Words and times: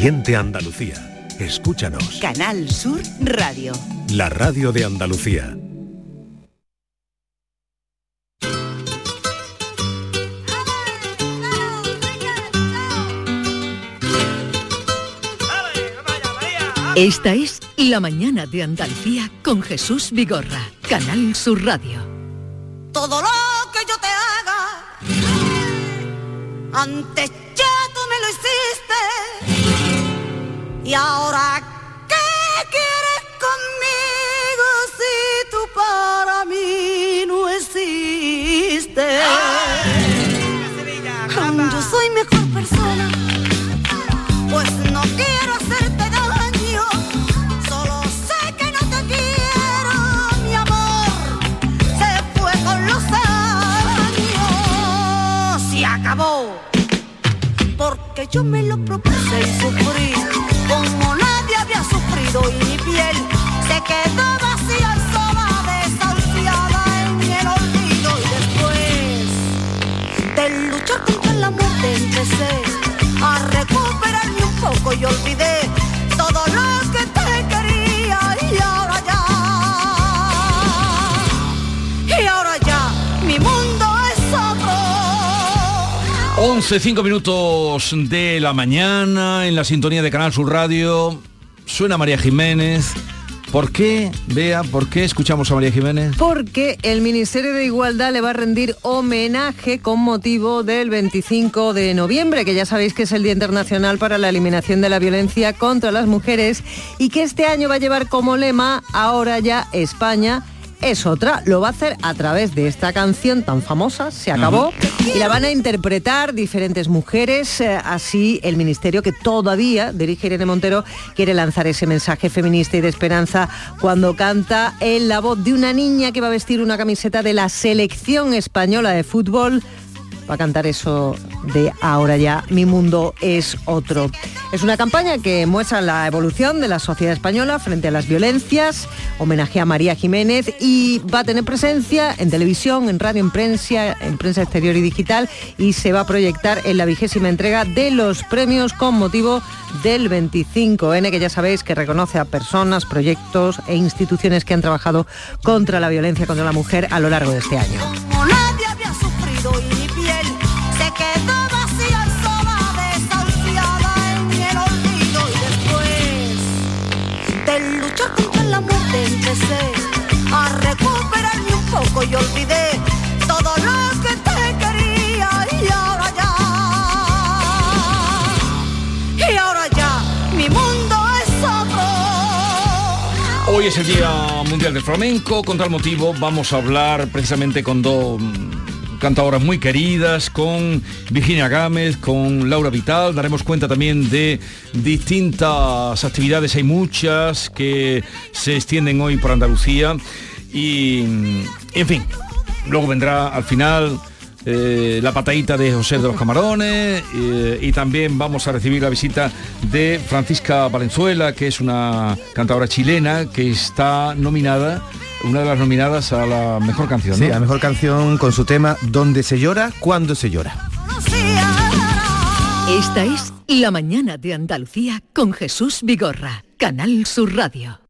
Siente 0.00 0.34
Andalucía. 0.34 1.28
Escúchanos. 1.38 2.20
Canal 2.22 2.70
Sur 2.70 3.02
Radio. 3.20 3.74
La 4.08 4.30
radio 4.30 4.72
de 4.72 4.86
Andalucía. 4.86 5.54
Esta 16.96 17.34
es 17.34 17.60
La 17.76 18.00
mañana 18.00 18.46
de 18.46 18.62
Andalucía 18.62 19.30
con 19.44 19.60
Jesús 19.60 20.12
Vigorra, 20.12 20.62
Canal 20.88 21.34
Sur 21.34 21.62
Radio. 21.62 22.00
Todo 22.92 23.20
lo 23.20 23.28
que 23.70 23.80
yo 23.86 23.96
te 24.00 24.06
haga, 24.06 24.62
antes 26.72 27.39
Y 30.90 30.94
ahora, 30.94 31.62
¿qué 32.08 32.16
quieres 32.68 33.22
conmigo 33.38 34.66
si 34.98 35.14
tú 35.52 35.58
para 35.72 36.44
mí 36.44 37.24
no 37.28 37.48
existes? 37.48 39.22
Yo 41.72 41.80
soy 41.80 42.10
mejor 42.10 42.44
persona, 42.52 43.08
pues 44.50 44.68
no 44.90 45.02
quiero 45.02 45.54
hacerte 45.60 46.10
daño. 46.10 46.84
Solo 47.68 48.02
sé 48.26 48.40
que 48.58 48.72
no 48.72 48.80
te 48.90 49.00
quiero, 49.06 49.94
mi 50.44 50.54
amor. 50.56 51.08
Se 52.00 52.10
fue 52.36 52.52
con 52.64 52.78
los 52.86 53.04
años. 54.02 54.42
Se 55.70 55.86
acabó. 55.86 56.58
Porque 57.78 58.26
yo 58.26 58.42
me 58.42 58.64
lo 58.64 58.76
propuse 58.84 59.40
y 59.40 59.60
sufrí 59.60 60.39
sufrido 62.30 62.42
y 62.50 62.78
piel 62.78 63.16
se 63.66 63.76
quedó 63.82 64.26
vacía 64.40 64.90
y 64.96 64.98
sola, 65.12 65.48
desahuciada 65.66 66.82
en 67.02 67.10
el 67.22 67.46
olvido. 67.46 68.10
Y 68.18 68.22
después 68.36 69.28
de 70.36 70.44
luchar 70.70 71.00
contra 71.04 71.32
la 71.34 71.50
muerte 71.50 71.86
empecé 71.94 72.52
a 73.22 73.38
recuperarme 73.50 74.44
un 74.44 74.56
poco 74.56 74.88
y 74.94 75.04
olvidé 75.04 75.56
todo 76.16 76.42
lo 76.46 76.80
que 76.92 77.02
te 77.06 77.30
quería. 77.48 78.20
Y 78.50 78.58
ahora 78.62 78.98
ya 79.06 79.20
y 82.06 82.26
ahora 82.26 82.56
ya 82.66 82.80
mi 83.26 83.38
mundo 83.38 83.86
es 84.12 84.20
otro. 84.34 84.72
11, 86.36 86.80
5 86.80 87.02
minutos 87.02 87.94
de 87.94 88.40
la 88.40 88.52
mañana 88.52 89.46
en 89.46 89.54
la 89.54 89.64
sintonía 89.64 90.02
de 90.02 90.10
Canal 90.10 90.32
Sur 90.32 90.50
Radio. 90.50 91.29
Suena 91.80 91.96
María 91.96 92.18
Jiménez. 92.18 92.92
¿Por 93.50 93.72
qué, 93.72 94.12
Vea, 94.26 94.62
por 94.64 94.90
qué 94.90 95.02
escuchamos 95.02 95.50
a 95.50 95.54
María 95.54 95.72
Jiménez? 95.72 96.14
Porque 96.18 96.76
el 96.82 97.00
Ministerio 97.00 97.54
de 97.54 97.64
Igualdad 97.64 98.12
le 98.12 98.20
va 98.20 98.28
a 98.28 98.32
rendir 98.34 98.76
homenaje 98.82 99.78
con 99.78 99.98
motivo 99.98 100.62
del 100.62 100.90
25 100.90 101.72
de 101.72 101.94
noviembre, 101.94 102.44
que 102.44 102.52
ya 102.52 102.66
sabéis 102.66 102.92
que 102.92 103.04
es 103.04 103.12
el 103.12 103.22
Día 103.22 103.32
Internacional 103.32 103.96
para 103.96 104.18
la 104.18 104.28
Eliminación 104.28 104.82
de 104.82 104.90
la 104.90 104.98
Violencia 104.98 105.54
contra 105.54 105.90
las 105.90 106.06
Mujeres 106.06 106.62
y 106.98 107.08
que 107.08 107.22
este 107.22 107.46
año 107.46 107.70
va 107.70 107.76
a 107.76 107.78
llevar 107.78 108.10
como 108.10 108.36
lema 108.36 108.82
Ahora 108.92 109.38
ya 109.38 109.66
España 109.72 110.44
es 110.82 111.06
otra. 111.06 111.42
Lo 111.46 111.62
va 111.62 111.68
a 111.68 111.70
hacer 111.70 111.96
a 112.02 112.12
través 112.12 112.54
de 112.54 112.66
esta 112.66 112.92
canción 112.92 113.42
tan 113.42 113.62
famosa, 113.62 114.10
Se 114.10 114.30
acabó, 114.30 114.72
y 115.06 115.18
la 115.18 115.28
van 115.28 115.44
a 115.44 115.50
interpretar 115.50 116.34
diferentes 116.34 116.88
mujeres. 116.88 117.60
eh, 117.60 117.78
así 117.82 118.40
el 118.42 118.56
Ministerio, 118.56 119.02
que 119.02 119.12
todavía 119.12 119.92
dirige 119.92 120.26
Irene 120.26 120.46
Montero, 120.46 120.84
quiere 121.14 121.34
lanzar 121.34 121.66
ese 121.66 121.86
mensaje 121.86 122.28
feminista 122.28 122.76
y 122.76 122.80
de 122.80 122.88
esperanza 122.88 123.48
cuando 123.80 124.14
canta 124.14 124.74
en 124.80 125.08
la 125.08 125.20
voz 125.20 125.42
de 125.42 125.54
una 125.54 125.72
niña 125.72 126.12
que 126.12 126.20
va 126.20 126.26
a 126.26 126.30
vestir 126.30 126.60
una 126.60 126.76
camiseta 126.76 127.22
de 127.22 127.32
la 127.32 127.48
selección 127.48 128.34
española 128.34 128.90
de 128.90 129.04
fútbol. 129.04 129.62
Va 130.30 130.34
a 130.34 130.38
cantar 130.38 130.64
eso 130.68 131.16
de 131.52 131.72
ahora 131.80 132.16
ya, 132.16 132.44
mi 132.50 132.64
mundo 132.64 133.14
es 133.20 133.56
otro. 133.64 134.08
Es 134.52 134.62
una 134.62 134.76
campaña 134.76 135.18
que 135.18 135.44
muestra 135.46 135.80
la 135.80 136.06
evolución 136.06 136.60
de 136.60 136.68
la 136.68 136.78
sociedad 136.78 137.12
española 137.12 137.58
frente 137.58 137.88
a 137.88 137.90
las 137.90 138.06
violencias, 138.06 138.88
homenaje 139.18 139.58
a 139.58 139.64
María 139.64 139.96
Jiménez 139.96 140.54
y 140.60 141.00
va 141.12 141.20
a 141.20 141.24
tener 141.24 141.42
presencia 141.42 142.14
en 142.16 142.30
televisión, 142.30 142.88
en 142.88 143.00
radio, 143.00 143.20
en 143.22 143.32
prensa, 143.32 143.96
en 144.00 144.18
prensa 144.18 144.42
exterior 144.42 144.76
y 144.76 144.80
digital 144.82 145.28
y 145.58 145.72
se 145.72 145.92
va 145.92 146.00
a 146.00 146.06
proyectar 146.06 146.60
en 146.64 146.76
la 146.76 146.84
vigésima 146.84 147.28
entrega 147.28 147.64
de 147.64 147.90
los 147.90 148.22
premios 148.22 148.72
con 148.72 148.94
motivo 148.94 149.42
del 149.82 150.08
25N, 150.08 151.10
que 151.10 151.18
ya 151.18 151.28
sabéis 151.28 151.64
que 151.64 151.74
reconoce 151.74 152.20
a 152.20 152.24
personas, 152.24 152.86
proyectos 152.86 153.60
e 153.66 153.74
instituciones 153.74 154.44
que 154.44 154.54
han 154.54 154.60
trabajado 154.60 155.08
contra 155.42 155.80
la 155.80 155.88
violencia 155.88 156.26
contra 156.26 156.44
la 156.44 156.52
mujer 156.52 156.86
a 156.92 157.00
lo 157.00 157.10
largo 157.10 157.32
de 157.32 157.38
este 157.38 157.58
año. 157.58 157.80
Y 172.02 172.14
olvidé 172.14 172.80
todo 173.26 173.52
lo 173.58 174.00
que 174.00 174.16
te 174.16 174.56
quería 174.58 175.30
y 175.52 175.68
ahora 179.36 179.68
ya 179.76 180.02
mi 180.34 180.48
mundo 180.48 180.96
es 181.22 181.28
otro 181.44 181.82
Hoy 183.54 183.66
es 183.66 183.76
el 183.76 183.86
Día 183.86 184.10
Mundial 184.48 184.72
del 184.72 184.82
Flamenco. 184.82 185.42
Con 185.42 185.58
tal 185.58 185.68
motivo 185.68 186.14
vamos 186.18 186.52
a 186.52 186.56
hablar 186.56 187.08
precisamente 187.08 187.62
con 187.62 187.82
dos 187.82 188.18
mm, 188.18 188.98
cantadoras 188.98 189.42
muy 189.42 189.58
queridas, 189.58 190.30
con 190.30 190.82
Virginia 191.10 191.48
Gámez, 191.48 191.98
con 191.98 192.48
Laura 192.48 192.70
Vital. 192.70 193.14
Daremos 193.14 193.42
cuenta 193.42 193.68
también 193.68 194.08
de 194.08 194.40
distintas 194.72 196.02
actividades, 196.04 196.54
hay 196.54 196.62
muchas 196.62 197.50
que 197.50 198.02
se 198.32 198.56
extienden 198.56 199.00
hoy 199.02 199.18
por 199.18 199.32
Andalucía. 199.32 199.96
Y, 200.52 201.44
en 201.74 201.86
fin, 201.86 202.04
luego 202.68 202.86
vendrá 202.86 203.28
al 203.28 203.44
final 203.44 203.98
eh, 204.46 205.00
la 205.02 205.12
patadita 205.12 205.56
de 205.56 205.72
José 205.72 205.98
de 205.98 206.04
los 206.04 206.16
Camarones 206.16 207.04
eh, 207.14 207.58
y 207.60 207.72
también 207.72 208.16
vamos 208.16 208.48
a 208.48 208.52
recibir 208.52 208.82
la 208.82 208.88
visita 208.88 209.30
de 209.70 210.00
Francisca 210.04 210.66
Valenzuela, 210.68 211.34
que 211.34 211.46
es 211.46 211.60
una 211.60 212.16
cantadora 212.32 212.66
chilena 212.66 213.26
que 213.26 213.50
está 213.50 214.14
nominada, 214.14 214.82
una 215.24 215.40
de 215.40 215.46
las 215.46 215.58
nominadas 215.58 216.12
a 216.14 216.24
la 216.24 216.58
mejor 216.58 216.88
canción. 216.88 217.16
Sí, 217.16 217.24
¿no? 217.24 217.30
la 217.30 217.40
mejor 217.40 217.60
canción 217.60 218.16
con 218.16 218.32
su 218.32 218.46
tema 218.46 218.76
Donde 218.82 219.22
se 219.22 219.38
llora, 219.38 219.72
cuando 219.78 220.14
se 220.14 220.30
llora. 220.30 220.56
Esta 222.70 223.04
es 223.04 223.32
La 223.46 223.70
mañana 223.70 224.16
de 224.16 224.32
Andalucía 224.32 225.02
con 225.12 225.32
Jesús 225.32 225.80
Vigorra, 225.82 226.44
Canal 226.56 227.04
Sur 227.04 227.34
Radio. 227.34 227.89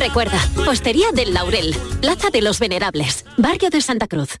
Recuerda, 0.00 0.40
Hostería 0.66 1.12
del 1.12 1.34
Laurel, 1.34 1.74
Plaza 2.00 2.30
de 2.30 2.40
los 2.40 2.58
Venerables, 2.58 3.26
Barrio 3.36 3.68
de 3.68 3.82
Santa 3.82 4.08
Cruz. 4.08 4.40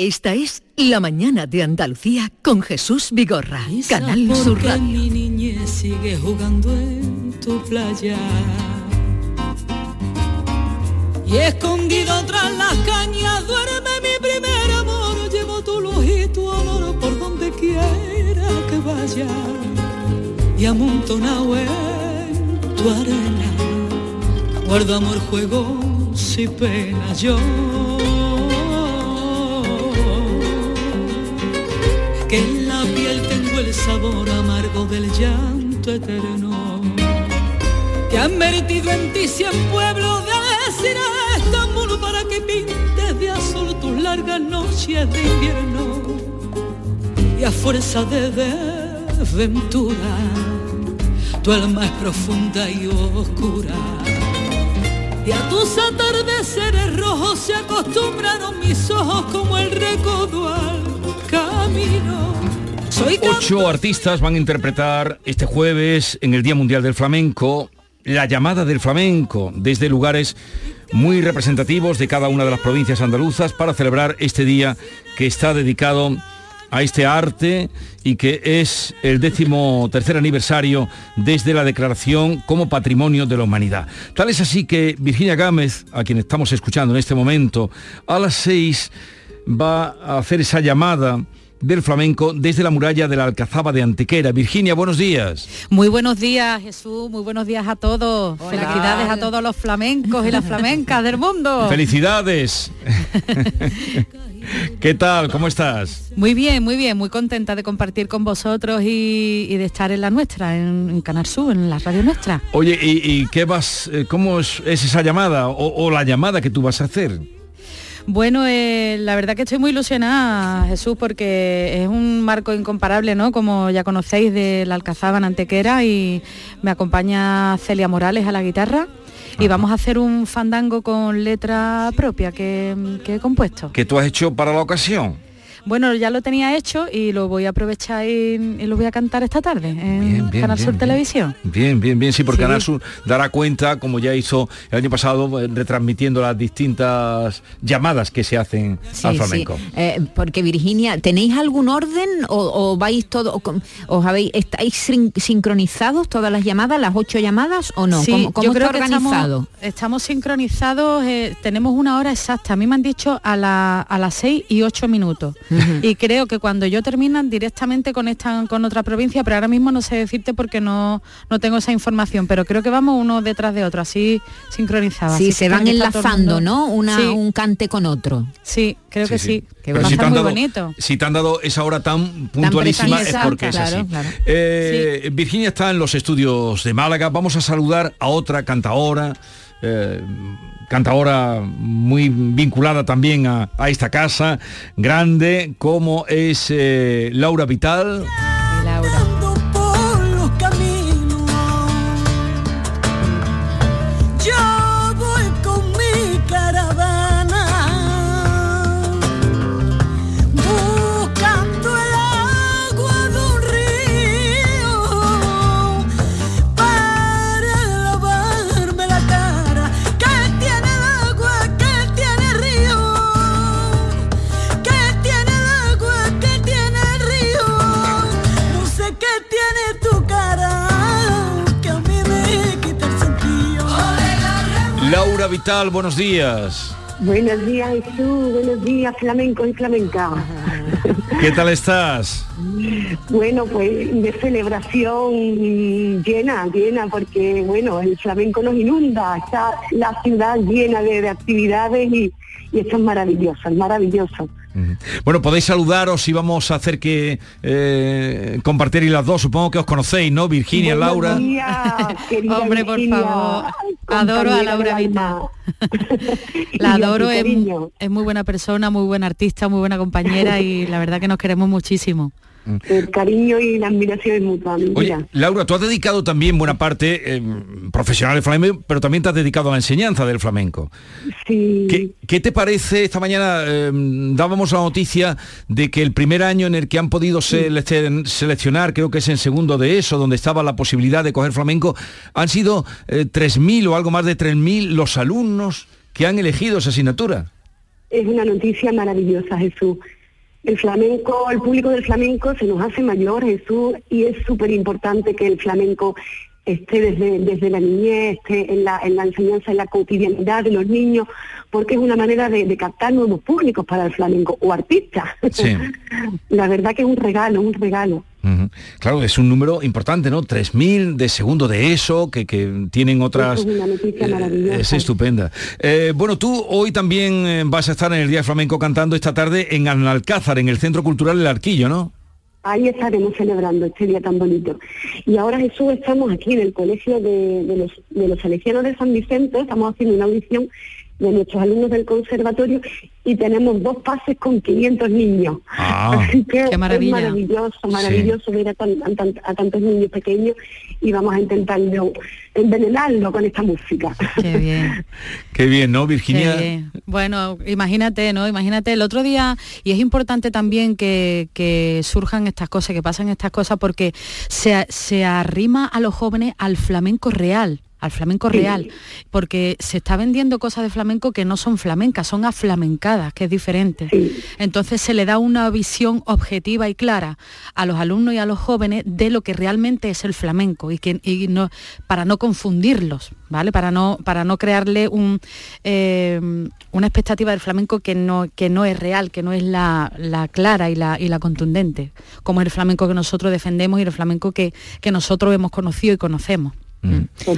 Esta 0.00 0.32
es 0.32 0.62
La 0.76 1.00
Mañana 1.00 1.46
de 1.46 1.64
Andalucía 1.64 2.30
con 2.44 2.62
Jesús 2.62 3.08
Vigorra. 3.10 3.66
Canal 3.88 4.32
Sur 4.32 4.62
Radio. 4.62 4.80
mi 4.80 5.10
niñez 5.10 5.68
sigue 5.68 6.16
jugando 6.16 6.70
en 6.70 7.32
tu 7.40 7.60
playa. 7.64 8.16
Y 11.26 11.36
escondido 11.38 12.24
tras 12.26 12.56
las 12.56 12.74
cañas 12.86 13.44
duerme 13.48 13.90
mi 14.00 14.20
primer 14.20 14.70
amor. 14.78 15.28
Llevo 15.32 15.64
tu 15.64 15.80
luz 15.80 16.04
y 16.04 16.28
tu 16.28 16.46
olor 16.46 16.94
por 17.00 17.18
donde 17.18 17.50
quiera 17.50 18.48
que 18.70 18.78
vaya. 18.78 19.26
Y 20.56 20.64
amontonado 20.64 21.58
en 21.58 22.60
tu 22.76 22.88
arena. 22.88 23.50
Guardo 24.64 24.94
amor, 24.94 25.18
juegos 25.28 26.38
y 26.38 26.46
penas 26.46 27.20
yo. 27.20 27.36
Que 32.28 32.38
en 32.38 32.68
la 32.68 32.82
piel 32.94 33.22
tengo 33.26 33.58
el 33.58 33.72
sabor 33.72 34.28
amargo 34.28 34.84
del 34.84 35.10
llanto 35.12 35.92
eterno. 35.92 36.82
Que 38.10 38.18
han 38.18 38.38
vertido 38.38 38.90
en 38.90 39.12
ti 39.12 39.26
cien 39.26 39.52
pueblos 39.72 40.24
de 40.26 40.32
Estambul 41.38 41.98
para 41.98 42.24
que 42.24 42.40
pintes 42.40 43.18
de 43.18 43.30
azul 43.30 43.74
tus 43.80 44.02
largas 44.02 44.40
noches 44.40 45.10
de 45.10 45.22
invierno. 45.22 46.02
Y 47.40 47.44
a 47.44 47.50
fuerza 47.50 48.04
de 48.04 48.30
desventura, 48.30 50.12
tu 51.42 51.52
alma 51.52 51.86
es 51.86 51.92
profunda 51.92 52.68
y 52.68 52.88
oscura. 52.88 53.74
Y 55.24 55.32
a 55.32 55.48
tus 55.48 55.78
atardeceres 55.78 56.96
rojos 56.98 57.38
se 57.38 57.54
acostumbraron 57.54 58.60
mis 58.60 58.90
ojos 58.90 59.26
como 59.32 59.56
el 59.56 59.70
recodo 59.70 60.52
al 60.52 60.77
camino. 61.30 62.34
Soy 62.90 63.18
Ocho 63.22 63.68
artistas 63.68 64.20
van 64.20 64.34
a 64.34 64.38
interpretar 64.38 65.20
este 65.24 65.46
jueves 65.46 66.18
en 66.20 66.34
el 66.34 66.42
Día 66.42 66.54
Mundial 66.54 66.82
del 66.82 66.94
Flamenco 66.94 67.70
la 68.04 68.24
llamada 68.24 68.64
del 68.64 68.80
flamenco 68.80 69.52
desde 69.54 69.88
lugares 69.88 70.36
muy 70.92 71.20
representativos 71.20 71.98
de 71.98 72.08
cada 72.08 72.28
una 72.28 72.44
de 72.44 72.50
las 72.50 72.60
provincias 72.60 73.02
andaluzas 73.02 73.52
para 73.52 73.74
celebrar 73.74 74.16
este 74.18 74.44
día 74.46 74.76
que 75.16 75.26
está 75.26 75.52
dedicado 75.52 76.16
a 76.70 76.82
este 76.82 77.06
arte 77.06 77.68
y 78.04 78.16
que 78.16 78.40
es 78.42 78.94
el 79.02 79.20
décimo 79.20 79.88
tercer 79.92 80.16
aniversario 80.16 80.88
desde 81.16 81.54
la 81.54 81.64
declaración 81.64 82.42
como 82.46 82.68
patrimonio 82.68 83.26
de 83.26 83.36
la 83.36 83.44
humanidad. 83.44 83.88
Tal 84.14 84.30
es 84.30 84.40
así 84.40 84.64
que 84.64 84.96
Virginia 84.98 85.34
Gámez, 85.34 85.84
a 85.92 86.04
quien 86.04 86.18
estamos 86.18 86.52
escuchando 86.52 86.94
en 86.94 86.98
este 86.98 87.14
momento, 87.14 87.70
a 88.06 88.18
las 88.18 88.34
seis 88.34 88.90
va 89.48 89.96
a 90.02 90.18
hacer 90.18 90.40
esa 90.40 90.60
llamada 90.60 91.24
del 91.60 91.82
flamenco 91.82 92.32
desde 92.32 92.62
la 92.62 92.70
muralla 92.70 93.08
de 93.08 93.16
la 93.16 93.24
Alcazaba 93.24 93.72
de 93.72 93.82
Antequera. 93.82 94.32
Virginia, 94.32 94.74
buenos 94.74 94.98
días. 94.98 95.48
Muy 95.70 95.88
buenos 95.88 96.20
días, 96.20 96.62
Jesús. 96.62 97.10
Muy 97.10 97.22
buenos 97.22 97.46
días 97.46 97.66
a 97.66 97.74
todos. 97.74 98.38
Felicidades 98.38 99.10
a 99.10 99.16
todos 99.16 99.42
los 99.42 99.56
flamencos 99.56 100.26
y 100.26 100.30
las 100.30 100.44
flamencas 100.44 101.02
del 101.02 101.18
mundo. 101.18 101.66
Felicidades. 101.68 102.70
¿Qué 104.80 104.94
tal? 104.94 105.30
¿Cómo 105.30 105.48
estás? 105.48 106.12
Muy 106.16 106.32
bien, 106.32 106.62
muy 106.62 106.76
bien. 106.76 106.96
Muy 106.96 107.08
contenta 107.08 107.56
de 107.56 107.62
compartir 107.62 108.08
con 108.08 108.24
vosotros 108.24 108.82
y, 108.82 109.46
y 109.50 109.56
de 109.56 109.64
estar 109.64 109.90
en 109.90 110.00
la 110.00 110.10
nuestra, 110.10 110.56
en, 110.56 110.88
en 110.90 111.00
Canal 111.00 111.26
Sur, 111.26 111.52
en 111.52 111.68
la 111.68 111.78
radio 111.80 112.02
nuestra. 112.02 112.40
Oye, 112.52 112.78
¿y, 112.80 113.00
y 113.04 113.26
qué 113.26 113.44
vas, 113.44 113.90
eh, 113.92 114.06
cómo 114.08 114.38
es, 114.38 114.62
es 114.64 114.84
esa 114.84 115.02
llamada 115.02 115.48
o, 115.48 115.84
o 115.84 115.90
la 115.90 116.04
llamada 116.04 116.40
que 116.40 116.50
tú 116.50 116.62
vas 116.62 116.80
a 116.80 116.84
hacer? 116.84 117.20
Bueno, 118.10 118.46
eh, 118.46 118.96
la 118.98 119.16
verdad 119.16 119.36
que 119.36 119.42
estoy 119.42 119.58
muy 119.58 119.70
ilusionada, 119.70 120.66
Jesús, 120.66 120.96
porque 120.98 121.82
es 121.82 121.88
un 121.88 122.22
marco 122.22 122.54
incomparable, 122.54 123.14
¿no? 123.14 123.32
Como 123.32 123.68
ya 123.68 123.84
conocéis, 123.84 124.32
de 124.32 124.64
la 124.66 124.76
Alcazaba 124.76 125.18
en 125.18 125.24
Antequera 125.24 125.84
y 125.84 126.22
me 126.62 126.70
acompaña 126.70 127.58
Celia 127.58 127.86
Morales 127.86 128.26
a 128.26 128.32
la 128.32 128.42
guitarra. 128.42 128.88
Y 129.38 129.46
vamos 129.46 129.70
a 129.70 129.74
hacer 129.74 129.98
un 129.98 130.26
fandango 130.26 130.80
con 130.80 131.22
letra 131.22 131.90
propia 131.94 132.32
que, 132.32 132.74
que 133.04 133.16
he 133.16 133.20
compuesto. 133.20 133.72
¿Que 133.72 133.84
tú 133.84 133.98
has 133.98 134.06
hecho 134.06 134.34
para 134.34 134.54
la 134.54 134.62
ocasión? 134.62 135.27
Bueno, 135.68 135.94
ya 135.94 136.08
lo 136.10 136.22
tenía 136.22 136.56
hecho 136.56 136.86
y 136.90 137.12
lo 137.12 137.28
voy 137.28 137.44
a 137.44 137.50
aprovechar 137.50 138.06
y, 138.06 138.34
y 138.58 138.66
lo 138.66 138.76
voy 138.76 138.86
a 138.86 138.90
cantar 138.90 139.22
esta 139.22 139.42
tarde 139.42 139.68
en 139.68 140.00
bien, 140.30 140.40
Canal 140.40 140.56
bien, 140.56 140.64
Sur 140.64 140.72
bien. 140.74 140.78
Televisión. 140.78 141.36
Bien, 141.44 141.78
bien, 141.78 141.98
bien, 141.98 142.12
sí, 142.12 142.24
porque 142.24 142.38
Sí. 142.38 142.46
Canal 142.46 142.62
Sur 142.62 142.80
dará 143.04 143.28
cuenta, 143.28 143.78
como 143.78 143.98
ya 143.98 144.14
hizo 144.14 144.48
el 144.70 144.78
año 144.78 144.88
pasado, 144.90 145.40
eh, 145.40 145.48
retransmitiendo 145.52 146.22
las 146.22 146.38
distintas 146.38 147.42
llamadas 147.62 148.10
que 148.10 148.24
se 148.24 148.38
hacen 148.38 148.78
al 149.04 149.16
flamenco. 149.16 149.56
sí. 149.58 149.62
Eh, 149.76 150.00
porque 150.14 150.42
Virginia, 150.42 150.98
¿tenéis 151.00 151.36
algún 151.36 151.68
orden 151.68 152.08
o, 152.28 152.50
o 152.72 152.76
vais 152.76 153.04
todo, 153.06 153.40
os 153.88 154.06
habéis, 154.06 154.30
estáis 154.34 154.74
sin- 154.74 155.12
sincronizados 155.16 156.08
todas 156.08 156.32
las 156.32 156.44
llamadas, 156.44 156.80
las 156.80 156.94
ocho 156.96 157.18
llamadas 157.18 157.72
o 157.76 157.86
no? 157.86 158.02
Sí, 158.02 158.12
¿Cómo, 158.12 158.32
cómo 158.32 158.44
yo 158.44 158.52
está 158.52 158.58
creo 158.68 158.70
que 158.70 158.78
organizado? 158.78 159.40
estamos, 159.42 159.48
estamos 159.62 160.02
sincronizados, 160.02 161.04
eh, 161.04 161.36
tenemos 161.42 161.72
una 161.74 161.98
hora 161.98 162.10
exacta. 162.12 162.54
A 162.54 162.56
mí 162.56 162.66
me 162.66 162.74
han 162.74 162.82
dicho 162.82 163.20
a, 163.22 163.36
la- 163.36 163.82
a 163.82 163.98
las 163.98 164.14
6 164.14 164.44
y 164.48 164.62
8 164.62 164.88
minutos. 164.88 165.34
Y 165.82 165.94
creo 165.94 166.26
que 166.26 166.38
cuando 166.38 166.66
yo 166.66 166.82
terminan 166.82 167.30
directamente 167.30 167.92
conectan 167.92 168.46
con 168.46 168.64
otra 168.64 168.82
provincia, 168.82 169.24
pero 169.24 169.36
ahora 169.36 169.48
mismo 169.48 169.70
no 169.72 169.82
sé 169.82 169.96
decirte 169.96 170.34
porque 170.34 170.60
no, 170.60 171.02
no 171.30 171.38
tengo 171.38 171.56
esa 171.58 171.72
información, 171.72 172.26
pero 172.26 172.44
creo 172.44 172.62
que 172.62 172.70
vamos 172.70 173.00
uno 173.00 173.22
detrás 173.22 173.54
de 173.54 173.64
otro, 173.64 173.80
así 173.82 174.20
sincronizados. 174.50 175.16
Sí, 175.18 175.24
Así 175.28 175.32
se 175.32 175.48
van 175.48 175.66
enlazando, 175.68 176.40
¿no? 176.40 176.66
Una, 176.66 176.96
Sí. 176.98 177.02
Un 177.06 177.32
cante 177.32 177.68
con 177.68 177.86
otro. 177.86 178.26
Sí, 178.42 178.76
creo 178.88 179.06
que 179.08 179.18
sí. 179.18 179.44
Que 179.62 179.72
va 179.72 179.80
a 179.80 179.82
si 179.82 179.88
te 179.88 179.94
estar 179.94 180.06
han 180.06 180.10
muy 180.12 180.16
dado- 180.18 180.28
bonito. 180.30 180.74
Si 180.78 180.96
te 180.96 181.04
han 181.04 181.12
dado 181.12 181.40
esa 181.42 181.62
hora 181.64 181.80
tan 181.80 182.28
puntualísima 182.28 182.96
es 182.96 183.02
precisa, 183.02 183.22
porque 183.24 183.48
es 183.48 183.56
así. 183.56 183.84
claro. 183.84 184.08
Eh, 184.26 185.10
Virginia 185.12 185.48
está 185.48 185.70
en 185.70 185.78
los 185.78 185.94
estudios 185.94 186.64
de 186.64 186.74
Málaga. 186.74 187.08
Vamos 187.10 187.36
a 187.36 187.40
saludar 187.40 187.94
a 187.98 188.08
otra 188.08 188.44
cantaora. 188.44 189.14
eh, 189.62 190.00
cantaora 190.68 191.40
muy 191.42 192.08
vinculada 192.08 192.84
también 192.84 193.26
a, 193.26 193.48
a 193.58 193.70
esta 193.70 193.90
casa 193.90 194.38
grande 194.76 195.54
como 195.58 196.06
es 196.08 196.46
eh, 196.50 197.10
Laura 197.12 197.46
Vital 197.46 198.04
Vital 235.48 235.70
buenos 235.70 235.96
días 235.96 236.76
Buenos 237.00 237.46
días 237.46 237.70
Jesús, 237.82 238.32
buenos 238.34 238.62
días 238.62 238.94
flamenco 238.98 239.46
y 239.46 239.54
flamenca. 239.54 240.10
¿qué 241.22 241.32
tal 241.32 241.48
estás? 241.48 242.26
Bueno, 243.08 243.46
pues 243.46 244.02
de 244.02 244.12
celebración 244.20 246.02
llena, 246.02 246.46
llena, 246.48 246.86
porque 246.88 247.42
bueno, 247.46 247.80
el 247.80 247.96
flamenco 247.96 248.42
nos 248.42 248.56
inunda, 248.56 249.16
está 249.16 249.52
la 249.70 249.98
ciudad 250.02 250.36
llena 250.36 250.82
de, 250.82 251.00
de 251.00 251.08
actividades 251.08 251.90
y, 251.90 252.12
y 252.52 252.58
esto 252.58 252.76
es 252.76 252.82
maravilloso, 252.82 253.48
es 253.48 253.56
maravilloso. 253.56 254.28
Bueno, 255.04 255.22
podéis 255.22 255.44
saludaros 255.44 256.08
y 256.08 256.12
vamos 256.12 256.50
a 256.50 256.56
hacer 256.56 256.78
que 256.80 257.20
eh, 257.42 258.40
compartir 258.42 258.82
y 258.82 258.88
las 258.88 259.06
dos, 259.06 259.22
supongo 259.22 259.50
que 259.50 259.58
os 259.58 259.66
conocéis, 259.66 260.10
¿no? 260.10 260.28
Virginia, 260.28 260.74
Buenos 260.74 260.94
Laura. 260.94 261.16
días, 261.16 261.56
querida 262.08 262.38
Hombre, 262.38 262.64
por 262.64 262.76
Virginia, 262.76 263.02
favor. 263.02 263.44
Adoro 263.86 264.34
a 264.34 264.42
Laura 264.42 264.76
alma. 264.76 265.22
La 266.58 266.74
adoro, 266.74 267.10
es, 267.10 267.24
es 267.78 267.90
muy 267.90 268.02
buena 268.02 268.24
persona, 268.24 268.70
muy 268.70 268.84
buena 268.84 269.06
artista, 269.06 269.48
muy 269.48 269.60
buena 269.60 269.78
compañera 269.78 270.40
y 270.40 270.66
la 270.66 270.78
verdad 270.78 271.00
que 271.00 271.08
nos 271.08 271.18
queremos 271.18 271.48
muchísimo. 271.48 272.12
El 272.68 272.90
cariño 272.90 273.38
y 273.38 273.58
la 273.58 273.68
admiración 273.68 274.16
es 274.16 274.22
mutua, 274.22 274.56
Oye. 274.74 274.96
Laura, 275.12 275.44
tú 275.44 275.54
has 275.54 275.60
dedicado 275.60 276.02
también 276.04 276.38
buena 276.38 276.56
parte 276.58 277.16
eh, 277.16 277.22
profesional 277.72 278.16
del 278.16 278.22
flamenco, 278.22 278.62
pero 278.66 278.80
también 278.80 279.02
te 279.02 279.08
has 279.10 279.14
dedicado 279.14 279.48
a 279.48 279.52
la 279.52 279.58
enseñanza 279.58 280.06
del 280.06 280.18
flamenco. 280.20 280.70
Sí. 281.26 281.66
¿Qué, 281.68 281.90
qué 282.06 282.20
te 282.20 282.32
parece? 282.32 282.84
Esta 282.84 283.00
mañana 283.00 283.42
eh, 283.46 283.70
dábamos 283.72 284.52
la 284.52 284.58
noticia 284.60 285.16
de 285.48 285.70
que 285.70 285.82
el 285.82 285.92
primer 285.92 286.22
año 286.22 286.46
en 286.46 286.54
el 286.54 286.68
que 286.68 286.78
han 286.78 286.90
podido 286.90 287.20
sele- 287.20 288.06
seleccionar, 288.06 288.74
creo 288.74 288.90
que 288.90 288.98
es 288.98 289.08
en 289.08 289.18
segundo 289.18 289.58
de 289.58 289.78
eso, 289.78 289.98
donde 289.98 290.16
estaba 290.16 290.42
la 290.42 290.56
posibilidad 290.56 291.04
de 291.04 291.12
coger 291.12 291.32
flamenco, 291.32 291.76
han 292.14 292.28
sido 292.28 292.64
eh, 292.88 293.04
3.000 293.06 293.66
o 293.68 293.76
algo 293.76 293.90
más 293.90 294.04
de 294.04 294.16
3.000 294.16 294.68
los 294.70 294.96
alumnos 294.96 295.66
que 295.92 296.06
han 296.06 296.18
elegido 296.18 296.58
esa 296.58 296.70
asignatura. 296.70 297.30
Es 297.90 298.06
una 298.06 298.24
noticia 298.24 298.72
maravillosa, 298.72 299.38
Jesús. 299.38 299.78
El 300.48 300.56
flamenco, 300.56 301.30
el 301.30 301.40
público 301.40 301.68
del 301.68 301.84
flamenco 301.84 302.34
se 302.34 302.46
nos 302.46 302.62
hace 302.62 302.80
mayor, 302.80 303.22
Jesús, 303.22 303.74
y 303.90 304.04
es 304.04 304.16
súper 304.24 304.50
importante 304.50 305.14
que 305.14 305.26
el 305.26 305.38
flamenco 305.38 305.94
esté 306.46 306.80
desde, 306.80 307.18
desde 307.18 307.50
la 307.50 307.60
niñez, 307.60 308.16
esté 308.16 308.50
en 308.50 308.64
la, 308.64 308.80
en 308.82 308.96
la 308.96 309.02
enseñanza, 309.02 309.50
en 309.50 309.58
la 309.58 309.66
cotidianidad 309.66 310.44
de 310.44 310.52
los 310.52 310.66
niños, 310.66 311.06
porque 311.50 311.74
es 311.74 311.80
una 311.80 311.96
manera 311.96 312.30
de, 312.30 312.46
de 312.46 312.56
captar 312.56 312.94
nuevos 312.94 313.20
públicos 313.20 313.62
para 313.66 313.84
el 313.84 313.92
flamenco, 313.92 314.38
o 314.40 314.50
artistas. 314.50 315.04
Sí. 315.32 315.54
La 316.30 316.48
verdad 316.48 316.74
que 316.74 316.80
es 316.80 316.88
un 316.88 316.96
regalo, 316.96 317.42
un 317.42 317.52
regalo. 317.52 318.04
Claro, 318.78 319.02
es 319.02 319.18
un 319.18 319.28
número 319.28 319.62
importante, 319.62 320.10
¿no? 320.10 320.22
3.000 320.22 320.96
de 320.96 321.08
segundo 321.08 321.48
de 321.48 321.72
eso, 321.72 322.10
que, 322.10 322.26
que 322.26 322.66
tienen 322.70 323.02
otras... 323.02 323.40
Es 323.40 323.46
una 323.46 323.66
noticia 323.66 324.06
Eh, 324.06 324.10
maravillosa. 324.10 324.56
Es 324.56 324.72
estupenda. 324.72 325.30
Eh, 325.58 325.92
bueno, 325.94 326.18
tú 326.18 326.44
hoy 326.48 326.72
también 326.72 327.26
eh, 327.26 327.42
vas 327.46 327.68
a 327.68 327.72
estar 327.72 327.92
en 327.92 328.00
el 328.00 328.08
Día 328.10 328.22
Flamenco 328.22 328.58
cantando 328.58 328.94
esta 328.96 329.14
tarde 329.14 329.54
en 329.54 329.68
Alcázar, 329.68 330.38
en 330.38 330.48
el 330.48 330.58
Centro 330.58 330.82
Cultural 330.82 331.20
El 331.20 331.26
Arquillo, 331.26 331.68
¿no? 331.68 331.92
Ahí 332.44 332.68
estaremos 332.68 333.14
celebrando 333.16 333.66
este 333.66 333.86
día 333.86 334.00
tan 334.00 334.18
bonito. 334.18 334.58
Y 335.04 335.16
ahora 335.16 335.38
Jesús, 335.38 335.72
estamos 335.72 336.10
aquí 336.12 336.32
en 336.32 336.40
el 336.40 336.52
Colegio 336.52 337.00
de, 337.00 337.42
de 337.44 337.56
los, 337.56 337.72
de 337.90 338.08
los 338.08 338.20
Salesianos 338.20 338.62
de 338.62 338.76
San 338.76 338.92
Vicente, 338.92 339.40
estamos 339.40 339.74
haciendo 339.74 339.96
una 339.96 340.04
audición 340.04 340.48
de 340.98 341.10
nuestros 341.12 341.42
alumnos 341.42 341.70
del 341.70 341.84
conservatorio 341.84 342.60
y 343.04 343.14
tenemos 343.16 343.62
dos 343.62 343.76
pases 343.84 344.16
con 344.18 344.40
500 344.40 344.90
niños. 344.90 345.38
Ah, 345.48 345.92
Así 346.08 346.24
que 346.24 346.46
qué 346.50 346.58
maravilla. 346.58 346.96
es 346.98 347.02
maravilloso, 347.04 347.68
maravilloso 347.70 348.32
ver 348.32 348.48
a, 348.48 348.54
tan- 348.54 348.82
a 348.82 348.94
tan- 348.96 349.20
a 349.24 349.34
tantos 349.34 349.60
niños 349.60 349.90
pequeños 349.90 350.34
y 350.80 350.92
vamos 350.92 351.14
a 351.14 351.20
intentar 351.20 351.60
yo, 351.60 351.92
envenenarlo 352.34 353.12
con 353.12 353.24
esta 353.24 353.42
música. 353.42 353.94
Qué 354.20 354.36
bien. 354.38 354.84
Qué 355.32 355.46
bien, 355.46 355.70
¿no, 355.72 355.86
Virginia? 355.86 356.36
Qué 356.36 356.42
bien. 356.42 356.72
Bueno, 356.86 357.38
imagínate, 357.46 358.12
¿no? 358.12 358.26
Imagínate 358.26 358.72
el 358.72 358.82
otro 358.82 359.02
día, 359.02 359.36
y 359.64 359.70
es 359.72 359.78
importante 359.78 360.30
también 360.30 360.76
que, 360.76 361.28
que 361.32 361.80
surjan 361.84 362.26
estas 362.26 362.48
cosas, 362.48 362.74
que 362.74 362.82
pasen 362.82 363.08
estas 363.08 363.30
cosas, 363.30 363.58
porque 363.58 363.92
se, 364.28 364.66
se 364.68 365.04
arrima 365.04 365.64
a 365.66 365.80
los 365.80 365.94
jóvenes 365.94 366.34
al 366.38 366.56
flamenco 366.56 367.10
real 367.10 367.60
al 367.80 367.90
flamenco 367.90 368.28
Sí. 368.30 368.38
real, 368.38 368.68
porque 369.10 369.56
se 369.60 369.78
está 369.78 369.96
vendiendo 369.96 370.38
cosas 370.38 370.64
de 370.64 370.70
flamenco 370.70 371.12
que 371.12 371.24
no 371.24 371.36
son 371.36 371.58
flamencas, 371.58 372.06
son 372.06 372.24
aflamencadas, 372.24 373.12
que 373.12 373.24
es 373.24 373.30
diferente. 373.30 373.88
Entonces 374.38 374.80
se 374.80 374.94
le 374.94 375.04
da 375.04 375.18
una 375.18 375.48
visión 375.50 376.02
objetiva 376.06 376.68
y 376.68 376.74
clara 376.74 377.18
a 377.54 377.66
los 377.66 377.78
alumnos 377.78 378.14
y 378.14 378.18
a 378.18 378.26
los 378.26 378.38
jóvenes 378.38 378.82
de 378.86 379.10
lo 379.10 379.22
que 379.22 379.32
realmente 379.32 379.90
es 379.90 380.04
el 380.04 380.14
flamenco 380.14 380.70
y 380.70 380.78
que 380.78 381.00
y 381.02 381.28
no 381.28 381.50
para 381.86 382.04
no 382.04 382.18
confundirlos, 382.18 383.10
¿vale? 383.28 383.52
Para 383.52 383.70
no 383.70 383.98
para 384.04 384.24
no 384.24 384.38
crearle 384.38 384.88
un 384.88 385.20
eh, 385.64 386.20
una 386.72 386.86
expectativa 386.86 387.30
del 387.30 387.40
flamenco 387.40 387.80
que 387.80 387.94
no 387.94 388.26
que 388.34 388.48
no 388.50 388.64
es 388.64 388.78
real, 388.78 389.10
que 389.10 389.22
no 389.22 389.32
es 389.32 389.42
la, 389.42 389.92
la 389.98 390.28
clara 390.28 390.70
y 390.70 390.74
la 390.74 390.98
y 391.00 391.08
la 391.08 391.18
contundente, 391.18 391.92
como 392.22 392.40
es 392.40 392.46
el 392.46 392.50
flamenco 392.50 392.88
que 392.88 392.94
nosotros 392.94 393.30
defendemos 393.32 393.78
y 393.80 393.82
el 393.82 393.92
flamenco 393.92 394.32
que, 394.32 394.52
que 394.80 394.90
nosotros 394.90 395.34
hemos 395.34 395.50
conocido 395.50 395.94
y 395.94 395.98
conocemos. 395.98 396.52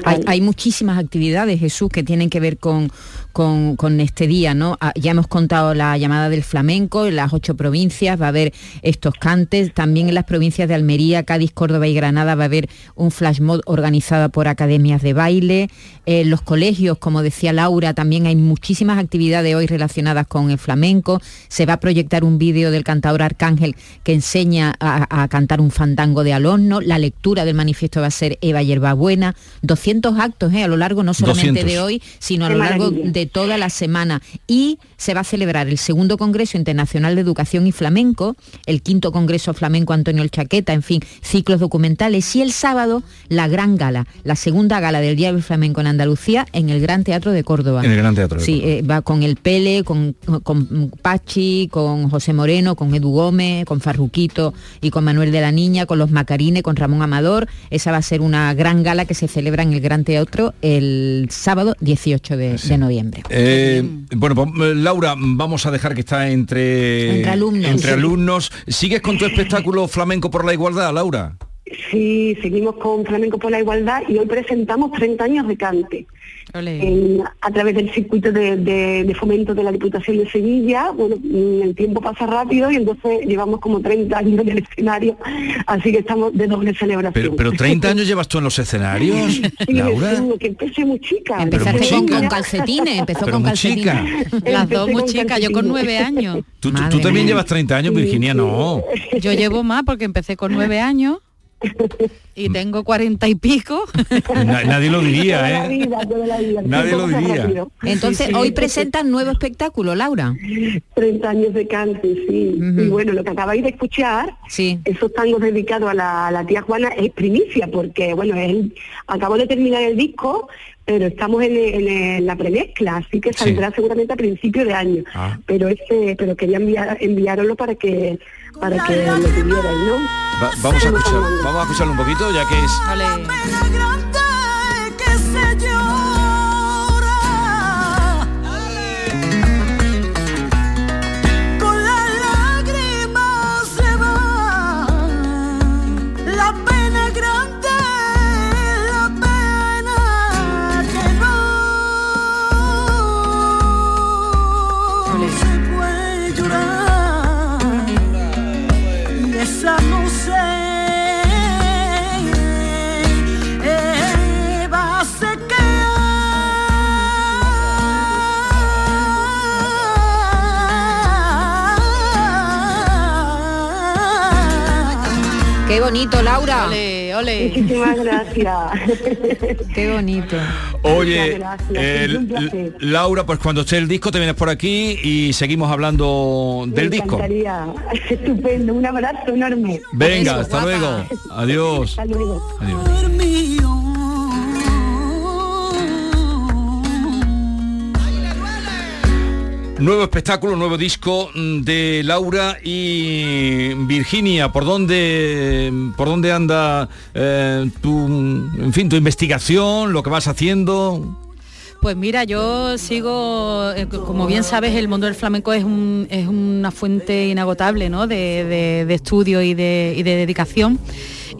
Hay, 0.04 0.20
hay 0.26 0.40
muchísimas 0.40 0.98
actividades, 0.98 1.58
Jesús, 1.60 1.88
que 1.90 2.02
tienen 2.02 2.28
que 2.30 2.40
ver 2.40 2.58
con, 2.58 2.90
con- 3.32 3.76
con 3.76 4.00
este 4.00 4.26
día, 4.26 4.54
¿no? 4.54 4.76
Ah, 4.80 4.92
Ya 4.96 5.12
hemos 5.12 5.26
contado 5.28 5.74
la 5.74 5.96
llamada 5.96 6.28
del 6.28 6.42
flamenco 6.42 7.06
en 7.06 7.16
las 7.16 7.32
ocho 7.32 7.54
provincias, 7.56 8.20
va 8.20 8.26
a 8.26 8.28
haber 8.28 8.52
estos 8.82 9.14
cantes, 9.14 9.72
también 9.72 10.08
en 10.08 10.14
las 10.14 10.24
provincias 10.24 10.68
de 10.68 10.74
Almería, 10.74 11.22
Cádiz, 11.24 11.52
Córdoba 11.52 11.86
y 11.88 11.94
Granada 11.94 12.34
va 12.34 12.42
a 12.42 12.46
haber 12.46 12.68
un 12.96 13.10
flash 13.10 13.40
mob 13.40 13.60
organizado 13.66 14.28
por 14.28 14.46
academias 14.48 15.00
de 15.02 15.12
baile, 15.14 15.70
en 16.06 16.28
los 16.30 16.42
colegios, 16.42 16.98
como 16.98 17.22
decía 17.22 17.52
Laura, 17.52 17.94
también 17.94 18.26
hay 18.26 18.36
muchísimas 18.36 18.98
actividades 18.98 19.54
hoy 19.54 19.66
relacionadas 19.66 20.26
con 20.26 20.50
el 20.50 20.58
flamenco, 20.58 21.20
se 21.48 21.66
va 21.66 21.74
a 21.74 21.80
proyectar 21.80 22.24
un 22.24 22.38
vídeo 22.38 22.70
del 22.70 22.84
cantador 22.84 23.22
Arcángel 23.22 23.76
que 24.02 24.12
enseña 24.12 24.74
a, 24.80 25.22
a 25.22 25.28
cantar 25.28 25.60
un 25.60 25.70
fandango 25.70 26.24
de 26.24 26.32
alorno, 26.32 26.80
la 26.80 26.98
lectura 26.98 27.44
del 27.44 27.54
manifiesto 27.54 28.00
va 28.00 28.08
a 28.08 28.10
ser 28.10 28.38
Eva 28.40 28.62
Yerbabuena, 28.62 29.29
200 29.62 30.18
actos 30.18 30.52
¿eh? 30.52 30.62
a 30.64 30.68
lo 30.68 30.76
largo 30.76 31.02
no 31.02 31.14
solamente 31.14 31.60
200. 31.62 31.72
de 31.72 31.80
hoy, 31.80 32.02
sino 32.18 32.44
a 32.44 32.48
Qué 32.48 32.54
lo 32.54 32.60
largo 32.60 32.90
maravilla. 32.90 33.12
de 33.12 33.26
toda 33.26 33.58
la 33.58 33.70
semana. 33.70 34.22
Y 34.46 34.78
se 34.96 35.14
va 35.14 35.20
a 35.20 35.24
celebrar 35.24 35.68
el 35.68 35.78
segundo 35.78 36.18
Congreso 36.18 36.56
Internacional 36.58 37.14
de 37.14 37.20
Educación 37.22 37.66
y 37.66 37.72
Flamenco, 37.72 38.36
el 38.66 38.82
quinto 38.82 39.12
Congreso 39.12 39.54
Flamenco 39.54 39.92
Antonio 39.92 40.22
El 40.22 40.30
Chaqueta, 40.30 40.72
en 40.72 40.82
fin, 40.82 41.00
ciclos 41.22 41.60
documentales. 41.60 42.34
Y 42.36 42.42
el 42.42 42.52
sábado, 42.52 43.02
la 43.28 43.48
gran 43.48 43.76
gala, 43.76 44.06
la 44.24 44.36
segunda 44.36 44.80
gala 44.80 45.00
del 45.00 45.16
Día 45.16 45.32
del 45.32 45.42
Flamenco 45.42 45.80
en 45.80 45.86
Andalucía, 45.86 46.46
en 46.52 46.70
el 46.70 46.80
Gran 46.80 47.04
Teatro 47.04 47.32
de 47.32 47.44
Córdoba. 47.44 47.84
En 47.84 47.90
el 47.92 47.96
Gran 47.98 48.14
Teatro 48.14 48.38
de 48.38 48.44
Sí, 48.44 48.60
eh, 48.64 48.82
va 48.82 49.02
con 49.02 49.22
el 49.22 49.36
Pele, 49.36 49.84
con, 49.84 50.14
con 50.42 50.90
Pachi, 51.02 51.68
con 51.70 52.10
José 52.10 52.32
Moreno, 52.32 52.76
con 52.76 52.94
Edu 52.94 53.10
Gómez, 53.10 53.64
con 53.64 53.80
Farruquito 53.80 54.52
y 54.80 54.90
con 54.90 55.04
Manuel 55.04 55.32
de 55.32 55.40
la 55.40 55.52
Niña, 55.52 55.86
con 55.86 55.98
los 55.98 56.10
Macarines, 56.10 56.62
con 56.62 56.76
Ramón 56.76 57.02
Amador. 57.02 57.48
Esa 57.70 57.90
va 57.90 57.98
a 57.98 58.02
ser 58.02 58.20
una 58.20 58.52
gran 58.54 58.82
gala 58.82 59.04
que 59.04 59.14
se 59.14 59.19
se 59.20 59.28
celebra 59.28 59.62
en 59.62 59.72
el 59.74 59.80
Gran 59.80 60.02
Teatro 60.04 60.54
el 60.62 61.26
sábado 61.30 61.76
18 61.80 62.36
de, 62.38 62.56
de 62.56 62.78
noviembre. 62.78 63.22
Eh, 63.28 63.82
bueno, 64.16 64.34
pues, 64.34 64.48
eh, 64.70 64.74
Laura, 64.74 65.14
vamos 65.16 65.66
a 65.66 65.70
dejar 65.70 65.94
que 65.94 66.00
está 66.00 66.30
entre, 66.30 67.16
Entre 67.18 67.30
alumnos. 67.30 67.70
entre 67.70 67.88
Sí. 67.88 67.92
alumnos. 67.94 68.50
¿Sigues 68.66 69.00
con 69.02 69.18
tu 69.18 69.26
espectáculo 69.26 69.86
flamenco 69.88 70.30
por 70.30 70.44
la 70.46 70.52
igualdad, 70.54 70.92
Laura? 70.94 71.36
Sí, 71.90 72.36
seguimos 72.42 72.76
con 72.76 73.04
Flamenco 73.04 73.38
por 73.38 73.50
la 73.50 73.60
Igualdad 73.60 74.02
y 74.08 74.18
hoy 74.18 74.26
presentamos 74.26 74.90
30 74.92 75.24
años 75.24 75.46
de 75.48 75.56
cante. 75.56 76.06
En- 76.52 77.22
a 77.42 77.50
través 77.52 77.76
del 77.76 77.92
circuito 77.92 78.32
de, 78.32 78.56
de- 78.56 79.04
de 79.04 79.14
fomento 79.14 79.54
de 79.54 79.62
la 79.62 79.70
Diputación 79.70 80.16
de 80.18 80.28
Sevilla. 80.28 80.90
Bueno, 80.90 81.14
mm, 81.22 81.62
el 81.62 81.74
tiempo 81.76 82.00
pasa 82.00 82.26
rápido 82.26 82.72
y 82.72 82.76
entonces 82.76 83.20
llevamos 83.24 83.60
como 83.60 83.80
30 83.80 84.18
años 84.18 84.40
en 84.40 84.48
el 84.48 84.58
escenario, 84.58 85.16
así 85.66 85.92
que 85.92 85.98
estamos 85.98 86.36
de 86.36 86.48
doble 86.48 86.74
celebración. 86.74 87.12
Pero, 87.14 87.36
pero 87.36 87.52
30 87.52 87.90
años 87.90 88.06
llevas 88.08 88.26
tú 88.26 88.38
en 88.38 88.44
los 88.44 88.58
escenarios, 88.58 89.34
Sí, 89.34 89.72
Laura. 89.72 90.16
sí, 90.16 90.22
que 90.40 90.46
empecé 90.48 90.84
muy 90.84 90.98
chica. 90.98 91.40
Empezaste 91.40 91.88
con, 91.88 92.28
calcetines, 92.28 92.98
empezó 92.98 93.20
Pero 93.20 93.32
con 93.32 93.42
muy 93.42 93.50
calcetines. 93.50 94.26
chica. 94.32 94.40
Las 94.50 94.68
dos 94.68 94.90
muy 94.90 95.04
chicas, 95.04 95.40
yo 95.40 95.52
con 95.52 95.68
nueve 95.68 95.98
años. 95.98 96.38
Tú, 96.58 96.72
tú- 96.72 96.82
tú 96.90 97.00
también 97.00 97.28
llevas 97.28 97.44
30 97.44 97.76
años, 97.76 97.94
Virginia, 97.94 98.34
no. 98.34 98.82
Yo 99.20 99.32
llevo 99.34 99.62
más 99.62 99.84
porque 99.84 100.04
empecé 100.04 100.36
con 100.36 100.52
nueve 100.52 100.80
años 100.80 101.18
y 102.34 102.48
tengo 102.50 102.84
cuarenta 102.84 103.28
y 103.28 103.34
pico. 103.34 103.84
Na- 104.34 104.64
nadie 104.64 104.90
lo 104.90 105.00
diría, 105.00 105.64
¿eh? 105.66 105.68
vida, 105.68 105.98
toda 106.08 106.26
la 106.26 106.38
vida. 106.38 106.62
Nadie 106.64 106.92
lo 106.92 107.06
diría. 107.08 107.36
rápido. 107.42 107.70
Entonces, 107.82 108.26
Sí, 108.26 108.32
sí. 108.32 108.38
hoy 108.38 108.50
presentan 108.52 109.10
nuevo 109.10 109.30
espectáculo, 109.30 109.94
Laura. 109.94 110.34
30 110.94 111.28
años 111.30 111.54
de 111.54 111.66
cante, 111.66 112.14
sí. 112.28 112.58
Y 112.58 112.88
bueno, 112.88 113.12
lo 113.12 113.24
que 113.24 113.30
acabáis 113.30 113.62
de 113.62 113.70
escuchar, 113.70 114.36
esos 114.84 115.12
tangos 115.12 115.40
dedicados 115.40 115.90
a 115.90 115.94
la, 115.94 116.28
a 116.28 116.30
la 116.30 116.46
tía 116.46 116.62
Juana 116.62 116.88
es 116.96 117.10
primicia, 117.12 117.68
porque 117.70 118.14
bueno, 118.14 118.34
él 118.36 118.74
acabó 119.06 119.36
de 119.36 119.46
terminar 119.46 119.82
el 119.82 119.96
disco, 119.96 120.48
pero 120.90 121.06
estamos 121.06 121.40
en, 121.44 121.56
en- 121.56 121.86
en 121.88 122.26
la 122.26 122.34
premezcla, 122.34 122.96
así 122.96 123.20
que 123.20 123.32
saldrá 123.32 123.70
seguramente 123.70 124.12
a 124.12 124.16
principio 124.16 124.64
de 124.64 124.74
año. 124.74 125.04
Ah. 125.14 125.38
Pero 125.46 125.68
este, 125.68 126.16
pero 126.18 126.34
quería 126.34 126.56
enviar, 126.56 126.96
enviároslo 127.00 127.54
para 127.54 127.76
que 127.76 128.18
para 128.60 128.84
que 128.84 129.06
lo 129.06 129.14
tuvierais, 129.20 129.78
¿no? 129.86 129.94
Va- 130.42 130.50
vamos 130.64 130.84
a 130.84 130.88
escuchar, 130.88 131.20
vamos 131.44 131.60
a 131.60 131.62
escucharlo 131.62 131.92
un 131.92 131.98
poquito, 131.98 132.32
ya 132.32 132.42
que 132.48 132.58
es 132.64 132.72
que 132.88 133.89
bonito, 175.90 176.22
Laura. 176.22 176.66
Ole, 176.66 177.14
ole. 177.16 177.48
Muchísimas 177.48 177.98
gracias. 177.98 178.56
Qué 179.74 179.92
bonito. 179.92 180.36
Oye, 180.82 181.40
eh. 181.74 182.72
Laura, 182.78 183.26
pues 183.26 183.40
cuando 183.40 183.62
esté 183.62 183.78
el 183.78 183.88
disco 183.88 184.12
te 184.12 184.18
vienes 184.18 184.36
por 184.36 184.48
aquí 184.48 184.98
y 185.02 185.32
seguimos 185.32 185.70
hablando 185.70 186.64
del 186.68 186.90
Me 186.90 186.96
disco. 186.96 187.20
Estupendo, 188.08 188.74
un 188.74 188.86
abrazo 188.86 189.34
enorme. 189.34 189.80
Venga, 189.92 190.40
hasta 190.40 190.62
guapa. 190.62 190.78
luego. 190.78 191.04
Adiós. 191.30 191.98
Hasta 191.98 192.04
luego. 192.04 193.69
Nuevo 199.80 200.02
espectáculo, 200.02 200.56
nuevo 200.56 200.76
disco 200.76 201.30
mm, 201.34 201.60
de 201.62 202.02
Laura 202.04 202.58
y 202.62 203.72
Virginia. 203.86 204.52
¿Por 204.52 204.66
dónde, 204.66 205.72
por 205.96 206.06
dónde 206.08 206.32
anda 206.32 206.86
eh, 207.14 207.70
tu, 207.80 208.06
en 208.06 208.72
fin, 208.74 208.90
tu 208.90 208.96
investigación, 208.96 209.94
lo 209.94 210.02
que 210.02 210.10
vas 210.10 210.28
haciendo? 210.28 211.16
Pues 211.80 211.96
mira, 211.96 212.24
yo 212.24 212.76
sigo, 212.76 213.70
eh, 213.74 213.86
como 213.88 214.26
bien 214.26 214.44
sabes, 214.44 214.74
el 214.74 214.86
mundo 214.86 215.06
del 215.06 215.14
flamenco 215.14 215.54
es, 215.54 215.64
un- 215.64 216.06
es 216.10 216.28
una 216.28 216.70
fuente 216.70 217.28
inagotable 217.28 217.88
¿no? 217.88 218.06
de, 218.06 218.84
estudio 218.90 219.40
y 219.40 219.52
y 219.52 219.54
de 219.54 220.02
dedicación. 220.16 220.78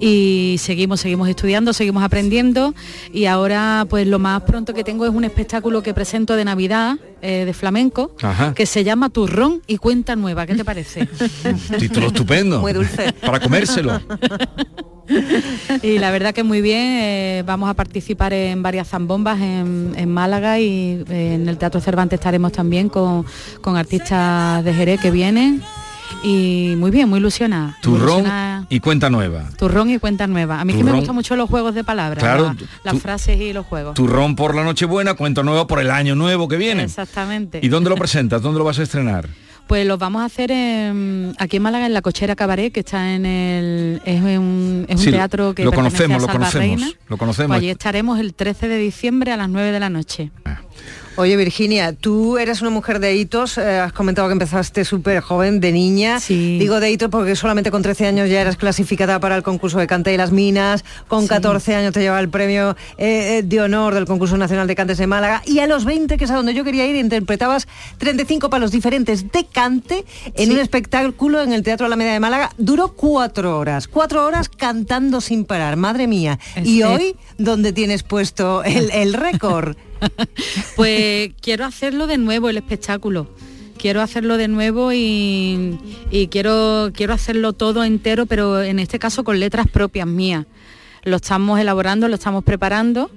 Y 0.01 0.57
seguimos, 0.59 1.01
seguimos 1.01 1.29
estudiando, 1.29 1.73
seguimos 1.73 2.03
aprendiendo. 2.03 2.75
Y 3.13 3.27
ahora, 3.27 3.87
pues 3.89 4.07
lo 4.07 4.19
más 4.19 4.43
pronto 4.43 4.73
que 4.73 4.83
tengo 4.83 5.05
es 5.05 5.13
un 5.13 5.25
espectáculo 5.25 5.83
que 5.83 5.93
presento 5.93 6.37
de 6.37 6.45
Navidad, 6.45 6.97
eh, 7.21 7.45
de 7.45 7.53
flamenco, 7.53 8.17
Ajá. 8.23 8.55
que 8.55 8.65
se 8.65 8.83
llama 8.83 9.11
Turrón 9.11 9.61
y 9.67 9.77
Cuenta 9.77 10.17
Nueva. 10.17 10.47
¿Qué 10.47 10.55
te 10.55 10.65
parece? 10.65 11.07
Título 11.79 12.07
estupendo. 12.07 12.61
Muy 12.61 12.73
dulce. 12.73 13.13
Para 13.13 13.41
comérselo. 13.41 14.01
Y 15.83 15.99
la 15.99 16.11
verdad 16.11 16.33
que 16.33 16.45
muy 16.45 16.61
bien, 16.61 16.99
eh, 17.01 17.43
vamos 17.45 17.69
a 17.69 17.75
participar 17.75 18.33
en 18.33 18.63
varias 18.63 18.89
zambombas 18.89 19.41
en, 19.41 19.93
en 19.97 20.09
Málaga 20.09 20.61
y 20.61 21.03
eh, 21.09 21.35
en 21.35 21.49
el 21.49 21.59
Teatro 21.59 21.81
Cervantes 21.81 22.21
estaremos 22.21 22.53
también 22.53 22.89
con, 22.89 23.27
con 23.61 23.77
artistas 23.77 24.65
de 24.65 24.73
Jerez 24.73 25.01
que 25.01 25.11
vienen 25.11 25.63
y 26.23 26.75
muy 26.77 26.90
bien, 26.90 27.09
muy 27.09 27.18
ilusionada. 27.20 27.77
Turrón 27.81 28.18
ilusionada. 28.20 28.66
y 28.68 28.81
cuenta 28.81 29.11
nueva. 29.11 29.44
Turrón 29.57 29.90
y 29.90 29.99
cuenta 29.99 30.27
nueva. 30.27 30.61
A 30.61 30.64
mí 30.64 30.75
que 30.75 30.85
me 30.85 30.92
gustan 30.92 31.14
mucho 31.14 31.37
los 31.37 31.49
juegos 31.49 31.75
de 31.75 31.85
palabras, 31.85 32.23
Claro, 32.23 32.55
la- 32.85 32.92
las 32.92 33.03
frases 33.03 33.40
y 33.40 33.53
los 33.53 33.66
juegos. 33.66 33.94
Turrón 33.94 34.37
por 34.37 34.55
la 34.55 34.64
Nochebuena, 34.64 35.14
cuenta 35.14 35.42
nueva 35.42 35.66
por 35.66 35.81
el 35.81 35.90
año 35.90 36.14
nuevo 36.14 36.49
que 36.49 36.57
viene. 36.57 36.83
Exactamente. 36.85 37.61
¿Y 37.62 37.68
dónde 37.68 37.90
lo 37.90 37.96
presentas? 37.96 38.42
¿Dónde 38.42 38.59
lo 38.59 38.64
vas 38.64 38.79
a 38.79 38.83
estrenar? 38.83 39.29
Pues 39.66 39.87
los 39.87 40.01
vamos 40.01 40.23
a 40.23 40.25
hacer 40.25 40.51
en- 40.51 41.33
aquí 41.38 41.59
en 41.59 41.62
Málaga, 41.62 41.87
en 41.87 41.94
la 41.94 42.03
Cochera 42.03 42.35
Cabaret, 42.35 42.73
que 42.73 42.81
está 42.81 43.14
en 43.14 43.25
el... 43.25 44.03
Es 44.05 44.20
un, 44.20 44.85
es 44.88 44.96
un 44.99 45.05
Sí, 45.05 45.11
teatro 45.12 45.55
que 45.55 45.64
lo 45.64 45.70
conocemos, 45.73 46.25
a 46.25 46.27
lo 46.27 46.33
conocemos, 46.33 46.81
Reina. 46.81 46.90
lo 47.07 47.16
conocemos. 47.16 47.49
Pues 47.51 47.59
allí 47.59 47.70
estaremos 47.70 48.18
el 48.18 48.35
13 48.35 48.66
de 48.66 48.79
diciembre 48.79 49.31
a 49.31 49.37
las 49.37 49.49
9 49.49 49.70
de 49.70 49.79
la 49.79 49.88
noche. 49.88 50.33
Oye 51.16 51.37
Virginia, 51.37 51.92
tú 51.92 52.38
eres 52.38 52.62
una 52.62 52.70
mujer 52.70 52.99
de 53.01 53.14
hitos, 53.16 53.59
eh, 53.59 53.79
has 53.79 53.92
comentado 53.92 54.29
que 54.29 54.33
empezaste 54.33 54.85
súper 54.87 55.20
joven, 55.20 55.61
de 55.61 55.70
niña. 55.73 56.18
Digo 56.29 56.81
de 56.81 56.90
hitos 56.90 57.11
porque 57.11 57.37
solamente 57.37 57.70
con 57.70 57.83
13 57.83 58.07
años 58.07 58.31
ya 58.31 58.40
eras 58.40 58.57
clasificada 58.57 59.18
para 59.20 59.37
el 59.37 59.42
concurso 59.42 59.79
de 59.79 59.87
cante 59.87 60.11
de 60.11 60.16
las 60.16 60.31
minas, 60.31 60.85
con 61.09 61.27
14 61.27 61.75
años 61.75 61.92
te 61.92 62.01
llevaba 62.01 62.20
el 62.20 62.31
premio 62.31 62.70
eh, 62.96 63.38
eh, 63.38 63.42
de 63.44 63.61
honor 63.61 63.92
del 63.94 64.07
concurso 64.07 64.37
nacional 64.38 64.66
de 64.66 64.75
cantes 64.77 64.96
de 64.99 65.07
Málaga 65.09 65.42
y 65.44 65.59
a 65.59 65.66
los 65.66 65.85
20, 65.85 66.16
que 66.16 66.25
es 66.25 66.31
a 66.31 66.37
donde 66.37 66.55
yo 66.55 66.64
quería 66.64 66.87
ir, 66.87 66.96
interpretabas 66.96 67.66
35 67.99 68.49
palos 68.49 68.70
diferentes 68.70 69.31
de 69.31 69.44
cante 69.44 70.05
en 70.35 70.46
Sí. 70.46 70.53
un 70.55 70.59
espectáculo 70.59 71.42
en 71.42 71.53
el 71.53 71.62
Teatro 71.62 71.87
Alameda 71.87 72.12
de 72.12 72.20
Málaga. 72.20 72.51
Duró 72.57 72.92
cuatro 72.94 73.59
horas, 73.59 73.88
cuatro 73.88 74.25
horas 74.25 74.49
cantando 74.49 75.20
sin 75.20 75.44
parar, 75.44 75.77
madre 75.77 76.07
mía. 76.07 76.38
Y 76.57 76.77
Sí. 76.77 76.83
hoy, 76.85 77.16
¿dónde 77.37 77.73
tienes 77.75 78.05
puesto 78.05 78.62
el, 78.64 78.90
el 78.92 79.12
récord? 79.12 79.77
Pues 80.77 81.33
quiero 81.41 81.65
hacerlo 81.65 82.07
de 82.07 82.19
nuevo 82.19 82.49
el 82.49 82.57
espectáculo. 82.57 83.29
Quiero 83.79 84.03
hacerlo 84.03 84.37
de 84.37 84.49
nuevo 84.49 84.93
y, 84.93 85.79
y 86.11 86.29
quiero, 86.29 86.91
quiero 86.93 87.15
hacerlo 87.15 87.55
todo 87.55 87.83
entero, 87.83 88.27
pero 88.27 88.63
en 88.63 88.79
este 88.79 88.99
caso 88.99 89.25
con 89.25 89.41
letras 89.41 89.69
propias 89.69 90.07
mías. 90.07 90.47
Lo 91.05 91.17
estamos 91.17 91.59
elaborando, 91.59 92.07
lo 92.09 92.15
estamos 92.15 92.45
preparando 92.45 93.11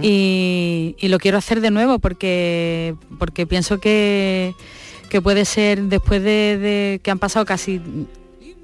y, 0.00 0.96
y 0.98 1.08
lo 1.08 1.18
quiero 1.18 1.38
hacer 1.38 1.60
de 1.60 1.70
nuevo 1.70 1.98
porque, 1.98 2.94
porque 3.18 3.46
pienso 3.46 3.78
que, 3.78 4.54
que 5.08 5.20
puede 5.20 5.44
ser 5.44 5.84
después 5.84 6.22
de, 6.22 6.58
de 6.58 7.00
que 7.02 7.10
han 7.10 7.18
pasado 7.18 7.44
casi 7.44 7.80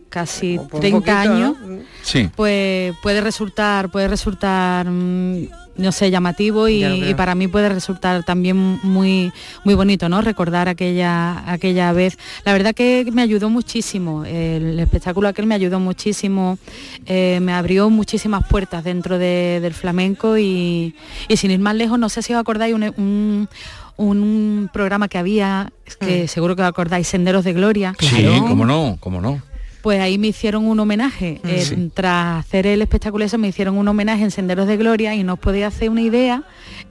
casi 0.08 0.58
un 0.58 0.68
30 0.68 0.98
poquito, 0.98 1.12
años 1.12 1.56
¿no? 1.60 1.78
Sí. 2.02 2.30
pues 2.34 2.96
puede 3.02 3.20
resultar 3.20 3.90
puede 3.90 4.08
resultar 4.08 4.88
mm, 4.88 5.48
no 5.78 5.92
sé 5.92 6.10
llamativo 6.10 6.68
y, 6.68 6.82
para 7.14 7.34
mí 7.34 7.48
puede 7.48 7.68
resultar 7.68 8.24
también 8.24 8.78
muy 8.82 9.32
muy 9.64 9.74
bonito 9.74 10.08
no 10.08 10.20
recordar 10.20 10.68
aquella 10.68 11.50
aquella 11.50 11.92
vez. 11.92 12.18
La 12.44 12.52
verdad 12.52 12.74
que 12.74 13.06
me 13.12 13.22
ayudó 13.22 13.48
muchísimo 13.48 14.24
el 14.24 14.78
espectáculo 14.80 15.28
aquel 15.28 15.46
me 15.46 15.54
ayudó 15.54 15.80
muchísimo 15.80 16.58
eh, 17.06 17.38
me 17.40 17.52
abrió 17.52 17.88
muchísimas 17.90 18.46
puertas 18.48 18.84
dentro 18.84 19.18
de- 19.18 19.60
del 19.62 19.72
flamenco 19.74 20.36
y, 20.36 20.94
y 21.28 21.36
sin 21.36 21.50
ir 21.50 21.60
más 21.60 21.74
lejos 21.74 21.98
no 21.98 22.08
sé 22.08 22.22
si 22.22 22.34
os 22.34 22.40
acordáis 22.40 22.74
un, 22.74 22.82
un- 22.96 23.48
un 23.96 24.70
programa 24.72 25.08
que 25.08 25.18
había 25.18 25.72
que 26.00 26.28
seguro 26.28 26.54
que 26.54 26.62
os 26.62 26.68
acordáis 26.68 27.08
Senderos 27.08 27.44
de 27.44 27.52
Gloria. 27.52 27.94
Sí, 27.98 28.24
cómo 28.46 28.64
no, 28.64 28.96
cómo 29.00 29.20
no. 29.20 29.42
Pues 29.88 30.00
ahí 30.02 30.18
me 30.18 30.26
hicieron 30.26 30.66
un 30.66 30.78
homenaje. 30.80 31.40
Eh, 31.44 31.88
Tras 31.94 32.40
hacer 32.44 32.66
el 32.66 32.82
espectáculo 32.82 33.24
eso, 33.24 33.38
me 33.38 33.48
hicieron 33.48 33.78
un 33.78 33.88
homenaje 33.88 34.22
en 34.22 34.30
Senderos 34.30 34.66
de 34.66 34.76
Gloria 34.76 35.14
y 35.14 35.22
no 35.24 35.32
os 35.32 35.38
podía 35.38 35.68
hacer 35.68 35.88
una 35.88 36.02
idea 36.02 36.42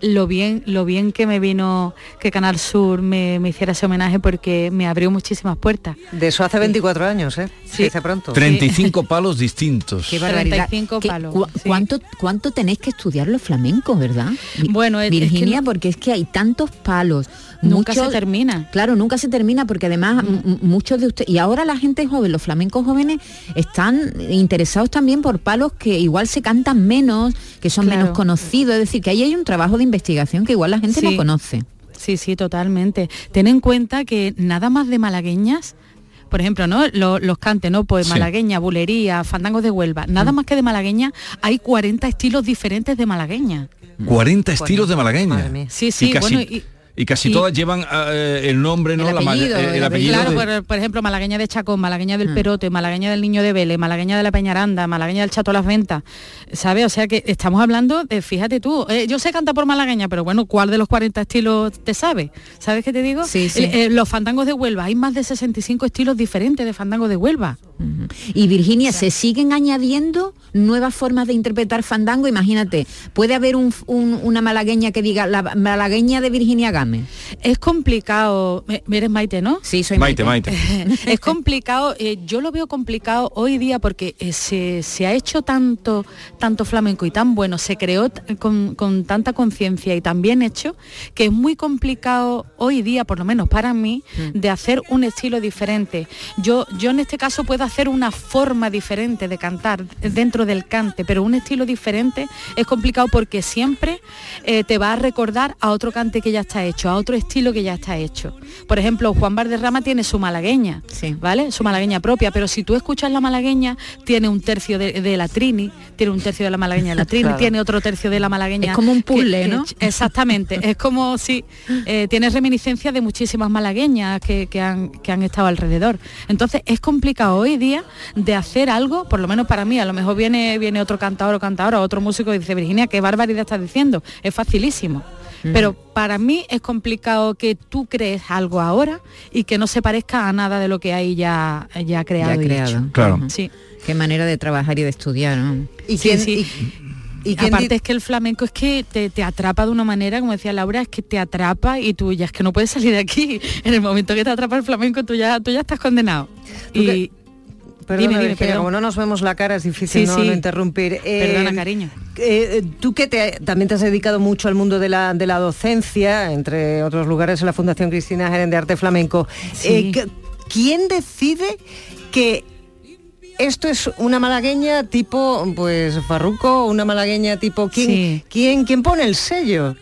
lo 0.02 0.26
bien, 0.26 0.64
lo 0.66 0.84
bien 0.84 1.12
que 1.12 1.28
me 1.28 1.40
vino 1.40 1.94
que 2.20 2.32
Canal 2.32 2.58
Sur 2.58 3.04
me, 3.04 3.40
me 3.40 3.50
hiciera 3.50 3.74
ese 3.74 3.86
homenaje 3.86 4.20
porque 4.20 4.70
me 4.72 4.88
abrió 4.88 5.12
muchísimas 5.12 5.58
puertas. 5.58 5.96
De 6.12 6.28
eso 6.30 6.44
hace 6.44 6.58
24 6.58 7.06
años, 7.06 7.38
¿eh? 7.38 7.50
Sí. 7.66 7.86
Hace 7.86 8.02
pronto. 8.02 8.34
35 8.34 9.04
palos 9.04 9.38
distintos. 9.38 10.08
Qué 10.10 10.18
barbaridad. 10.18 10.68
35 10.68 11.00
¿Qué- 11.00 11.08
palos, 11.08 11.34
cu- 11.36 11.46
sí. 11.54 11.62
¿cuánto, 11.68 12.00
¿Cuánto 12.20 12.50
tenéis 12.50 12.80
que 12.80 12.90
estudiar 12.90 13.28
los 13.28 13.44
flamencos, 13.44 14.00
verdad? 14.00 14.32
Bueno, 14.72 15.00
es- 15.02 15.06
es 15.06 15.12
que 15.12 15.20
Virginia, 15.20 15.58
no- 15.62 15.66
porque 15.66 15.90
es 15.90 15.98
que 15.98 16.14
hay 16.14 16.24
tantos 16.26 16.72
palos. 16.72 17.30
Nunca 17.62 17.94
se 17.94 18.08
termina. 18.10 18.70
Claro, 18.72 18.96
nunca 18.96 19.18
se 19.18 19.28
termina 19.30 19.66
porque 19.66 19.88
además 19.88 20.24
m- 20.28 20.42
m- 20.46 20.58
muchos 20.62 21.00
de 21.00 21.08
ustedes, 21.08 21.30
y 21.30 21.38
ahora 21.38 21.66
la 21.66 21.78
gente 21.78 22.06
joven, 22.08 22.32
los 22.32 22.42
flamencos 22.42 22.86
jóvenes, 22.86 23.20
están 23.56 24.14
interesados 24.30 24.90
también 24.90 25.22
por 25.22 25.40
palos 25.40 25.74
que 25.74 25.98
igual 26.00 26.28
se 26.28 26.42
cantan 26.42 26.88
menos, 26.88 27.34
que 27.60 27.70
son 27.70 27.86
Claro. 27.86 28.02
menos 28.02 28.16
conocidos, 28.16 28.74
es 28.76 28.80
decir, 28.82 29.02
que 29.02 29.10
ahí 29.10 29.24
hay 29.24 29.36
un 29.36 29.44
trabajo 29.44 29.78
de 29.78 29.84
investigación 29.84 30.46
que 30.46 30.54
igual 30.54 30.72
la 30.72 30.80
gente 30.80 31.02
no 31.02 31.16
conoce. 31.16 31.64
Sí, 31.98 32.18
sí, 32.18 32.36
totalmente. 32.36 33.10
Ten 33.32 33.48
en 33.48 33.60
cuenta 33.60 34.06
que 34.06 34.34
nada 34.38 34.70
más 34.70 34.88
de 34.88 35.00
malagueñas, 35.00 35.76
por 36.30 36.42
ejemplo, 36.42 36.68
¿no? 36.68 36.84
Lo- 36.94 37.18
los 37.20 37.38
cantes, 37.40 37.72
¿no? 37.72 37.86
Pues 37.86 38.06
Sí. 38.08 38.14
malagueña, 38.14 38.60
bulería, 38.60 39.24
fandangos 39.24 39.64
de 39.64 39.72
Huelva. 39.72 40.06
Nada 40.08 40.32
más 40.32 40.46
que 40.46 40.56
de 40.56 40.62
malagueña 40.62 41.12
hay 41.42 41.58
40 41.58 42.08
estilos 42.08 42.44
diferentes 42.46 42.98
de 42.98 43.06
malagueña. 43.06 43.70
40 44.06 44.52
estilos 44.54 44.88
de 44.90 44.96
malagueña. 44.96 45.50
Sí, 45.70 45.92
sí, 45.92 46.10
y 46.10 46.14
casi, 46.14 46.36
bueno, 46.36 46.42
y- 46.52 46.64
y 46.98 47.06
casi 47.06 47.30
y- 47.30 47.32
todas 47.32 47.54
llevan 47.54 47.86
eh, 47.90 48.42
el 48.46 48.62
nombre, 48.62 48.98
¿no? 48.98 49.08
El 49.08 49.16
La 49.16 49.22
apellido, 49.22 49.58
eh, 49.58 49.78
el 49.78 49.84
apellido. 49.84 50.14
Claro, 50.16 50.32
de- 50.32 50.36
por, 50.58 50.64
por 50.66 50.78
ejemplo, 50.78 51.02
malagueña 51.02 51.38
de 51.38 51.48
Chacón, 51.48 51.80
malagueña 51.80 52.18
Mm. 52.18 52.20
del 52.20 52.34
Perote, 52.34 52.70
malagueña 52.70 53.12
del 53.12 53.22
Niño 53.22 53.44
de 53.44 53.54
Vélez, 53.54 53.78
malagueña 53.78 54.18
de 54.18 54.24
la 54.24 54.32
Peñaranda, 54.32 54.88
malagueña 54.88 55.22
del 55.22 55.30
Chato 55.30 55.54
Las 55.54 55.66
Ventas, 55.66 56.04
¿sabes? 56.52 56.86
O 56.86 56.90
sea 56.90 57.08
que 57.08 57.24
estamos 57.28 57.62
hablando 57.62 58.04
de, 58.04 58.22
fíjate 58.22 58.60
tú, 58.60 58.86
eh, 58.90 59.06
yo 59.08 59.20
sé 59.20 59.32
cantar 59.32 59.54
por 59.56 59.66
malagueña, 59.68 60.10
pero 60.10 60.24
bueno, 60.24 60.46
¿cuál 60.48 60.70
de 60.72 60.78
los 60.80 60.88
40 60.88 61.22
estilos 61.22 61.72
te 61.84 61.94
sabe? 61.94 62.32
¿Sabes 62.60 62.84
qué 62.84 62.92
te 62.92 63.02
digo? 63.04 63.24
Sí, 63.26 63.48
sí. 63.50 63.64
Eh, 63.66 63.86
eh, 63.86 63.90
los 63.92 64.10
fandangos 64.10 64.48
de 64.48 64.54
Huelva, 64.54 64.86
hay 64.86 64.96
más 64.96 65.14
de 65.14 65.24
65 65.24 65.86
estilos 65.86 66.18
diferentes 66.18 66.66
de 66.66 66.74
fandangos 66.74 67.10
de 67.10 67.16
Huelva. 67.16 67.58
Y 68.34 68.48
Virginia, 68.48 68.92
¿se 68.92 69.12
siguen 69.12 69.54
añadiendo 69.54 70.34
nuevas 70.52 70.96
formas 70.96 71.28
de 71.28 71.34
interpretar 71.34 71.84
fandango? 71.84 72.28
Imagínate, 72.28 72.88
puede 73.14 73.36
haber 73.36 73.56
un- 73.56 73.72
un- 73.86 74.20
una 74.24 74.42
malagueña 74.42 74.92
que 74.92 75.04
diga 75.04 75.28
la 75.28 75.44
malagueña 75.56 76.20
de 76.20 76.32
Virginia 76.32 76.72
Es 77.42 77.58
complicado, 77.58 78.66
eres 78.68 79.10
Maite, 79.10 79.42
¿no? 79.42 79.60
Sí, 79.62 79.84
soy 79.84 79.98
Maite, 79.98 80.24
Maite. 80.24 80.52
es 81.06 81.20
complicado, 81.20 81.96
eh, 82.00 82.18
yo 82.26 82.42
lo 82.42 82.52
veo 82.52 82.68
complicado 82.68 83.32
hoy 83.36 83.58
día 83.58 83.80
porque 83.80 84.16
eh, 84.20 84.34
se, 84.34 84.84
se 84.84 85.06
ha 85.08 85.14
hecho 85.14 85.42
tanto, 85.42 86.06
tanto 86.40 86.66
flamenco 86.66 87.06
y 87.06 87.12
tan 87.12 87.36
bueno, 87.36 87.58
se 87.58 87.78
creó 87.78 88.12
con, 88.40 88.76
con 88.76 89.06
tanta 89.06 89.34
conciencia 89.34 89.96
y 89.96 90.02
tan 90.02 90.22
bien 90.22 90.42
hecho, 90.42 90.76
que 91.14 91.26
es 91.26 91.32
muy 91.32 91.56
complicado 91.56 92.46
hoy 92.58 92.82
día, 92.82 93.06
por 93.06 93.20
lo 93.20 93.26
menos 93.26 93.50
para 93.50 93.74
mí, 93.74 94.04
de 94.34 94.50
hacer 94.50 94.82
un 94.90 95.04
estilo 95.04 95.40
diferente. 95.42 96.08
Yo, 96.38 96.66
yo 96.78 96.92
en 96.92 97.00
este 97.00 97.18
caso 97.18 97.44
puedo 97.44 97.64
hacer 97.64 97.90
una 97.90 98.12
forma 98.12 98.70
diferente 98.70 99.28
de 99.28 99.38
cantar 99.38 99.86
dentro 100.02 100.46
del 100.46 100.66
cante, 100.66 101.06
pero 101.06 101.24
un 101.24 101.36
estilo 101.36 101.66
diferente 101.66 102.28
es 102.56 102.66
complicado 102.66 103.08
porque 103.12 103.42
siempre 103.42 104.02
eh, 104.44 104.64
te 104.64 104.78
va 104.78 104.94
a 104.94 104.96
recordar 104.96 105.56
a 105.60 105.72
otro 105.72 105.92
cante 105.92 106.22
que 106.22 106.32
ya 106.32 106.42
está 106.42 106.64
hecho, 106.66 106.77
a 106.86 106.96
otro 106.96 107.16
estilo 107.16 107.52
que 107.54 107.64
ya 107.64 107.74
está 107.74 107.98
hecho. 107.98 108.36
Por 108.68 108.78
ejemplo, 108.80 109.14
Juan 109.14 109.36
Valderrama 109.36 109.82
tiene 109.82 110.04
su 110.04 110.20
malagueña, 110.20 110.84
¿vale? 111.20 111.52
Su 111.52 111.64
malagueña 111.64 112.00
propia, 112.00 112.32
pero 112.32 112.48
si 112.48 112.64
tú 112.64 112.76
escuchas 112.76 113.12
la 113.12 113.20
malagueña, 113.22 113.78
tiene 114.06 114.30
un 114.30 114.42
tercio 114.42 114.78
de, 114.78 115.02
de 115.02 115.18
la 115.18 115.28
Trini, 115.28 115.72
tiene 115.96 116.12
un 116.14 116.22
tercio 116.22 116.46
de 116.46 116.52
la 116.52 116.58
malagueña 116.58 116.90
de 116.90 116.96
la 116.96 117.06
Trini, 117.06 117.24
Claro. 117.24 117.38
tiene 117.38 117.60
otro 117.60 117.82
tercio 117.82 118.10
de 118.10 118.20
la 118.20 118.30
malagueña. 118.30 118.72
Es 118.72 118.76
como 118.76 118.92
un 118.92 119.02
puzzle, 119.02 119.42
que- 119.44 119.48
¿no? 119.48 119.66
Exactamente, 119.80 120.60
es 120.62 120.78
como 120.78 121.18
si 121.18 121.44
eh, 121.86 122.08
tienes 122.10 122.34
reminiscencias 122.34 122.94
de 122.94 123.02
muchísimas 123.02 123.50
malagueñas 123.50 124.22
que, 124.22 124.48
que 124.48 124.62
han, 124.62 124.90
que 124.90 125.12
han 125.12 125.24
estado 125.24 125.48
alrededor. 125.48 125.98
Entonces 126.28 126.62
es 126.66 126.80
complicado 126.80 127.38
hoy 127.38 127.58
día 127.58 127.84
de 128.16 128.36
hacer 128.36 128.70
algo, 128.70 129.08
por 129.10 129.20
lo 129.20 129.28
menos 129.28 129.48
para 129.48 129.66
mí, 129.66 129.80
a 129.80 129.86
lo 129.86 129.94
mejor 129.94 130.16
viene, 130.16 130.58
viene 130.60 130.82
otro 130.82 131.00
cantador 131.00 131.36
o 131.36 131.40
cantadora, 131.40 131.82
otro 131.82 132.02
músico 132.02 132.34
y 132.34 132.40
dice, 132.40 132.54
Virginia, 132.56 132.88
qué 132.88 133.02
barbaridad 133.02 133.42
estás 133.42 133.62
diciendo, 133.62 134.04
es 134.24 134.34
facilísimo. 134.34 135.02
Pero 135.44 135.74
para 135.74 136.18
mí 136.18 136.46
es 136.50 136.62
complicado 136.62 137.36
que 137.36 137.56
tú 137.56 137.86
crees 137.86 138.24
algo 138.30 138.60
ahora 138.62 139.02
y 139.32 139.44
que 139.44 139.58
no 139.58 139.68
se 139.68 139.82
parezca 139.82 140.28
a 140.28 140.34
nada 140.34 140.60
de 140.60 140.68
lo 140.68 140.80
que 140.80 140.94
hay 140.94 141.16
ya, 141.16 141.70
ya 141.86 142.04
creado. 142.04 142.36
Ya 142.36 142.42
y 142.42 142.46
creado. 142.46 142.70
hecho. 142.70 142.84
Claro. 142.92 143.20
Sí. 143.30 143.50
Qué 143.86 143.94
manera 143.94 144.26
de 144.26 144.38
trabajar 144.38 144.78
y 144.80 144.84
de 144.84 144.90
estudiar, 144.90 145.38
¿no? 145.38 145.68
¿Y 145.88 145.98
Sí, 145.98 146.10
quién, 146.10 146.20
sí. 146.20 146.46
y- 147.24 147.38
Aparte 147.46 147.76
es 147.76 147.82
que 147.82 147.92
el 147.92 148.00
flamenco 148.02 148.46
es 148.46 148.52
que 148.52 148.86
te, 148.90 149.10
te 149.10 149.22
atrapa 149.24 149.66
de 149.66 149.72
una 149.72 149.84
manera, 149.84 150.20
como 150.22 150.32
decía 150.32 150.54
Laura, 150.54 150.82
es 150.82 150.88
que 150.88 151.02
te 151.02 151.20
atrapa 151.20 151.80
y 151.80 151.94
tú 151.94 152.14
ya 152.14 152.26
es 152.26 152.32
que 152.32 152.42
no 152.44 152.54
puedes 152.54 152.70
salir 152.72 152.92
de 152.92 153.00
aquí. 153.00 153.40
En 153.66 153.74
el 153.74 153.82
momento 153.82 154.16
que 154.16 154.24
te 154.24 154.30
atrapa 154.30 154.56
el 154.58 154.64
flamenco, 154.64 155.04
tú 155.04 155.14
ya, 155.14 155.40
tú 155.40 155.52
ya 155.52 155.62
estás 155.62 155.80
condenado. 155.80 156.28
Tú 156.74 156.82
Y 156.82 156.86
que- 156.86 157.12
Perdona, 157.88 158.02
Dime, 158.10 158.14
dime, 158.20 158.28
Virginia, 158.28 158.38
perdón. 158.54 158.58
como 158.66 158.72
no 158.72 158.82
nos 158.82 158.96
vemos 158.98 159.22
la 159.22 159.34
cara 159.36 159.56
es 159.56 159.64
difícil 159.64 160.02
Sí, 160.02 160.08
no, 160.08 160.20
sí. 160.22 160.28
no 160.28 160.34
interrumpir. 160.34 161.00
Perdona, 161.02 161.50
Eh, 161.52 161.56
cariño. 161.56 161.90
eh, 162.18 162.62
tú 162.82 162.94
que 162.94 163.08
te- 163.08 163.40
también 163.46 163.70
te 163.70 163.76
has 163.76 163.82
dedicado 163.82 164.20
mucho 164.20 164.50
al 164.50 164.56
mundo 164.56 164.78
de 164.78 164.90
la, 164.90 165.14
de 165.14 165.26
la 165.26 165.40
docencia, 165.40 166.34
entre 166.34 166.84
otros 166.84 167.08
lugares 167.08 167.40
en 167.40 167.46
la 167.46 167.54
Fundación 167.54 167.90
Cristina 167.90 168.30
Gerén 168.30 168.50
de 168.50 168.58
Arte 168.58 168.76
Flamenco, 168.78 169.28
Sí. 169.54 169.92
eh, 169.96 170.06
¿quién 170.50 170.90
decide 170.90 171.46
que 172.12 172.44
esto 173.40 173.68
es 173.70 173.90
una 173.98 174.20
malagueña 174.20 174.84
tipo 174.84 175.46
pues 175.56 175.98
Farruco, 176.08 176.66
una 176.66 176.84
malagueña 176.86 177.38
tipo 177.38 177.70
quién, 177.70 178.24
quién, 178.30 178.66
quién 178.66 178.84
pone 178.84 179.04
el 179.04 179.16
sello? 179.16 179.76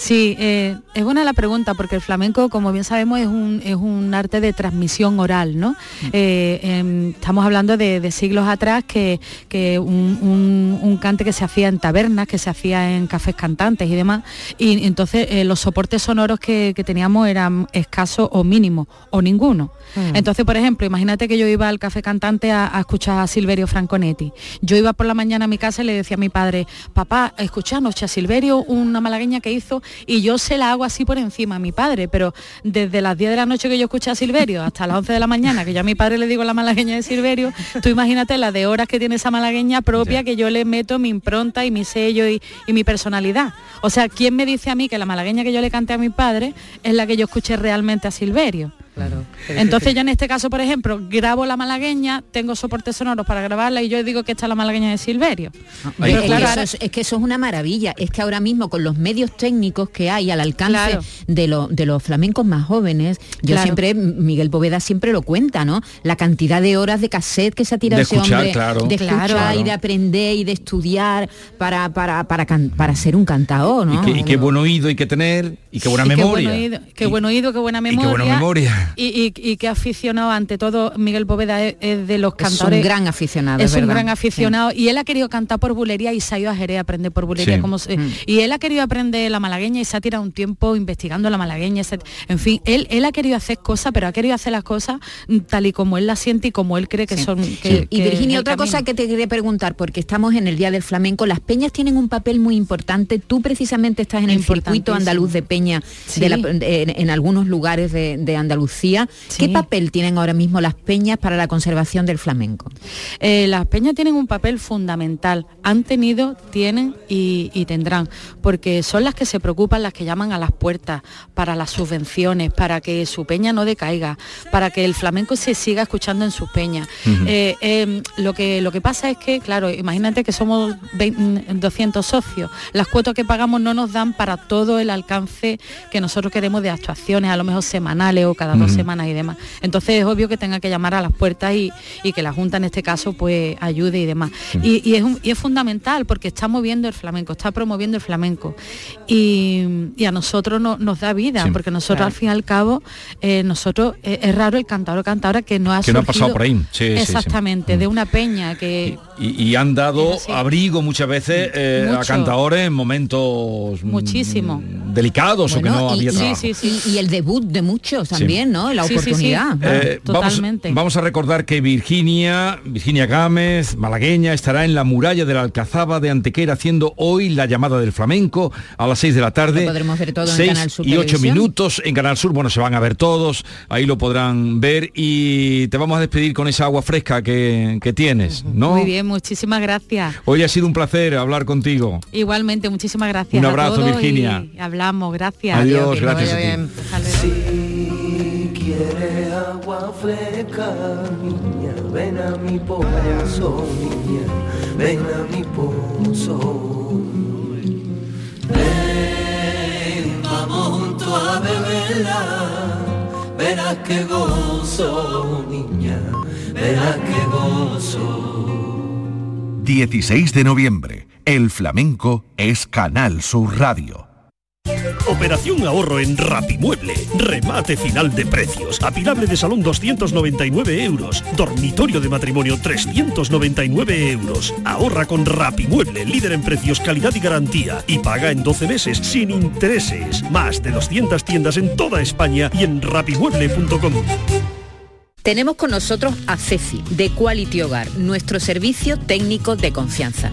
Sí, 0.00 0.34
eh, 0.38 0.78
es 0.94 1.04
buena 1.04 1.24
la 1.24 1.34
pregunta 1.34 1.74
porque 1.74 1.94
el 1.96 2.00
flamenco, 2.00 2.48
como 2.48 2.72
bien 2.72 2.84
sabemos, 2.84 3.20
es 3.20 3.26
un, 3.26 3.60
es 3.62 3.76
un 3.76 4.14
arte 4.14 4.40
de 4.40 4.54
transmisión 4.54 5.20
oral, 5.20 5.60
¿no? 5.60 5.76
Eh, 6.14 6.58
em, 6.62 7.10
estamos 7.10 7.44
hablando 7.44 7.76
de, 7.76 8.00
de 8.00 8.10
siglos 8.10 8.48
atrás 8.48 8.82
que, 8.86 9.20
que 9.50 9.78
un, 9.78 10.18
un- 10.22 10.78
un 10.82 10.96
cante 10.96 11.22
que 11.22 11.34
se 11.34 11.44
hacía 11.44 11.68
en 11.68 11.78
tabernas, 11.78 12.26
que 12.26 12.38
se 12.38 12.48
hacía 12.48 12.96
en 12.96 13.08
cafés 13.08 13.34
cantantes 13.34 13.90
y 13.90 13.94
demás, 13.94 14.22
y 14.56 14.86
entonces 14.86 15.26
eh, 15.30 15.44
los 15.44 15.60
soportes 15.60 16.00
sonoros 16.00 16.40
que, 16.40 16.72
que 16.74 16.82
teníamos 16.82 17.28
eran 17.28 17.66
escasos 17.74 18.26
o 18.32 18.42
mínimos, 18.42 18.86
o 19.10 19.20
ninguno. 19.20 19.70
Mm. 19.96 20.16
Entonces, 20.16 20.46
por 20.46 20.56
ejemplo, 20.56 20.86
imagínate 20.86 21.28
que 21.28 21.36
yo 21.36 21.46
iba 21.46 21.68
al 21.68 21.78
café 21.78 22.00
cantante 22.00 22.52
a, 22.52 22.74
a 22.74 22.80
escuchar 22.80 23.18
a 23.18 23.26
Silverio 23.26 23.66
Franconetti. 23.66 24.32
Yo 24.62 24.78
iba 24.78 24.94
por 24.94 25.04
la 25.04 25.12
mañana 25.12 25.44
a 25.44 25.48
mi 25.48 25.58
casa 25.58 25.82
y 25.82 25.84
le 25.84 25.92
decía 25.92 26.14
a 26.14 26.18
mi 26.18 26.30
padre, 26.30 26.66
papá, 26.94 27.34
escucha 27.36 27.76
anoche 27.76 28.06
a 28.06 28.08
Silverio, 28.08 28.62
una 28.62 29.02
malagueña 29.02 29.40
que 29.40 29.52
hizo, 29.52 29.82
y 30.06 30.22
yo 30.22 30.38
se 30.38 30.58
la 30.58 30.72
hago 30.72 30.84
así 30.84 31.04
por 31.04 31.18
encima 31.18 31.56
a 31.56 31.58
mi 31.58 31.72
padre, 31.72 32.08
pero 32.08 32.34
desde 32.64 33.00
las 33.00 33.16
10 33.16 33.30
de 33.30 33.36
la 33.36 33.46
noche 33.46 33.68
que 33.68 33.78
yo 33.78 33.84
escuché 33.84 34.10
a 34.10 34.14
Silverio 34.14 34.62
hasta 34.62 34.86
las 34.86 34.98
11 34.98 35.12
de 35.12 35.20
la 35.20 35.26
mañana, 35.26 35.64
que 35.64 35.72
yo 35.72 35.80
a 35.80 35.84
mi 35.84 35.94
padre 35.94 36.18
le 36.18 36.26
digo 36.26 36.44
la 36.44 36.54
malagueña 36.54 36.96
de 36.96 37.02
Silverio, 37.02 37.52
tú 37.82 37.88
imagínate 37.88 38.38
la 38.38 38.52
de 38.52 38.66
horas 38.66 38.88
que 38.88 38.98
tiene 38.98 39.16
esa 39.16 39.30
malagueña 39.30 39.82
propia 39.82 40.24
que 40.24 40.36
yo 40.36 40.50
le 40.50 40.64
meto 40.64 40.98
mi 40.98 41.08
impronta 41.08 41.64
y 41.64 41.70
mi 41.70 41.84
sello 41.84 42.28
y, 42.28 42.42
y 42.66 42.72
mi 42.72 42.84
personalidad. 42.84 43.54
O 43.82 43.90
sea, 43.90 44.08
¿quién 44.08 44.36
me 44.36 44.46
dice 44.46 44.70
a 44.70 44.74
mí 44.74 44.88
que 44.88 44.98
la 44.98 45.06
malagueña 45.06 45.44
que 45.44 45.52
yo 45.52 45.60
le 45.60 45.70
canté 45.70 45.92
a 45.92 45.98
mi 45.98 46.10
padre 46.10 46.54
es 46.82 46.94
la 46.94 47.06
que 47.06 47.16
yo 47.16 47.24
escuché 47.24 47.56
realmente 47.56 48.08
a 48.08 48.10
Silverio? 48.10 48.72
Claro. 48.94 49.24
Entonces 49.48 49.94
yo 49.94 50.00
en 50.00 50.08
este 50.08 50.26
caso, 50.28 50.50
por 50.50 50.60
ejemplo, 50.60 51.00
grabo 51.08 51.46
la 51.46 51.56
malagueña, 51.56 52.22
tengo 52.32 52.54
soportes 52.56 52.96
sonoros 52.96 53.24
para 53.26 53.40
grabarla 53.40 53.82
y 53.82 53.88
yo 53.88 54.02
digo 54.04 54.24
que 54.24 54.32
esta 54.32 54.46
es 54.46 54.48
la 54.48 54.54
malagueña 54.56 54.90
de 54.90 54.98
Silverio. 54.98 55.52
Ahí- 56.00 56.12
Es, 56.12 56.20
que 56.20 56.26
claro, 56.26 56.60
eso 56.62 56.76
es, 56.76 56.82
es 56.82 56.90
que 56.90 57.00
eso 57.02 57.16
es 57.16 57.22
una 57.22 57.38
maravilla. 57.38 57.94
Es 57.96 58.10
que 58.10 58.20
ahora 58.20 58.40
mismo 58.40 58.68
con 58.68 58.82
los 58.84 58.98
medios 58.98 59.34
técnicos 59.36 59.88
que 59.90 60.10
hay 60.10 60.30
al 60.30 60.40
alcance 60.40 60.72
Claro. 60.72 61.02
de, 61.26 61.46
lo- 61.48 61.68
de 61.68 61.86
los 61.86 62.02
flamencos 62.02 62.44
más 62.44 62.64
jóvenes, 62.66 63.18
yo 63.42 63.54
Claro. 63.54 63.62
siempre, 63.62 63.94
Miguel 63.94 64.48
Boveda 64.48 64.80
siempre 64.80 65.12
lo 65.12 65.22
cuenta, 65.22 65.64
¿no? 65.64 65.80
La 66.02 66.16
cantidad 66.16 66.60
de 66.60 66.76
horas 66.76 67.00
de 67.00 67.08
cassette 67.08 67.54
que 67.54 67.64
se 67.64 67.76
ha 67.76 67.78
tirado 67.78 67.98
De 67.98 68.02
ese 68.02 68.16
escuchar, 68.16 68.38
hombre, 68.40 68.52
claro. 68.52 68.80
de 68.86 68.94
escuchar 68.96 69.30
Claro. 69.30 69.60
y 69.60 69.62
de 69.62 69.72
aprender 69.72 70.36
y 70.36 70.44
de 70.44 70.52
estudiar 70.52 71.30
para, 71.58 71.88
para, 71.92 72.24
para, 72.24 72.44
can- 72.44 72.70
para 72.76 72.94
ser 72.96 73.16
un 73.16 73.24
cantador, 73.24 73.86
¿no? 73.86 74.02
Y, 74.02 74.12
qué, 74.12 74.20
y 74.20 74.24
qué 74.24 74.36
buen 74.36 74.56
oído 74.56 74.88
hay 74.88 74.96
que 74.96 75.06
tener 75.06 75.56
y 75.70 75.80
qué 75.80 75.88
buena 75.88 76.04
Y 76.06 76.08
qué 76.10 76.16
memoria. 76.16 76.48
buen 76.50 76.60
oído, 76.60 76.80
qué 76.94 77.06
buen 77.06 77.24
oído, 77.24 77.52
qué 77.52 77.58
buena 77.60 77.78
y 77.78 77.82
qué 77.82 77.90
memoria. 77.90 78.10
buena 78.10 78.34
memoria. 78.34 78.79
Y, 78.96 79.32
y- 79.36 79.50
y 79.52 79.56
qué 79.56 79.68
aficionado 79.68 80.30
ante 80.30 80.58
todo 80.58 80.92
Miguel 80.96 81.24
Bóveda 81.24 81.62
es, 81.64 81.76
es 81.80 82.06
de 82.06 82.18
los 82.18 82.32
Es 82.32 82.38
cantores. 82.38 82.78
un 82.78 82.84
gran 82.84 83.06
aficionado, 83.08 83.62
Es 83.62 83.72
un 83.74 83.80
verdad. 83.80 83.94
gran 83.94 84.08
aficionado 84.08 84.72
y 84.74 84.88
él 84.88 84.98
ha 84.98 85.04
querido 85.04 85.28
cantar 85.28 85.58
por 85.58 85.72
bulería 85.74 86.12
y 86.12 86.20
se 86.20 86.34
ha 86.34 86.38
ido 86.38 86.50
a 86.50 86.56
Jerez 86.56 86.78
a 86.78 86.80
aprender 86.80 87.12
por 87.12 87.24
bulería. 87.26 87.56
Sí. 87.56 87.60
como 87.60 87.78
se- 87.78 87.96
Mm. 87.96 88.10
Y 88.26 88.40
él 88.40 88.52
ha 88.52 88.58
querido 88.58 88.82
aprender 88.82 89.30
la 89.30 89.40
malagueña 89.40 89.80
y 89.80 89.84
se 89.84 89.96
ha 89.96 90.00
tirado 90.00 90.22
un 90.22 90.32
tiempo 90.32 90.76
investigando 90.76 91.28
la 91.30 91.38
malagueña. 91.38 91.84
se- 91.84 91.98
en 92.28 92.38
fin, 92.38 92.60
él, 92.64 92.86
él 92.90 93.04
ha 93.04 93.12
querido 93.12 93.36
hacer 93.36 93.58
cosas, 93.58 93.92
pero 93.92 94.06
ha 94.06 94.12
querido 94.12 94.34
hacer 94.34 94.52
las 94.52 94.62
cosas 94.64 94.98
tal 95.48 95.66
y 95.66 95.72
como 95.72 95.98
él 95.98 96.06
las 96.06 96.18
siente 96.18 96.48
y 96.48 96.50
como 96.52 96.78
él 96.78 96.88
cree 96.88 97.06
que 97.06 97.16
Sí. 97.16 97.24
son. 97.24 97.42
Sí. 97.44 97.58
que- 97.62 97.86
y 97.90 97.96
que 97.98 98.04
es 98.04 98.10
Virginia, 98.12 98.40
otra 98.40 98.56
cosa 98.56 98.82
que 98.82 98.94
te 98.94 99.06
quería 99.06 99.26
preguntar, 99.26 99.74
porque 99.76 100.00
estamos 100.00 100.34
en 100.34 100.46
el 100.46 100.56
Día 100.56 100.70
del 100.70 100.82
Flamenco, 100.82 101.26
las 101.26 101.40
peñas 101.40 101.72
tienen 101.72 101.96
un 101.96 102.08
papel 102.08 102.40
muy 102.40 102.56
importante. 102.56 103.18
Tú 103.18 103.40
precisamente 103.42 104.02
estás 104.02 104.22
en 104.22 104.30
el 104.30 104.42
circuito 104.44 104.94
andaluz 104.94 105.32
de 105.32 105.42
peña 105.42 105.82
Sí. 106.06 106.20
de 106.20 106.28
la- 106.28 106.36
de- 106.36 106.82
en, 106.82 106.90
en 106.90 107.10
algunos 107.10 107.46
lugares 107.46 107.92
de, 107.92 108.16
de 108.18 108.36
Andalucía. 108.36 108.69
¿Qué 109.36 109.48
papel 109.48 109.90
tienen 109.90 110.18
ahora 110.18 110.32
mismo 110.32 110.60
las 110.60 110.74
peñas 110.74 111.18
para 111.18 111.36
la 111.36 111.48
conservación 111.48 112.06
del 112.06 112.18
flamenco? 112.18 112.70
Eh, 113.18 113.46
las 113.48 113.66
peñas 113.66 113.94
tienen 113.94 114.14
un 114.14 114.26
papel 114.26 114.58
fundamental. 114.58 115.46
Han 115.62 115.84
tenido, 115.84 116.36
tienen 116.50 116.94
y, 117.08 117.50
y 117.54 117.64
tendrán, 117.66 118.08
porque 118.42 118.82
son 118.82 119.04
las 119.04 119.14
que 119.14 119.26
se 119.26 119.40
preocupan, 119.40 119.82
las 119.82 119.92
que 119.92 120.04
llaman 120.04 120.32
a 120.32 120.38
las 120.38 120.52
puertas 120.52 121.02
para 121.34 121.56
las 121.56 121.70
subvenciones, 121.70 122.52
para 122.52 122.80
que 122.80 123.06
su 123.06 123.24
peña 123.24 123.52
no 123.52 123.64
decaiga, 123.64 124.18
para 124.50 124.70
que 124.70 124.84
el 124.84 124.94
flamenco 124.94 125.36
se 125.36 125.54
siga 125.54 125.82
escuchando 125.82 126.24
en 126.24 126.30
sus 126.30 126.50
peñas. 126.50 126.88
Eh, 127.26 127.56
eh, 127.60 128.02
lo, 128.16 128.32
que, 128.34 128.60
lo 128.60 128.72
que 128.72 128.80
pasa 128.80 129.10
es 129.10 129.18
que, 129.18 129.40
claro, 129.40 129.70
imagínate 129.70 130.24
que 130.24 130.32
somos 130.32 130.74
20 130.94 131.40
200 131.54 132.04
socios, 132.04 132.50
las 132.72 132.88
cuotas 132.88 133.14
que 133.14 133.24
pagamos 133.24 133.60
no 133.60 133.74
nos 133.74 133.92
dan 133.92 134.12
para 134.12 134.36
todo 134.36 134.78
el 134.78 134.90
alcance 134.90 135.58
que 135.90 136.00
nosotros 136.00 136.32
queremos 136.32 136.62
de 136.62 136.70
actuaciones, 136.70 137.30
a 137.30 137.36
lo 137.36 137.44
mejor 137.44 137.62
semanales 137.62 138.26
o 138.26 138.34
cada 138.34 138.56
dos 138.60 138.72
semanas 138.72 139.06
y 139.08 139.12
demás. 139.12 139.36
Entonces 139.62 139.96
es 139.96 140.04
obvio 140.04 140.28
que 140.28 140.36
tenga 140.36 140.60
que 140.60 140.68
llamar 140.70 140.94
a 140.94 141.02
las 141.02 141.12
puertas 141.12 141.54
y, 141.54 141.70
y 142.02 142.12
que 142.12 142.22
la 142.22 142.32
Junta 142.32 142.56
en 142.58 142.64
este 142.64 142.82
caso 142.82 143.12
pues 143.12 143.56
ayude 143.60 143.98
y 144.00 144.06
demás. 144.06 144.30
Y, 144.62 144.88
y 144.88 144.94
es, 144.94 145.02
un- 145.02 145.18
y 145.22 145.30
es 145.30 145.38
fundamental 145.38 146.04
porque 146.06 146.28
está 146.28 146.48
moviendo 146.48 146.86
el 146.88 146.94
flamenco, 146.94 147.32
está 147.32 147.50
promoviendo 147.50 147.96
el 147.96 148.00
flamenco. 148.02 148.54
Y, 149.06 149.64
y 149.96 150.04
a 150.04 150.12
nosotros 150.12 150.60
no- 150.60 150.76
nos 150.78 151.00
da 151.00 151.12
vida, 151.12 151.44
Sí. 151.44 151.50
porque 151.50 151.70
nosotros 151.70 151.96
Claro. 151.98 152.06
al 152.06 152.12
fin 152.12 152.28
y 152.28 152.32
al 152.32 152.44
cabo, 152.44 152.82
eh, 153.20 153.42
nosotros, 153.44 153.96
eh, 154.02 154.18
es 154.22 154.34
raro 154.34 154.58
el 154.58 154.66
cantador 154.66 155.00
o 155.00 155.04
cantadora 155.04 155.42
que 155.42 155.58
no 155.58 155.72
ha 155.72 155.82
Que 155.82 155.92
no 155.92 156.00
ha 156.00 156.02
pasado 156.02 156.32
por 156.32 156.42
ahí. 156.42 156.52
Sí, 156.72 156.84
sí, 156.88 156.96
sí. 156.96 157.02
Exactamente, 157.02 157.76
de 157.76 157.86
una 157.86 158.06
peña 158.06 158.54
que 158.56 158.98
Y, 159.18 159.42
y 159.42 159.56
han 159.56 159.74
dado 159.74 160.16
abrigo 160.28 160.82
muchas 160.82 161.08
veces 161.08 161.50
eh, 161.54 161.90
a 161.94 162.00
cantadores 162.04 162.66
en 162.66 162.72
momentos 162.72 163.82
mm, 163.82 163.88
muchísimo. 163.90 164.62
delicados 164.94 165.54
o 165.56 165.60
que 165.62 165.68
no 165.70 165.94
y, 165.94 165.98
había 166.08 166.12
trabajo. 166.12 166.46
y 166.86 166.98
el 166.98 167.08
debut 167.08 167.44
de 167.44 167.62
muchos 167.62 168.08
también, 168.08 168.49
¿no? 168.50 168.72
La 168.72 168.84
oportunidad. 168.84 169.56
Eh, 169.62 170.00
vamos, 170.04 170.40
vamos 170.72 170.96
a 170.96 171.00
recordar 171.00 171.44
que 171.44 171.60
Virginia, 171.60 172.58
Virginia 172.64 173.06
Gámez, 173.06 173.76
malagueña, 173.76 174.32
estará 174.32 174.64
en 174.64 174.74
la 174.74 174.84
muralla 174.84 175.24
de 175.24 175.34
la 175.34 175.42
Alcazaba 175.42 176.00
de 176.00 176.10
Antequera 176.10 176.54
haciendo 176.54 176.92
hoy 176.96 177.30
la 177.30 177.46
llamada 177.46 177.80
del 177.80 177.92
flamenco 177.92 178.52
a 178.76 178.86
las 178.86 178.98
6 178.98 179.14
de 179.14 179.20
la 179.20 179.30
tarde. 179.30 179.60
Lo 179.62 179.68
podremos 179.68 179.98
ver 179.98 180.12
todo 180.12 180.36
en 180.36 180.46
Canal 180.48 180.70
Sur 180.70 180.86
y 180.86 180.92
8 180.96 181.06
Televisión. 181.06 181.34
minutos 181.34 181.82
en 181.84 181.94
Canal 181.94 182.16
Sur. 182.16 182.32
Bueno, 182.32 182.50
se 182.50 182.60
van 182.60 182.74
a 182.74 182.80
ver 182.80 182.94
todos, 182.94 183.44
ahí 183.68 183.86
lo 183.86 183.96
podrán 183.98 184.60
ver 184.60 184.90
y 184.94 185.68
te 185.68 185.76
vamos 185.78 185.96
a 185.96 186.00
despedir 186.00 186.32
con 186.34 186.48
esa 186.48 186.64
agua 186.64 186.82
fresca 186.82 187.22
que, 187.22 187.78
que 187.80 187.92
tienes, 187.92 188.44
¿no? 188.44 188.72
Muy 188.76 188.84
bien, 188.84 189.06
muchísimas 189.06 189.60
gracias. 189.60 190.16
Hoy 190.24 190.42
ha 190.42 190.48
sido 190.48 190.66
un 190.66 190.72
placer 190.72 191.14
hablar 191.16 191.44
contigo. 191.44 192.00
Igualmente, 192.12 192.68
muchísimas 192.70 193.08
gracias. 193.08 193.38
Un 193.40 193.46
a 193.46 193.50
abrazo, 193.50 193.76
todos 193.76 194.00
Virginia. 194.00 194.44
y 194.54 194.58
hablamos, 194.58 195.12
gracias. 195.12 195.58
Adiós, 195.58 195.94
que 195.94 196.00
gracias 196.00 197.59
a 202.20 202.36
mi 202.36 202.58
pozo, 202.58 203.64
niña, 203.78 204.24
ven 204.76 204.98
a 204.98 205.22
mi 205.30 205.42
pozo. 205.44 206.38
Ven, 208.48 210.22
vamos 210.22 210.68
juntos 210.78 211.28
a 211.28 211.40
beberla, 211.40 212.20
verás 213.38 213.76
que 213.78 214.04
gozo, 214.04 215.44
niña, 215.48 215.98
verás 216.52 216.96
que 216.96 217.24
gozo. 217.32 218.02
16 219.62 220.32
de 220.32 220.44
noviembre. 220.44 221.06
El 221.24 221.50
flamenco 221.50 222.24
es 222.36 222.66
Canal 222.66 223.22
Sur 223.22 223.58
Radio. 223.58 224.09
Operación 225.08 225.66
ahorro 225.66 225.98
en 225.98 226.16
Rapimueble. 226.16 226.94
Remate 227.16 227.76
final 227.76 228.14
de 228.14 228.26
precios. 228.26 228.80
Apilable 228.82 229.26
de 229.26 229.36
salón 229.36 229.62
299 229.62 230.84
euros. 230.84 231.24
Dormitorio 231.36 232.00
de 232.00 232.08
matrimonio 232.08 232.58
399 232.60 234.12
euros. 234.12 234.54
Ahorra 234.64 235.06
con 235.06 235.26
Rapimueble, 235.26 236.04
líder 236.04 236.32
en 236.32 236.42
precios, 236.42 236.80
calidad 236.80 237.14
y 237.14 237.20
garantía. 237.20 237.84
Y 237.86 237.98
paga 237.98 238.30
en 238.30 238.42
12 238.42 238.68
meses 238.68 238.98
sin 238.98 239.30
intereses. 239.30 240.22
Más 240.30 240.62
de 240.62 240.70
200 240.70 241.24
tiendas 241.24 241.56
en 241.56 241.76
toda 241.76 242.00
España 242.00 242.50
y 242.52 242.64
en 242.64 242.82
rapimueble.com. 242.82 243.92
Tenemos 245.22 245.56
con 245.56 245.70
nosotros 245.70 246.14
a 246.26 246.36
Ceci, 246.36 246.82
de 246.90 247.10
Quality 247.10 247.62
Hogar, 247.62 247.90
nuestro 247.98 248.40
servicio 248.40 248.98
técnico 248.98 249.54
de 249.54 249.70
confianza. 249.70 250.32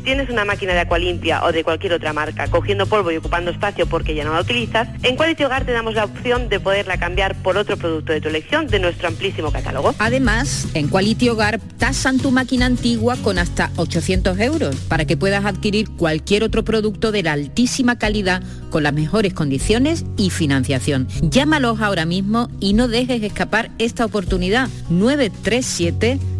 tienes 0.00 0.30
una 0.30 0.44
máquina 0.44 0.72
de 0.72 0.80
Aqualimpia 0.80 1.44
o 1.44 1.52
de 1.52 1.64
cualquier 1.64 1.92
otra 1.92 2.12
marca 2.12 2.48
cogiendo 2.48 2.86
polvo 2.86 3.10
y 3.10 3.16
ocupando 3.16 3.50
espacio 3.50 3.86
porque 3.86 4.14
ya 4.14 4.24
no 4.24 4.32
la 4.32 4.40
utilizas, 4.40 4.88
en 5.02 5.16
Quality 5.16 5.44
Hogar 5.44 5.64
te 5.64 5.72
damos 5.72 5.94
la 5.94 6.04
opción 6.04 6.48
de 6.48 6.60
poderla 6.60 6.98
cambiar 6.98 7.34
por 7.42 7.56
otro 7.56 7.76
producto 7.76 8.12
de 8.12 8.20
tu 8.20 8.28
elección 8.28 8.66
de 8.66 8.78
nuestro 8.78 9.08
amplísimo 9.08 9.52
catálogo. 9.52 9.94
Además, 9.98 10.68
en 10.74 10.88
Quality 10.88 11.28
Hogar 11.28 11.60
tasan 11.78 12.18
tu 12.18 12.30
máquina 12.30 12.66
antigua 12.66 13.16
con 13.22 13.38
hasta 13.38 13.70
800 13.76 14.38
euros 14.40 14.76
para 14.88 15.04
que 15.04 15.16
puedas 15.16 15.44
adquirir 15.44 15.90
cualquier 15.90 16.44
otro 16.44 16.64
producto 16.64 17.12
de 17.12 17.22
la 17.22 17.32
altísima 17.32 17.98
calidad 17.98 18.42
con 18.70 18.82
las 18.82 18.92
mejores 18.92 19.34
condiciones 19.34 20.04
y 20.16 20.30
financiación. 20.30 21.08
Llámalos 21.22 21.80
ahora 21.80 22.04
mismo 22.04 22.48
y 22.60 22.74
no 22.74 22.88
dejes 22.88 23.22
escapar 23.22 23.70
esta 23.78 24.04
oportunidad. 24.04 24.68
937 24.90 26.18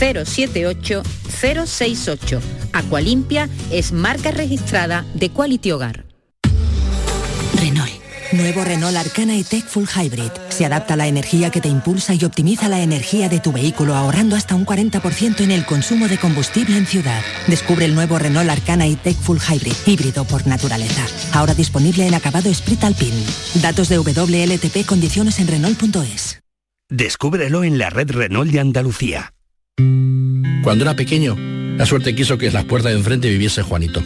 078 0.00 1.02
068. 1.28 2.40
Aqualimpia 2.72 3.48
es 3.70 3.92
marca 3.92 4.30
registrada 4.30 5.04
de 5.14 5.30
Quality 5.30 5.72
Hogar. 5.72 6.04
Renault. 7.60 8.00
Nuevo 8.32 8.62
Renault 8.62 8.96
Arcana 8.96 9.36
e-Tech 9.36 9.64
Full 9.64 9.86
Hybrid. 9.86 10.30
Se 10.50 10.64
adapta 10.64 10.94
a 10.94 10.96
la 10.96 11.08
energía 11.08 11.50
que 11.50 11.60
te 11.60 11.68
impulsa 11.68 12.14
y 12.14 12.24
optimiza 12.24 12.68
la 12.68 12.80
energía 12.80 13.28
de 13.28 13.40
tu 13.40 13.50
vehículo 13.50 13.96
ahorrando 13.96 14.36
hasta 14.36 14.54
un 14.54 14.64
40% 14.64 15.40
en 15.40 15.50
el 15.50 15.66
consumo 15.66 16.06
de 16.06 16.16
combustible 16.16 16.76
en 16.76 16.86
ciudad. 16.86 17.22
Descubre 17.48 17.84
el 17.84 17.94
nuevo 17.94 18.18
Renault 18.18 18.48
Arcana 18.48 18.86
e-Tech 18.86 19.16
Full 19.16 19.38
Hybrid, 19.38 19.74
híbrido 19.84 20.24
por 20.24 20.46
naturaleza. 20.46 21.04
Ahora 21.32 21.54
disponible 21.54 22.06
en 22.06 22.14
acabado 22.14 22.54
Sprit 22.54 22.84
Alpine. 22.84 23.24
Datos 23.56 23.88
de 23.88 23.98
WLTP 23.98 24.86
condiciones 24.86 25.40
en 25.40 25.48
Renault.es. 25.48 26.40
Descúbrelo 26.88 27.64
en 27.64 27.78
la 27.78 27.90
red 27.90 28.10
Renault 28.10 28.50
de 28.52 28.60
Andalucía. 28.60 29.32
Cuando 30.62 30.84
era 30.84 30.94
pequeño, 30.94 31.36
la 31.76 31.86
suerte 31.86 32.14
quiso 32.14 32.36
que 32.36 32.48
en 32.48 32.52
las 32.52 32.64
puertas 32.64 32.92
de 32.92 32.98
enfrente 32.98 33.30
viviese 33.30 33.62
Juanito. 33.62 34.02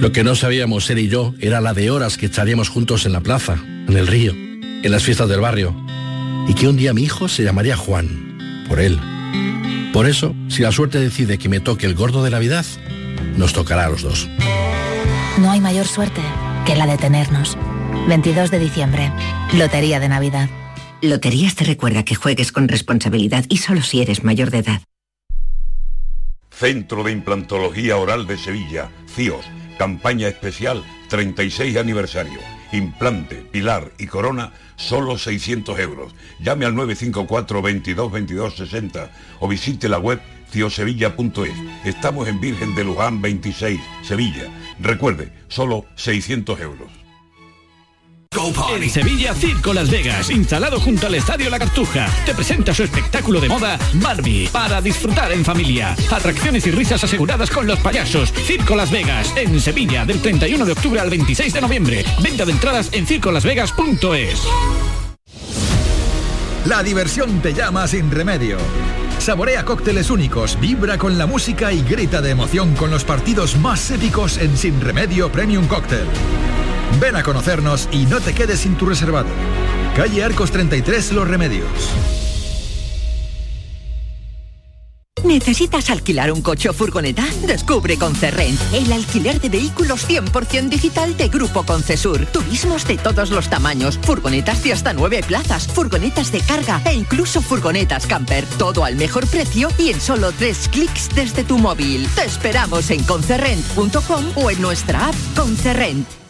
Lo 0.00 0.12
que 0.12 0.24
no 0.24 0.34
sabíamos 0.34 0.88
él 0.90 0.98
y 0.98 1.08
yo 1.08 1.34
era 1.40 1.60
la 1.60 1.74
de 1.74 1.90
horas 1.90 2.16
que 2.16 2.26
echaríamos 2.26 2.68
juntos 2.68 3.04
en 3.04 3.12
la 3.12 3.20
plaza, 3.20 3.58
en 3.86 3.96
el 3.96 4.06
río, 4.06 4.32
en 4.32 4.90
las 4.90 5.02
fiestas 5.02 5.28
del 5.28 5.40
barrio. 5.40 5.76
Y 6.48 6.54
que 6.54 6.68
un 6.68 6.76
día 6.76 6.94
mi 6.94 7.02
hijo 7.02 7.28
se 7.28 7.44
llamaría 7.44 7.76
Juan, 7.76 8.64
por 8.68 8.80
él. 8.80 8.98
Por 9.92 10.06
eso, 10.06 10.34
si 10.48 10.62
la 10.62 10.72
suerte 10.72 11.00
decide 11.00 11.38
que 11.38 11.48
me 11.48 11.60
toque 11.60 11.86
el 11.86 11.94
gordo 11.94 12.24
de 12.24 12.30
Navidad, 12.30 12.64
nos 13.36 13.52
tocará 13.52 13.84
a 13.84 13.90
los 13.90 14.02
dos. 14.02 14.28
No 15.38 15.50
hay 15.50 15.60
mayor 15.60 15.86
suerte 15.86 16.22
que 16.64 16.76
la 16.76 16.86
de 16.86 16.96
tenernos. 16.96 17.58
22 18.08 18.50
de 18.50 18.58
diciembre, 18.58 19.12
Lotería 19.52 20.00
de 20.00 20.08
Navidad. 20.08 20.48
Loterías 21.00 21.54
te 21.54 21.64
recuerda 21.64 22.04
que 22.04 22.16
juegues 22.16 22.50
con 22.50 22.66
responsabilidad 22.66 23.44
y 23.48 23.58
solo 23.58 23.82
si 23.82 24.02
eres 24.02 24.24
mayor 24.24 24.50
de 24.50 24.58
edad. 24.58 24.82
Centro 26.50 27.04
de 27.04 27.12
Implantología 27.12 27.96
Oral 27.96 28.26
de 28.26 28.36
Sevilla, 28.36 28.90
CIOS, 29.14 29.44
campaña 29.78 30.26
especial 30.26 30.82
36 31.08 31.76
aniversario. 31.76 32.40
implante, 32.72 33.36
pilar 33.36 33.92
y 33.98 34.08
corona, 34.08 34.52
solo 34.76 35.16
600 35.16 35.78
euros. 35.78 36.14
Llame 36.40 36.66
al 36.66 36.74
954 36.74 37.62
22 37.62 38.12
22 38.12 38.56
60 38.56 39.10
o 39.38 39.48
visite 39.48 39.88
la 39.88 39.98
web 39.98 40.20
ciosevilla.es. 40.50 41.54
Estamos 41.84 42.26
en 42.26 42.40
Virgen 42.40 42.74
de 42.74 42.84
Luján 42.84 43.22
26, 43.22 43.80
Sevilla. 44.02 44.50
Recuerde, 44.80 45.32
solo 45.46 45.86
600 45.94 46.60
euros. 46.60 47.07
En 48.30 48.90
Sevilla, 48.90 49.34
Circo 49.34 49.72
Las 49.72 49.90
Vegas, 49.90 50.30
instalado 50.30 50.78
junto 50.78 51.06
al 51.06 51.14
Estadio 51.14 51.48
La 51.48 51.58
Cartuja, 51.58 52.06
te 52.26 52.34
presenta 52.34 52.74
su 52.74 52.82
espectáculo 52.82 53.40
de 53.40 53.48
moda 53.48 53.78
Barbie, 53.94 54.48
para 54.52 54.80
disfrutar 54.82 55.32
en 55.32 55.44
familia. 55.44 55.96
Atracciones 56.10 56.66
y 56.66 56.70
risas 56.70 57.02
aseguradas 57.02 57.50
con 57.50 57.66
los 57.66 57.78
payasos. 57.80 58.32
Circo 58.32 58.76
Las 58.76 58.90
Vegas, 58.90 59.32
en 59.36 59.58
Sevilla, 59.58 60.04
del 60.04 60.20
31 60.20 60.64
de 60.66 60.72
octubre 60.72 61.00
al 61.00 61.10
26 61.10 61.52
de 61.54 61.60
noviembre. 61.60 62.04
Venta 62.22 62.44
de 62.44 62.52
entradas 62.52 62.90
en 62.92 63.06
circolasvegas.es. 63.06 64.42
La 66.66 66.82
diversión 66.82 67.40
te 67.40 67.54
llama 67.54 67.88
sin 67.88 68.10
remedio. 68.10 68.58
Saborea 69.18 69.64
cócteles 69.64 70.10
únicos, 70.10 70.60
vibra 70.60 70.98
con 70.98 71.18
la 71.18 71.26
música 71.26 71.72
y 71.72 71.82
grita 71.82 72.20
de 72.20 72.30
emoción 72.30 72.74
con 72.74 72.90
los 72.90 73.04
partidos 73.04 73.56
más 73.56 73.90
épicos 73.90 74.38
en 74.38 74.56
Sin 74.56 74.80
Remedio 74.80 75.32
Premium 75.32 75.66
Cóctel. 75.66 76.06
Ven 77.00 77.16
a 77.16 77.22
conocernos 77.22 77.88
y 77.92 78.06
no 78.06 78.20
te 78.20 78.34
quedes 78.34 78.60
sin 78.60 78.76
tu 78.76 78.86
reservado. 78.86 79.28
Calle 79.96 80.24
Arcos 80.24 80.50
33 80.50 81.12
Los 81.12 81.28
Remedios. 81.28 81.68
¿Necesitas 85.24 85.90
alquilar 85.90 86.32
un 86.32 86.42
coche 86.42 86.68
o 86.68 86.72
furgoneta? 86.72 87.24
Descubre 87.46 87.96
Concerrent, 87.98 88.58
el 88.72 88.92
alquiler 88.92 89.40
de 89.40 89.48
vehículos 89.48 90.08
100% 90.08 90.68
digital 90.68 91.16
de 91.16 91.28
Grupo 91.28 91.64
Concesur. 91.64 92.26
Turismos 92.26 92.86
de 92.86 92.98
todos 92.98 93.30
los 93.30 93.48
tamaños, 93.48 93.98
furgonetas 93.98 94.62
de 94.62 94.72
hasta 94.72 94.92
9 94.92 95.22
plazas, 95.26 95.66
furgonetas 95.66 96.32
de 96.32 96.40
carga 96.40 96.80
e 96.84 96.94
incluso 96.94 97.42
furgonetas 97.42 98.06
camper. 98.06 98.44
Todo 98.58 98.84
al 98.84 98.96
mejor 98.96 99.26
precio 99.26 99.68
y 99.78 99.90
en 99.90 100.00
solo 100.00 100.32
3 100.32 100.68
clics 100.68 101.08
desde 101.14 101.44
tu 101.44 101.58
móvil. 101.58 102.08
Te 102.14 102.24
esperamos 102.24 102.90
en 102.90 103.02
concerrent.com 103.04 104.24
o 104.36 104.50
en 104.50 104.62
nuestra 104.62 105.08
app 105.08 105.14
Concerrent. 105.36 106.27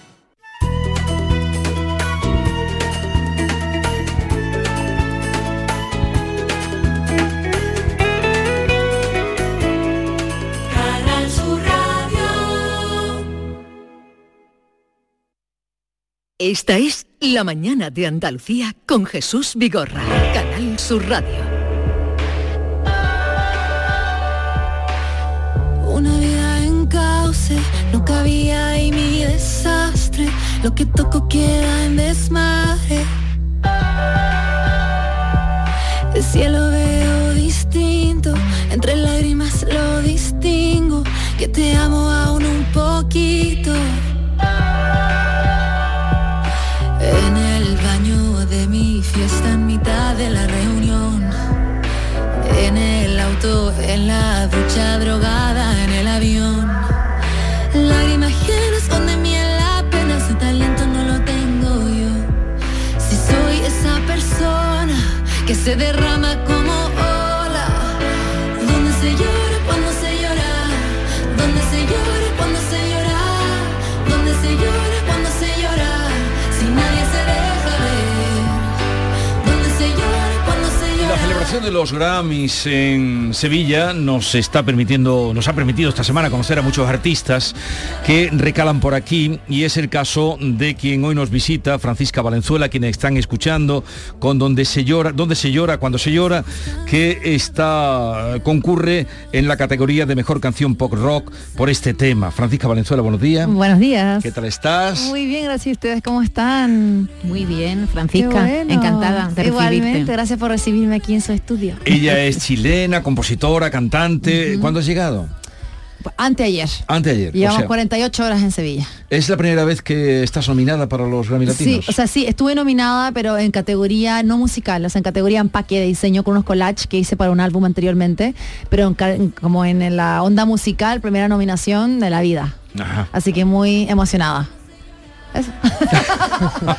Esta 16.40 16.76
es 16.78 17.04
La 17.18 17.42
mañana 17.42 17.90
de 17.90 18.06
Andalucía 18.06 18.72
con 18.86 19.06
Jesús 19.06 19.54
Vigorra. 19.56 20.04
Canal 20.32 20.78
Sur 20.78 21.04
Radio. 21.08 21.42
Una 25.84 26.16
vida 26.20 26.62
en 26.64 26.86
cauce, 26.86 27.58
no 27.92 28.04
cabía 28.04 28.68
ahí 28.68 28.92
mi 28.92 29.24
desastre. 29.24 30.28
Lo 30.62 30.72
que 30.76 30.86
toco 30.86 31.26
queda 31.26 31.86
en 31.86 31.96
desmadre. 31.96 33.04
El 36.14 36.22
cielo 36.22 36.70
veo 36.70 37.34
distinto, 37.34 38.32
entre 38.70 38.94
lágrimas 38.94 39.66
lo 39.68 40.02
distingo. 40.02 41.02
Que 41.36 41.48
te 41.48 41.74
amo 41.74 42.08
aún 42.08 42.44
un 42.44 42.64
poquito. 42.72 43.72
De 50.18 50.30
la 50.30 50.46
reunión. 50.48 51.30
En 52.58 52.76
el 52.76 53.20
auto, 53.20 53.72
en 53.80 54.08
la 54.08 54.48
ducha 54.48 54.98
drogada, 54.98 55.84
en 55.84 55.90
el 55.92 56.08
avión. 56.08 56.66
Lágrimas 57.72 58.32
llenas 58.46 58.88
con 58.88 59.06
de 59.06 59.16
miel, 59.16 59.48
apenas 59.78 60.24
ese 60.24 60.34
talento 60.34 60.86
no 60.86 61.04
lo 61.04 61.20
tengo 61.20 61.88
yo. 62.00 62.12
Si 62.98 63.14
soy 63.14 63.58
esa 63.64 64.00
persona 64.06 64.98
que 65.46 65.54
se 65.54 65.76
derrama 65.76 66.37
celebración 81.48 81.62
de 81.62 81.78
los 81.78 81.92
Grammys 81.94 82.66
en 82.66 83.32
Sevilla 83.32 83.94
nos 83.94 84.34
está 84.34 84.62
permitiendo, 84.64 85.32
nos 85.34 85.48
ha 85.48 85.54
permitido 85.54 85.88
esta 85.88 86.04
semana 86.04 86.28
conocer 86.28 86.58
a 86.58 86.62
muchos 86.62 86.86
artistas 86.86 87.54
que 88.04 88.28
recalan 88.30 88.80
por 88.80 88.94
aquí 88.94 89.40
y 89.48 89.64
es 89.64 89.78
el 89.78 89.88
caso 89.88 90.36
de 90.38 90.74
quien 90.74 91.02
hoy 91.04 91.14
nos 91.14 91.30
visita, 91.30 91.78
Francisca 91.78 92.20
Valenzuela, 92.20 92.68
quienes 92.68 92.90
están 92.90 93.16
escuchando 93.16 93.82
con 94.18 94.38
donde 94.38 94.66
se 94.66 94.84
llora, 94.84 95.12
donde 95.12 95.36
se 95.36 95.50
llora, 95.50 95.78
cuando 95.78 95.96
se 95.96 96.12
llora, 96.12 96.44
que 96.86 97.18
está 97.24 98.40
concurre 98.42 99.06
en 99.32 99.48
la 99.48 99.56
categoría 99.56 100.04
de 100.04 100.16
mejor 100.16 100.42
canción 100.42 100.74
pop 100.74 100.92
rock 100.92 101.32
por 101.56 101.70
este 101.70 101.94
tema. 101.94 102.30
Francisca 102.30 102.68
Valenzuela, 102.68 103.02
buenos 103.02 103.22
días. 103.22 103.48
Buenos 103.48 103.78
días. 103.78 104.22
¿Qué 104.22 104.32
tal 104.32 104.44
estás? 104.44 105.00
Muy 105.04 105.24
bien, 105.24 105.44
gracias. 105.44 105.72
¿Ustedes 105.72 106.02
cómo 106.02 106.20
están? 106.20 107.08
Muy 107.22 107.46
bien, 107.46 107.88
Francisca. 107.88 108.42
Bueno. 108.42 108.74
Encantada 108.74 109.28
de 109.28 109.46
Igualmente, 109.46 109.86
recibirte. 109.86 110.12
gracias 110.12 110.38
por 110.38 110.50
recibirme 110.50 110.96
aquí 110.96 111.14
en 111.14 111.22
su 111.22 111.37
estudio. 111.38 111.74
Ella 111.84 112.18
es 112.24 112.38
chilena, 112.46 113.02
compositora, 113.02 113.70
cantante. 113.70 114.58
¿Cuándo 114.60 114.80
has 114.80 114.86
llegado? 114.86 115.28
Anteayer. 116.16 116.68
Anteayer. 116.86 117.30
o 117.30 117.32
Llevamos 117.32 117.58
sea, 117.58 117.66
48 117.66 118.24
horas 118.24 118.42
en 118.42 118.52
Sevilla. 118.52 118.86
es 119.10 119.28
la 119.28 119.36
primera 119.36 119.64
vez 119.64 119.82
que 119.82 120.22
estás 120.22 120.48
nominada 120.48 120.88
para 120.88 121.06
los 121.06 121.28
Grammy 121.28 121.46
Sí, 121.46 121.50
Latinos. 121.64 121.88
o 121.88 121.92
sea, 121.92 122.06
sí, 122.06 122.24
estuve 122.26 122.54
nominada, 122.54 123.10
pero 123.12 123.36
en 123.36 123.50
categoría 123.50 124.22
no 124.22 124.38
musical, 124.38 124.84
o 124.84 124.88
sea, 124.88 125.00
en 125.00 125.02
categoría 125.02 125.40
empaque 125.40 125.80
de 125.80 125.86
diseño 125.86 126.22
con 126.22 126.32
unos 126.32 126.44
collages 126.44 126.86
que 126.86 126.98
hice 126.98 127.16
para 127.16 127.30
un 127.32 127.40
álbum 127.40 127.64
anteriormente, 127.64 128.34
pero 128.70 128.94
en- 129.00 129.30
como 129.30 129.64
en 129.64 129.96
la 129.96 130.22
onda 130.22 130.44
musical, 130.46 131.00
primera 131.00 131.28
nominación 131.28 131.98
de 132.00 132.10
la 132.10 132.20
vida. 132.20 132.54
Ajá. 132.78 133.08
Así 133.12 133.32
que 133.32 133.44
muy 133.44 133.86
emocionada. 133.90 134.48
Eso. 135.38 135.50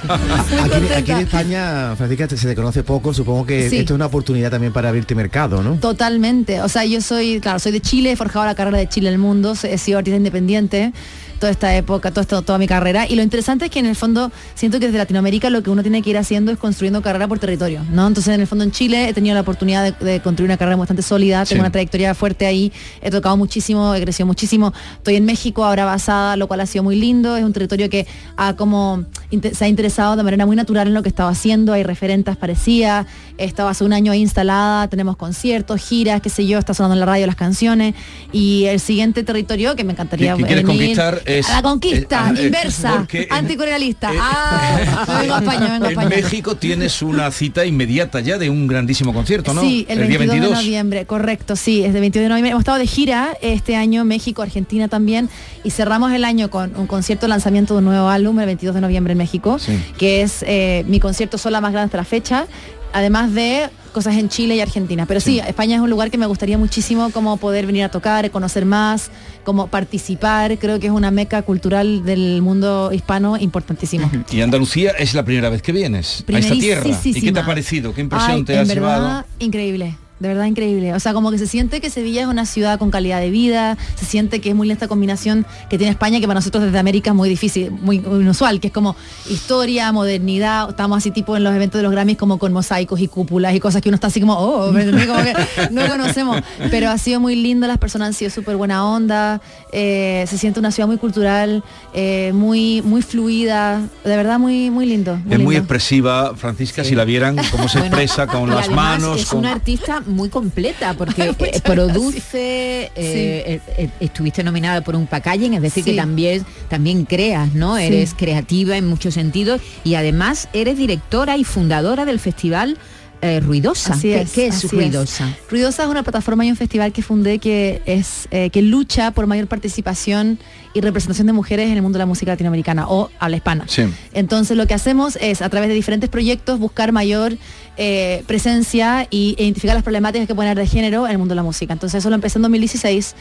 Aquí, 0.98 1.12
en 1.12 1.18
España, 1.20 1.96
Francisca, 1.96 2.28
se 2.30 2.48
te 2.48 2.56
conoce 2.56 2.84
poco, 2.84 3.14
supongo 3.14 3.46
que 3.46 3.70
Sí. 3.70 3.78
esto 3.78 3.94
es 3.94 3.96
una 3.96 4.08
oportunidad 4.08 4.52
también 4.52 4.74
para 4.74 4.90
abrirte 4.90 5.16
mercado, 5.16 5.62
¿no? 5.64 5.76
Totalmente. 5.76 6.62
O 6.62 6.70
sea, 6.70 6.86
yo 6.86 7.02
soy, 7.02 7.40
claro, 7.40 7.60
soy 7.60 7.72
de 7.72 7.82
Chile, 7.82 8.12
he 8.12 8.16
forjado 8.16 8.46
la 8.46 8.56
carrera 8.56 8.78
de 8.78 8.88
Chile 8.90 9.10
el 9.10 9.18
mundo, 9.18 9.54
he 9.64 9.78
sido 9.78 9.98
artista 10.00 10.18
independiente 10.18 10.94
toda 11.40 11.52
esta 11.54 11.74
época, 11.74 12.10
toda, 12.12 12.24
esta- 12.24 12.42
toda 12.42 12.58
mi 12.60 12.68
carrera. 12.68 13.08
Y 13.08 13.16
lo 13.16 13.24
interesante 13.24 13.64
es 13.66 13.72
que 13.72 13.80
en 13.80 13.86
el 13.86 13.96
fondo 13.96 14.30
siento 14.56 14.78
que 14.78 14.88
desde 14.88 14.98
Latinoamérica 14.98 15.50
lo 15.50 15.64
que 15.64 15.70
uno 15.70 15.82
tiene 15.84 16.02
que 16.02 16.10
ir 16.10 16.18
haciendo 16.18 16.52
es 16.52 16.58
construyendo 16.58 17.02
carrera 17.02 17.30
por 17.30 17.40
territorio, 17.40 17.82
¿no? 17.94 18.06
Entonces 18.08 18.34
en 18.36 18.42
el 18.42 18.48
fondo 18.48 18.66
en 18.66 18.72
Chile 18.72 19.08
he 19.08 19.14
tenido 19.14 19.36
la 19.36 19.42
oportunidad 19.42 19.86
de, 19.90 20.06
de 20.06 20.20
construir 20.20 20.50
una 20.50 20.58
carrera 20.58 20.76
bastante 20.76 21.02
sólida, 21.02 21.46
tengo 21.46 21.60
Sí. 21.60 21.62
una 21.62 21.72
trayectoria 21.72 22.14
fuerte 22.14 22.46
ahí, 22.46 22.74
he 23.02 23.10
tocado 23.10 23.38
muchísimo, 23.38 23.96
he 23.96 24.02
crecido 24.02 24.28
muchísimo. 24.28 24.74
Estoy 24.98 25.16
en 25.16 25.24
México 25.24 25.64
ahora 25.64 25.86
basada, 25.86 26.36
lo 26.36 26.50
cual 26.50 26.60
ha 26.60 26.66
sido 26.66 26.84
muy 26.84 26.98
lindo, 26.98 27.38
es 27.38 27.46
un 27.46 27.54
territorio 27.54 27.90
que 27.90 28.06
ha 28.36 28.49
como 28.56 29.06
se 29.54 29.66
ha 29.66 29.68
interesado 29.68 30.16
de 30.16 30.24
manera 30.24 30.46
muy 30.46 30.56
natural 30.56 30.88
en 30.88 30.94
lo 30.94 31.04
que 31.04 31.10
estaba 31.10 31.30
haciendo, 31.30 31.74
hay 31.74 31.84
referentes 31.84 32.36
parecidas, 32.38 33.06
he 33.38 33.46
estado 33.46 33.70
hace 33.70 33.84
un 33.84 33.94
año 33.94 34.12
ahí 34.12 34.22
instalada, 34.22 34.88
tenemos 34.88 35.16
conciertos, 35.18 35.82
giras, 35.82 36.22
qué 36.22 36.30
sé 36.30 36.46
yo, 36.48 36.60
está 36.60 36.74
sonando 36.74 36.96
en 36.96 37.00
la 37.02 37.06
radio 37.06 37.26
las 37.28 37.36
canciones 37.36 37.96
y 38.32 38.66
el 38.66 38.80
siguiente 38.80 39.24
territorio 39.24 39.76
que 39.76 39.84
me 39.84 39.94
encantaría 39.94 40.34
Que- 40.36 40.42
que 40.44 40.48
quieres 40.48 40.66
venir- 40.66 40.78
conquistar 40.80 41.22
es- 41.26 41.50
a 41.50 41.54
la 41.54 41.62
conquista, 41.62 42.34
eh, 42.38 42.46
inversa, 42.46 43.06
anticolonialista. 43.30 44.12
ah, 44.20 45.06
me 45.08 45.20
vengo 45.22 45.36
a 45.36 45.40
España, 45.40 45.80
vengo 45.80 46.00
a 46.00 46.04
en. 46.04 46.10
México 46.10 46.56
tienes 46.56 47.02
una 47.02 47.32
cita 47.32 47.66
inmediata 47.66 48.20
ya 48.20 48.38
de 48.38 48.50
un 48.50 48.68
grandísimo 48.68 49.14
concierto, 49.14 49.54
¿no? 49.54 49.62
Sí, 49.62 49.86
el, 49.90 50.08
día 50.08 50.18
22, 50.18 50.50
de 50.50 50.56
noviembre, 50.56 51.06
correcto, 51.06 51.56
sí, 51.56 51.82
es 51.84 51.94
el 51.96 52.02
22 52.02 52.24
de 52.26 52.30
noviembre. 52.30 52.52
Hemos 52.52 52.62
estado 52.62 52.78
de 52.80 52.88
gira 52.88 53.38
este 53.42 53.76
año, 53.76 54.04
México, 54.06 54.42
Argentina 54.42 54.88
también, 54.88 55.30
y 55.64 55.72
cerramos 55.72 56.12
el 56.12 56.24
año 56.24 56.50
con 56.50 56.76
un 56.76 56.88
concierto 56.88 57.28
lanzamiento 57.28 57.74
de 57.74 57.80
un 57.80 57.86
nuevo 57.86 58.10
álbum 58.10 58.40
el 58.40 58.46
22 58.46 58.76
de 58.76 58.82
noviembre 58.82 59.12
en 59.14 59.18
México, 59.18 59.58
que 59.98 60.22
es 60.22 60.44
eh, 60.48 60.84
mi 60.88 61.00
concierto 61.00 61.38
sola 61.38 61.62
más 61.62 61.72
grande 61.72 61.86
hasta 61.86 61.98
la 61.98 62.06
fecha, 62.06 62.48
además 62.94 63.34
de 63.34 63.70
cosas 63.92 64.16
en 64.16 64.30
Chile 64.30 64.56
y 64.56 64.62
Argentina. 64.62 65.06
Pero 65.06 65.20
sí, 65.20 65.40
España 65.40 65.76
es 65.76 65.82
un 65.82 65.90
lugar 65.90 66.12
que 66.12 66.18
me 66.18 66.26
gustaría 66.26 66.58
muchísimo 66.58 67.10
como 67.10 67.38
poder 67.38 67.66
venir 67.66 67.84
a 67.84 67.90
tocar, 67.90 68.30
conocer 68.32 68.66
más, 68.66 69.12
como 69.44 69.68
participar. 69.68 70.58
Creo 70.58 70.80
que 70.80 70.88
es 70.88 70.94
una 70.94 71.12
meca 71.12 71.42
cultural 71.42 72.06
del 72.06 72.42
mundo 72.42 72.92
hispano 72.94 73.38
importantísimo. 73.38 74.10
Y 74.32 74.42
Andalucía 74.42 74.92
es 74.92 75.14
la 75.14 75.24
primera 75.24 75.50
vez 75.50 75.62
que 75.62 75.72
vienes 75.72 76.24
a 76.32 76.40
esta 76.40 76.54
tierra. 76.54 76.90
¿Y 77.04 77.22
qué 77.22 77.32
te 77.32 77.40
ha 77.40 77.46
parecido? 77.46 77.94
¿Qué 77.94 78.02
impresión 78.02 78.32
Ay, 78.32 78.44
te 78.44 78.54
verdad, 78.54 78.74
llevado? 78.74 79.26
Increíble. 79.40 79.98
De 80.20 80.28
verdad 80.28 80.46
increíble. 80.46 80.94
O 80.94 81.00
sea, 81.00 81.14
como 81.14 81.32
que 81.32 81.38
se 81.38 81.48
siente 81.48 81.80
que 81.82 81.90
Sevilla 81.90 82.22
es 82.22 82.28
una 82.28 82.46
ciudad 82.46 82.78
con 82.78 82.92
calidad 82.92 83.20
de 83.20 83.30
vida, 83.30 83.78
se 83.96 84.06
siente 84.06 84.42
que 84.42 84.50
es 84.50 84.56
muy 84.56 84.68
linda 84.68 84.76
esta 84.80 84.88
combinación 84.88 85.46
que 85.70 85.78
tiene 85.78 85.92
España, 85.92 86.20
que 86.20 86.28
para 86.28 86.40
nosotros 86.40 86.64
desde 86.64 86.78
América 86.78 87.12
es 87.12 87.16
muy 87.16 87.30
difícil, 87.30 87.72
muy, 87.72 88.00
muy 88.00 88.22
inusual, 88.22 88.60
que 88.60 88.68
es 88.68 88.74
como 88.74 88.96
historia, 89.30 89.92
modernidad, 89.92 90.70
estamos 90.70 90.98
así 90.98 91.12
tipo 91.12 91.36
en 91.38 91.44
los 91.44 91.54
eventos 91.56 91.80
de 91.80 91.84
los 91.84 91.92
Grammys 91.92 92.18
como 92.18 92.38
con 92.38 92.52
mosaicos 92.54 93.00
y 93.00 93.08
cúpulas 93.08 93.56
y 93.56 93.60
cosas 93.60 93.82
que 93.82 93.90
uno 93.90 93.96
está 93.96 94.08
así 94.08 94.20
como, 94.20 94.34
oh. 94.38 94.70
Como 95.10 95.24
que 95.24 95.34
no 95.72 95.88
conocemos. 95.88 96.42
Pero 96.70 96.90
ha 96.90 96.98
sido 96.98 97.20
muy 97.20 97.36
lindo, 97.36 97.68
las 97.68 97.78
personas 97.78 98.10
han 98.10 98.14
sido 98.14 98.30
súper 98.32 98.56
buena 98.58 98.86
onda, 98.86 99.42
eh, 99.72 100.26
se 100.28 100.38
siente 100.38 100.60
una 100.60 100.72
ciudad 100.72 100.88
muy 100.88 100.98
cultural, 100.98 101.64
eh, 101.94 102.32
muy, 102.34 102.82
muy 102.82 103.02
fluida, 103.02 103.82
de 104.04 104.18
verdad 104.18 104.40
muy, 104.40 104.70
muy 104.70 104.86
lindo. 104.86 105.18
muy 105.26 105.34
es 105.34 105.40
muy 105.40 105.56
expresiva, 105.56 106.36
Francisca, 106.36 106.84
si 106.84 106.96
la 106.96 107.06
vieran, 107.06 107.38
cómo 107.52 107.68
se 107.68 107.80
expresa 107.86 108.28
con 108.28 108.50
las 108.50 108.70
manos. 108.70 109.22
Es 109.22 109.26
con- 109.28 109.40
una 109.40 109.54
artista 109.54 110.02
muy 110.10 110.30
completa 110.30 110.94
porque 110.98 111.30
eh, 111.40 111.62
produce, 111.64 112.84
eh, 112.84 112.92
eh, 112.96 113.62
eh, 113.78 113.90
estuviste 114.00 114.44
nominada 114.44 114.82
por 114.82 114.96
un 114.96 115.08
packaging, 115.08 115.54
es 115.54 115.62
decir, 115.62 115.84
Sí. 115.84 115.92
que 115.92 115.98
también, 115.98 116.46
también 116.68 117.06
creas, 117.06 117.54
¿no? 117.54 117.78
Sí. 117.78 117.84
Eres 117.84 118.14
creativa 118.14 118.76
en 118.78 118.88
muchos 118.88 119.14
sentidos 119.14 119.62
y 119.84 119.96
además 119.96 120.50
eres 120.54 120.78
directora 120.78 121.38
y 121.38 121.44
fundadora 121.44 122.06
del 122.06 122.20
festival 122.20 122.78
eh, 123.22 123.40
Ruidosa. 123.42 123.94
Así 123.94 124.10
¿Qué, 124.10 124.22
es, 124.22 124.32
qué 124.32 124.48
es 124.48 124.56
así 124.56 124.68
Ruidosa? 124.68 125.36
Ruidosa 125.50 125.84
es 125.84 125.90
una 125.90 126.04
plataforma 126.04 126.46
y 126.46 126.50
un 126.50 126.56
festival 126.56 126.94
que 126.94 127.02
fundé 127.02 127.40
que 127.40 127.82
es 127.86 128.28
eh, 128.32 128.50
que 128.50 128.62
lucha 128.62 129.12
por 129.12 129.28
mayor 129.28 129.48
participación 129.48 130.40
y 130.74 130.82
representación 130.82 131.28
de 131.28 131.34
mujeres 131.34 131.68
en 131.68 131.76
el 131.76 131.82
mundo 131.82 131.98
de 131.98 132.04
la 132.04 132.06
música 132.06 132.32
latinoamericana 132.32 132.88
o 132.88 133.10
habla 133.20 133.38
hispana. 133.38 133.66
Sí. 133.68 133.84
Entonces 134.14 134.56
lo 134.56 134.68
que 134.68 134.74
hacemos 134.74 135.18
es 135.20 135.42
a 135.42 135.50
través 135.50 135.70
de 135.70 135.76
diferentes 135.76 136.10
proyectos 136.10 136.60
buscar 136.60 136.92
mayor 136.92 137.38
eh, 137.78 138.24
presencia 138.28 139.08
y 139.10 139.36
e 139.38 139.44
identificar 139.44 139.76
las 139.76 139.84
problemáticas 139.84 140.28
que 140.28 140.36
pueden 140.36 140.52
haber 140.52 140.66
de 140.66 140.70
género 140.70 141.06
en 141.06 141.12
el 141.12 141.18
mundo 141.18 141.34
de 141.34 141.38
la 141.38 141.44
música. 141.44 141.74
Entonces 141.74 142.00
eso 142.00 142.10
lo 142.10 142.16
empecé 142.16 142.38
en 142.38 142.44
2016. 142.44 143.16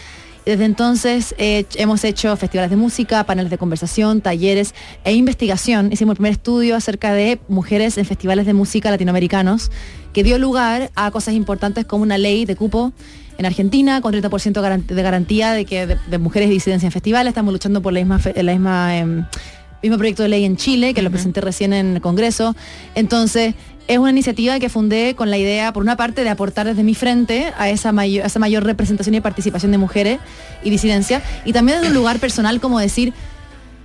Desde 0.47 0.65
entonces 0.65 1.35
eh, 1.37 1.67
hemos 1.77 2.05
hecho 2.05 2.35
festivales 2.37 2.71
de 2.71 2.77
música, 2.77 3.25
paneles 3.25 3.51
de 3.51 3.59
conversación, 3.59 4.21
talleres 4.23 4.75
e 5.05 5.13
investigación. 5.13 5.93
Hicimos 5.93 6.13
el 6.13 6.17
primer 6.17 6.33
estudio 6.33 6.75
acerca 6.75 7.13
de 7.13 7.39
mujeres 7.49 7.99
en 7.99 8.07
festivales 8.07 8.47
de 8.47 8.55
música 8.55 8.91
latinoamericanos 8.91 9.71
que 10.15 10.23
dio 10.25 10.39
lugar 10.39 10.91
a 10.95 11.11
cosas 11.11 11.35
importantes 11.35 11.85
como 11.85 12.03
una 12.03 12.17
ley 12.17 12.47
de 12.47 12.57
cupo 12.57 12.93
en 13.37 13.45
Argentina 13.45 14.01
con 14.01 14.15
30% 14.15 14.63
garan- 14.63 14.87
de 14.87 15.03
garantía 15.03 15.53
de 15.53 15.65
que 15.67 15.87
de, 15.87 15.97
de 16.11 16.19
mujeres 16.19 16.49
de 16.49 16.55
disidencia 16.55 16.87
en 16.87 16.93
festivales. 16.93 17.31
Estamos 17.33 17.53
luchando 17.53 17.83
por 17.83 17.93
la 17.93 18.01
misma, 18.01 18.19
la 18.35 18.53
misma 18.53 18.97
em, 18.97 19.25
mismo 19.83 19.99
proyecto 19.99 20.23
de 20.25 20.31
ley 20.31 20.45
en 20.45 20.57
Chile, 20.57 20.93
que 20.95 21.03
lo 21.03 21.11
presenté 21.11 21.41
recién 21.41 21.73
en 21.73 21.97
el 21.97 22.01
Congreso. 22.01 22.57
Entonces, 22.95 23.55
es 23.89 23.99
una 23.99 24.11
iniciativa 24.11 24.61
que 24.61 24.69
fundé 24.69 25.15
con 25.17 25.31
la 25.31 25.39
idea, 25.39 25.73
por 25.73 25.83
una 25.83 25.97
parte, 25.97 26.23
de 26.23 26.29
aportar 26.29 26.67
desde 26.67 26.85
mi 26.85 26.95
frente 26.95 27.53
a 27.57 27.71
esa 27.71 27.91
mayor, 27.91 28.65
representación 28.65 29.15
y 29.15 29.21
participación 29.21 29.73
de 29.73 29.79
mujeres 29.79 30.21
y 30.63 30.69
disidencia, 30.69 31.23
y 31.47 31.55
también 31.55 31.79
desde 31.79 31.89
un 31.89 31.95
lugar 31.95 32.19
personal 32.19 32.61
como 32.61 32.79
decir, 32.79 33.15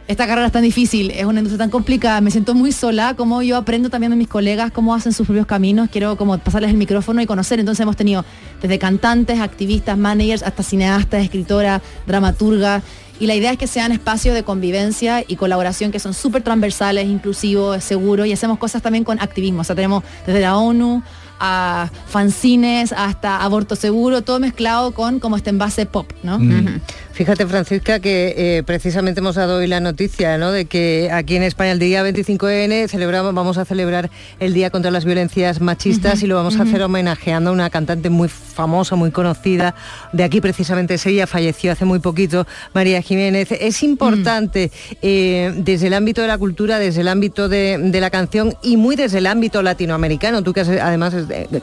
esta 0.09 0.27
carrera 0.27 0.47
es 0.47 0.51
tan 0.51 0.63
difícil, 0.63 1.11
es 1.11 1.23
una 1.23 1.39
industria 1.39 1.59
tan 1.59 1.69
complicada, 1.69 2.19
me 2.19 2.29
siento 2.29 2.53
muy 2.53 2.73
sola, 2.73 3.13
como 3.15 3.41
yo 3.41 3.55
aprendo 3.55 3.89
también 3.89 4.09
de 4.09 4.17
mis 4.17 4.27
colegas 4.27 4.71
cómo 4.71 4.93
hacen 4.93 5.13
sus 5.13 5.25
propios 5.25 5.45
caminos, 5.45 5.87
quiero 5.89 6.17
como 6.17 6.37
pasarles 6.37 6.71
el 6.71 6.77
micrófono 6.77 7.21
y 7.21 7.25
conocer, 7.25 7.61
entonces 7.61 7.81
hemos 7.81 7.95
tenido 7.95 8.25
desde 8.61 8.77
cantantes, 8.77 9.39
activistas, 9.39 9.97
managers, 9.97 10.43
hasta 10.43 10.61
cineastas, 10.61 11.23
escritoras, 11.23 11.81
dramaturgas, 12.05 12.83
y 13.19 13.27
la 13.27 13.35
idea 13.35 13.51
es 13.51 13.57
que 13.57 13.67
sean 13.67 13.91
espacios 13.91 14.35
de 14.35 14.43
convivencia 14.43 15.23
y 15.27 15.35
colaboración 15.35 15.91
que 15.91 15.99
son 15.99 16.13
súper 16.13 16.41
transversales, 16.41 17.07
inclusivos, 17.07 17.83
seguros, 17.83 18.27
y 18.27 18.33
hacemos 18.33 18.57
cosas 18.57 18.81
también 18.81 19.03
con 19.03 19.21
activismo, 19.21 19.61
o 19.61 19.63
sea, 19.63 19.75
tenemos 19.75 20.03
desde 20.25 20.41
la 20.41 20.57
ONU 20.57 21.03
a 21.39 21.89
fanzines 22.07 22.93
hasta 22.93 23.43
aborto 23.43 23.75
seguro, 23.75 24.21
todo 24.21 24.39
mezclado 24.39 24.91
con 24.91 25.19
como 25.19 25.35
este 25.35 25.49
envase 25.49 25.85
pop, 25.85 26.09
¿no? 26.23 26.39
Mm. 26.39 26.79
Fíjate, 27.13 27.45
Francisca, 27.45 27.99
que 27.99 28.33
eh, 28.57 28.63
precisamente 28.63 29.19
hemos 29.19 29.35
dado 29.35 29.57
hoy 29.57 29.67
la 29.67 29.79
noticia 29.79 30.39
¿no? 30.39 30.51
de 30.51 30.65
que 30.65 31.11
aquí 31.11 31.35
en 31.35 31.43
España 31.43 31.71
el 31.71 31.77
día 31.77 32.03
25N 32.03 32.87
celebramos, 32.87 33.35
vamos 33.35 33.59
a 33.59 33.65
celebrar 33.65 34.09
el 34.39 34.55
Día 34.55 34.71
contra 34.71 34.89
las 34.89 35.05
Violencias 35.05 35.61
Machistas 35.61 36.23
y 36.23 36.27
lo 36.27 36.35
vamos 36.35 36.59
a 36.59 36.63
hacer 36.63 36.81
homenajeando 36.81 37.51
a 37.51 37.53
una 37.53 37.69
cantante 37.69 38.09
muy 38.09 38.29
famosa, 38.29 38.95
muy 38.95 39.11
conocida, 39.11 39.75
de 40.11 40.23
aquí 40.23 40.41
precisamente 40.41 40.95
es 40.95 41.05
ella, 41.05 41.27
falleció 41.27 41.71
hace 41.71 41.85
muy 41.85 41.99
poquito, 41.99 42.47
María 42.73 42.99
Jiménez. 43.03 43.51
Es 43.51 43.83
importante 43.83 44.71
eh, 45.03 45.53
desde 45.57 45.87
el 45.87 45.93
ámbito 45.93 46.21
de 46.23 46.27
la 46.27 46.37
cultura, 46.39 46.79
desde 46.79 47.01
el 47.01 47.09
ámbito 47.09 47.47
de, 47.47 47.77
de 47.79 48.01
la 48.01 48.09
canción 48.09 48.55
y 48.63 48.75
muy 48.75 48.95
desde 48.95 49.19
el 49.19 49.27
ámbito 49.27 49.61
latinoamericano, 49.61 50.41
tú 50.41 50.51
que 50.51 50.61
has- 50.61 50.69
además 50.69 51.13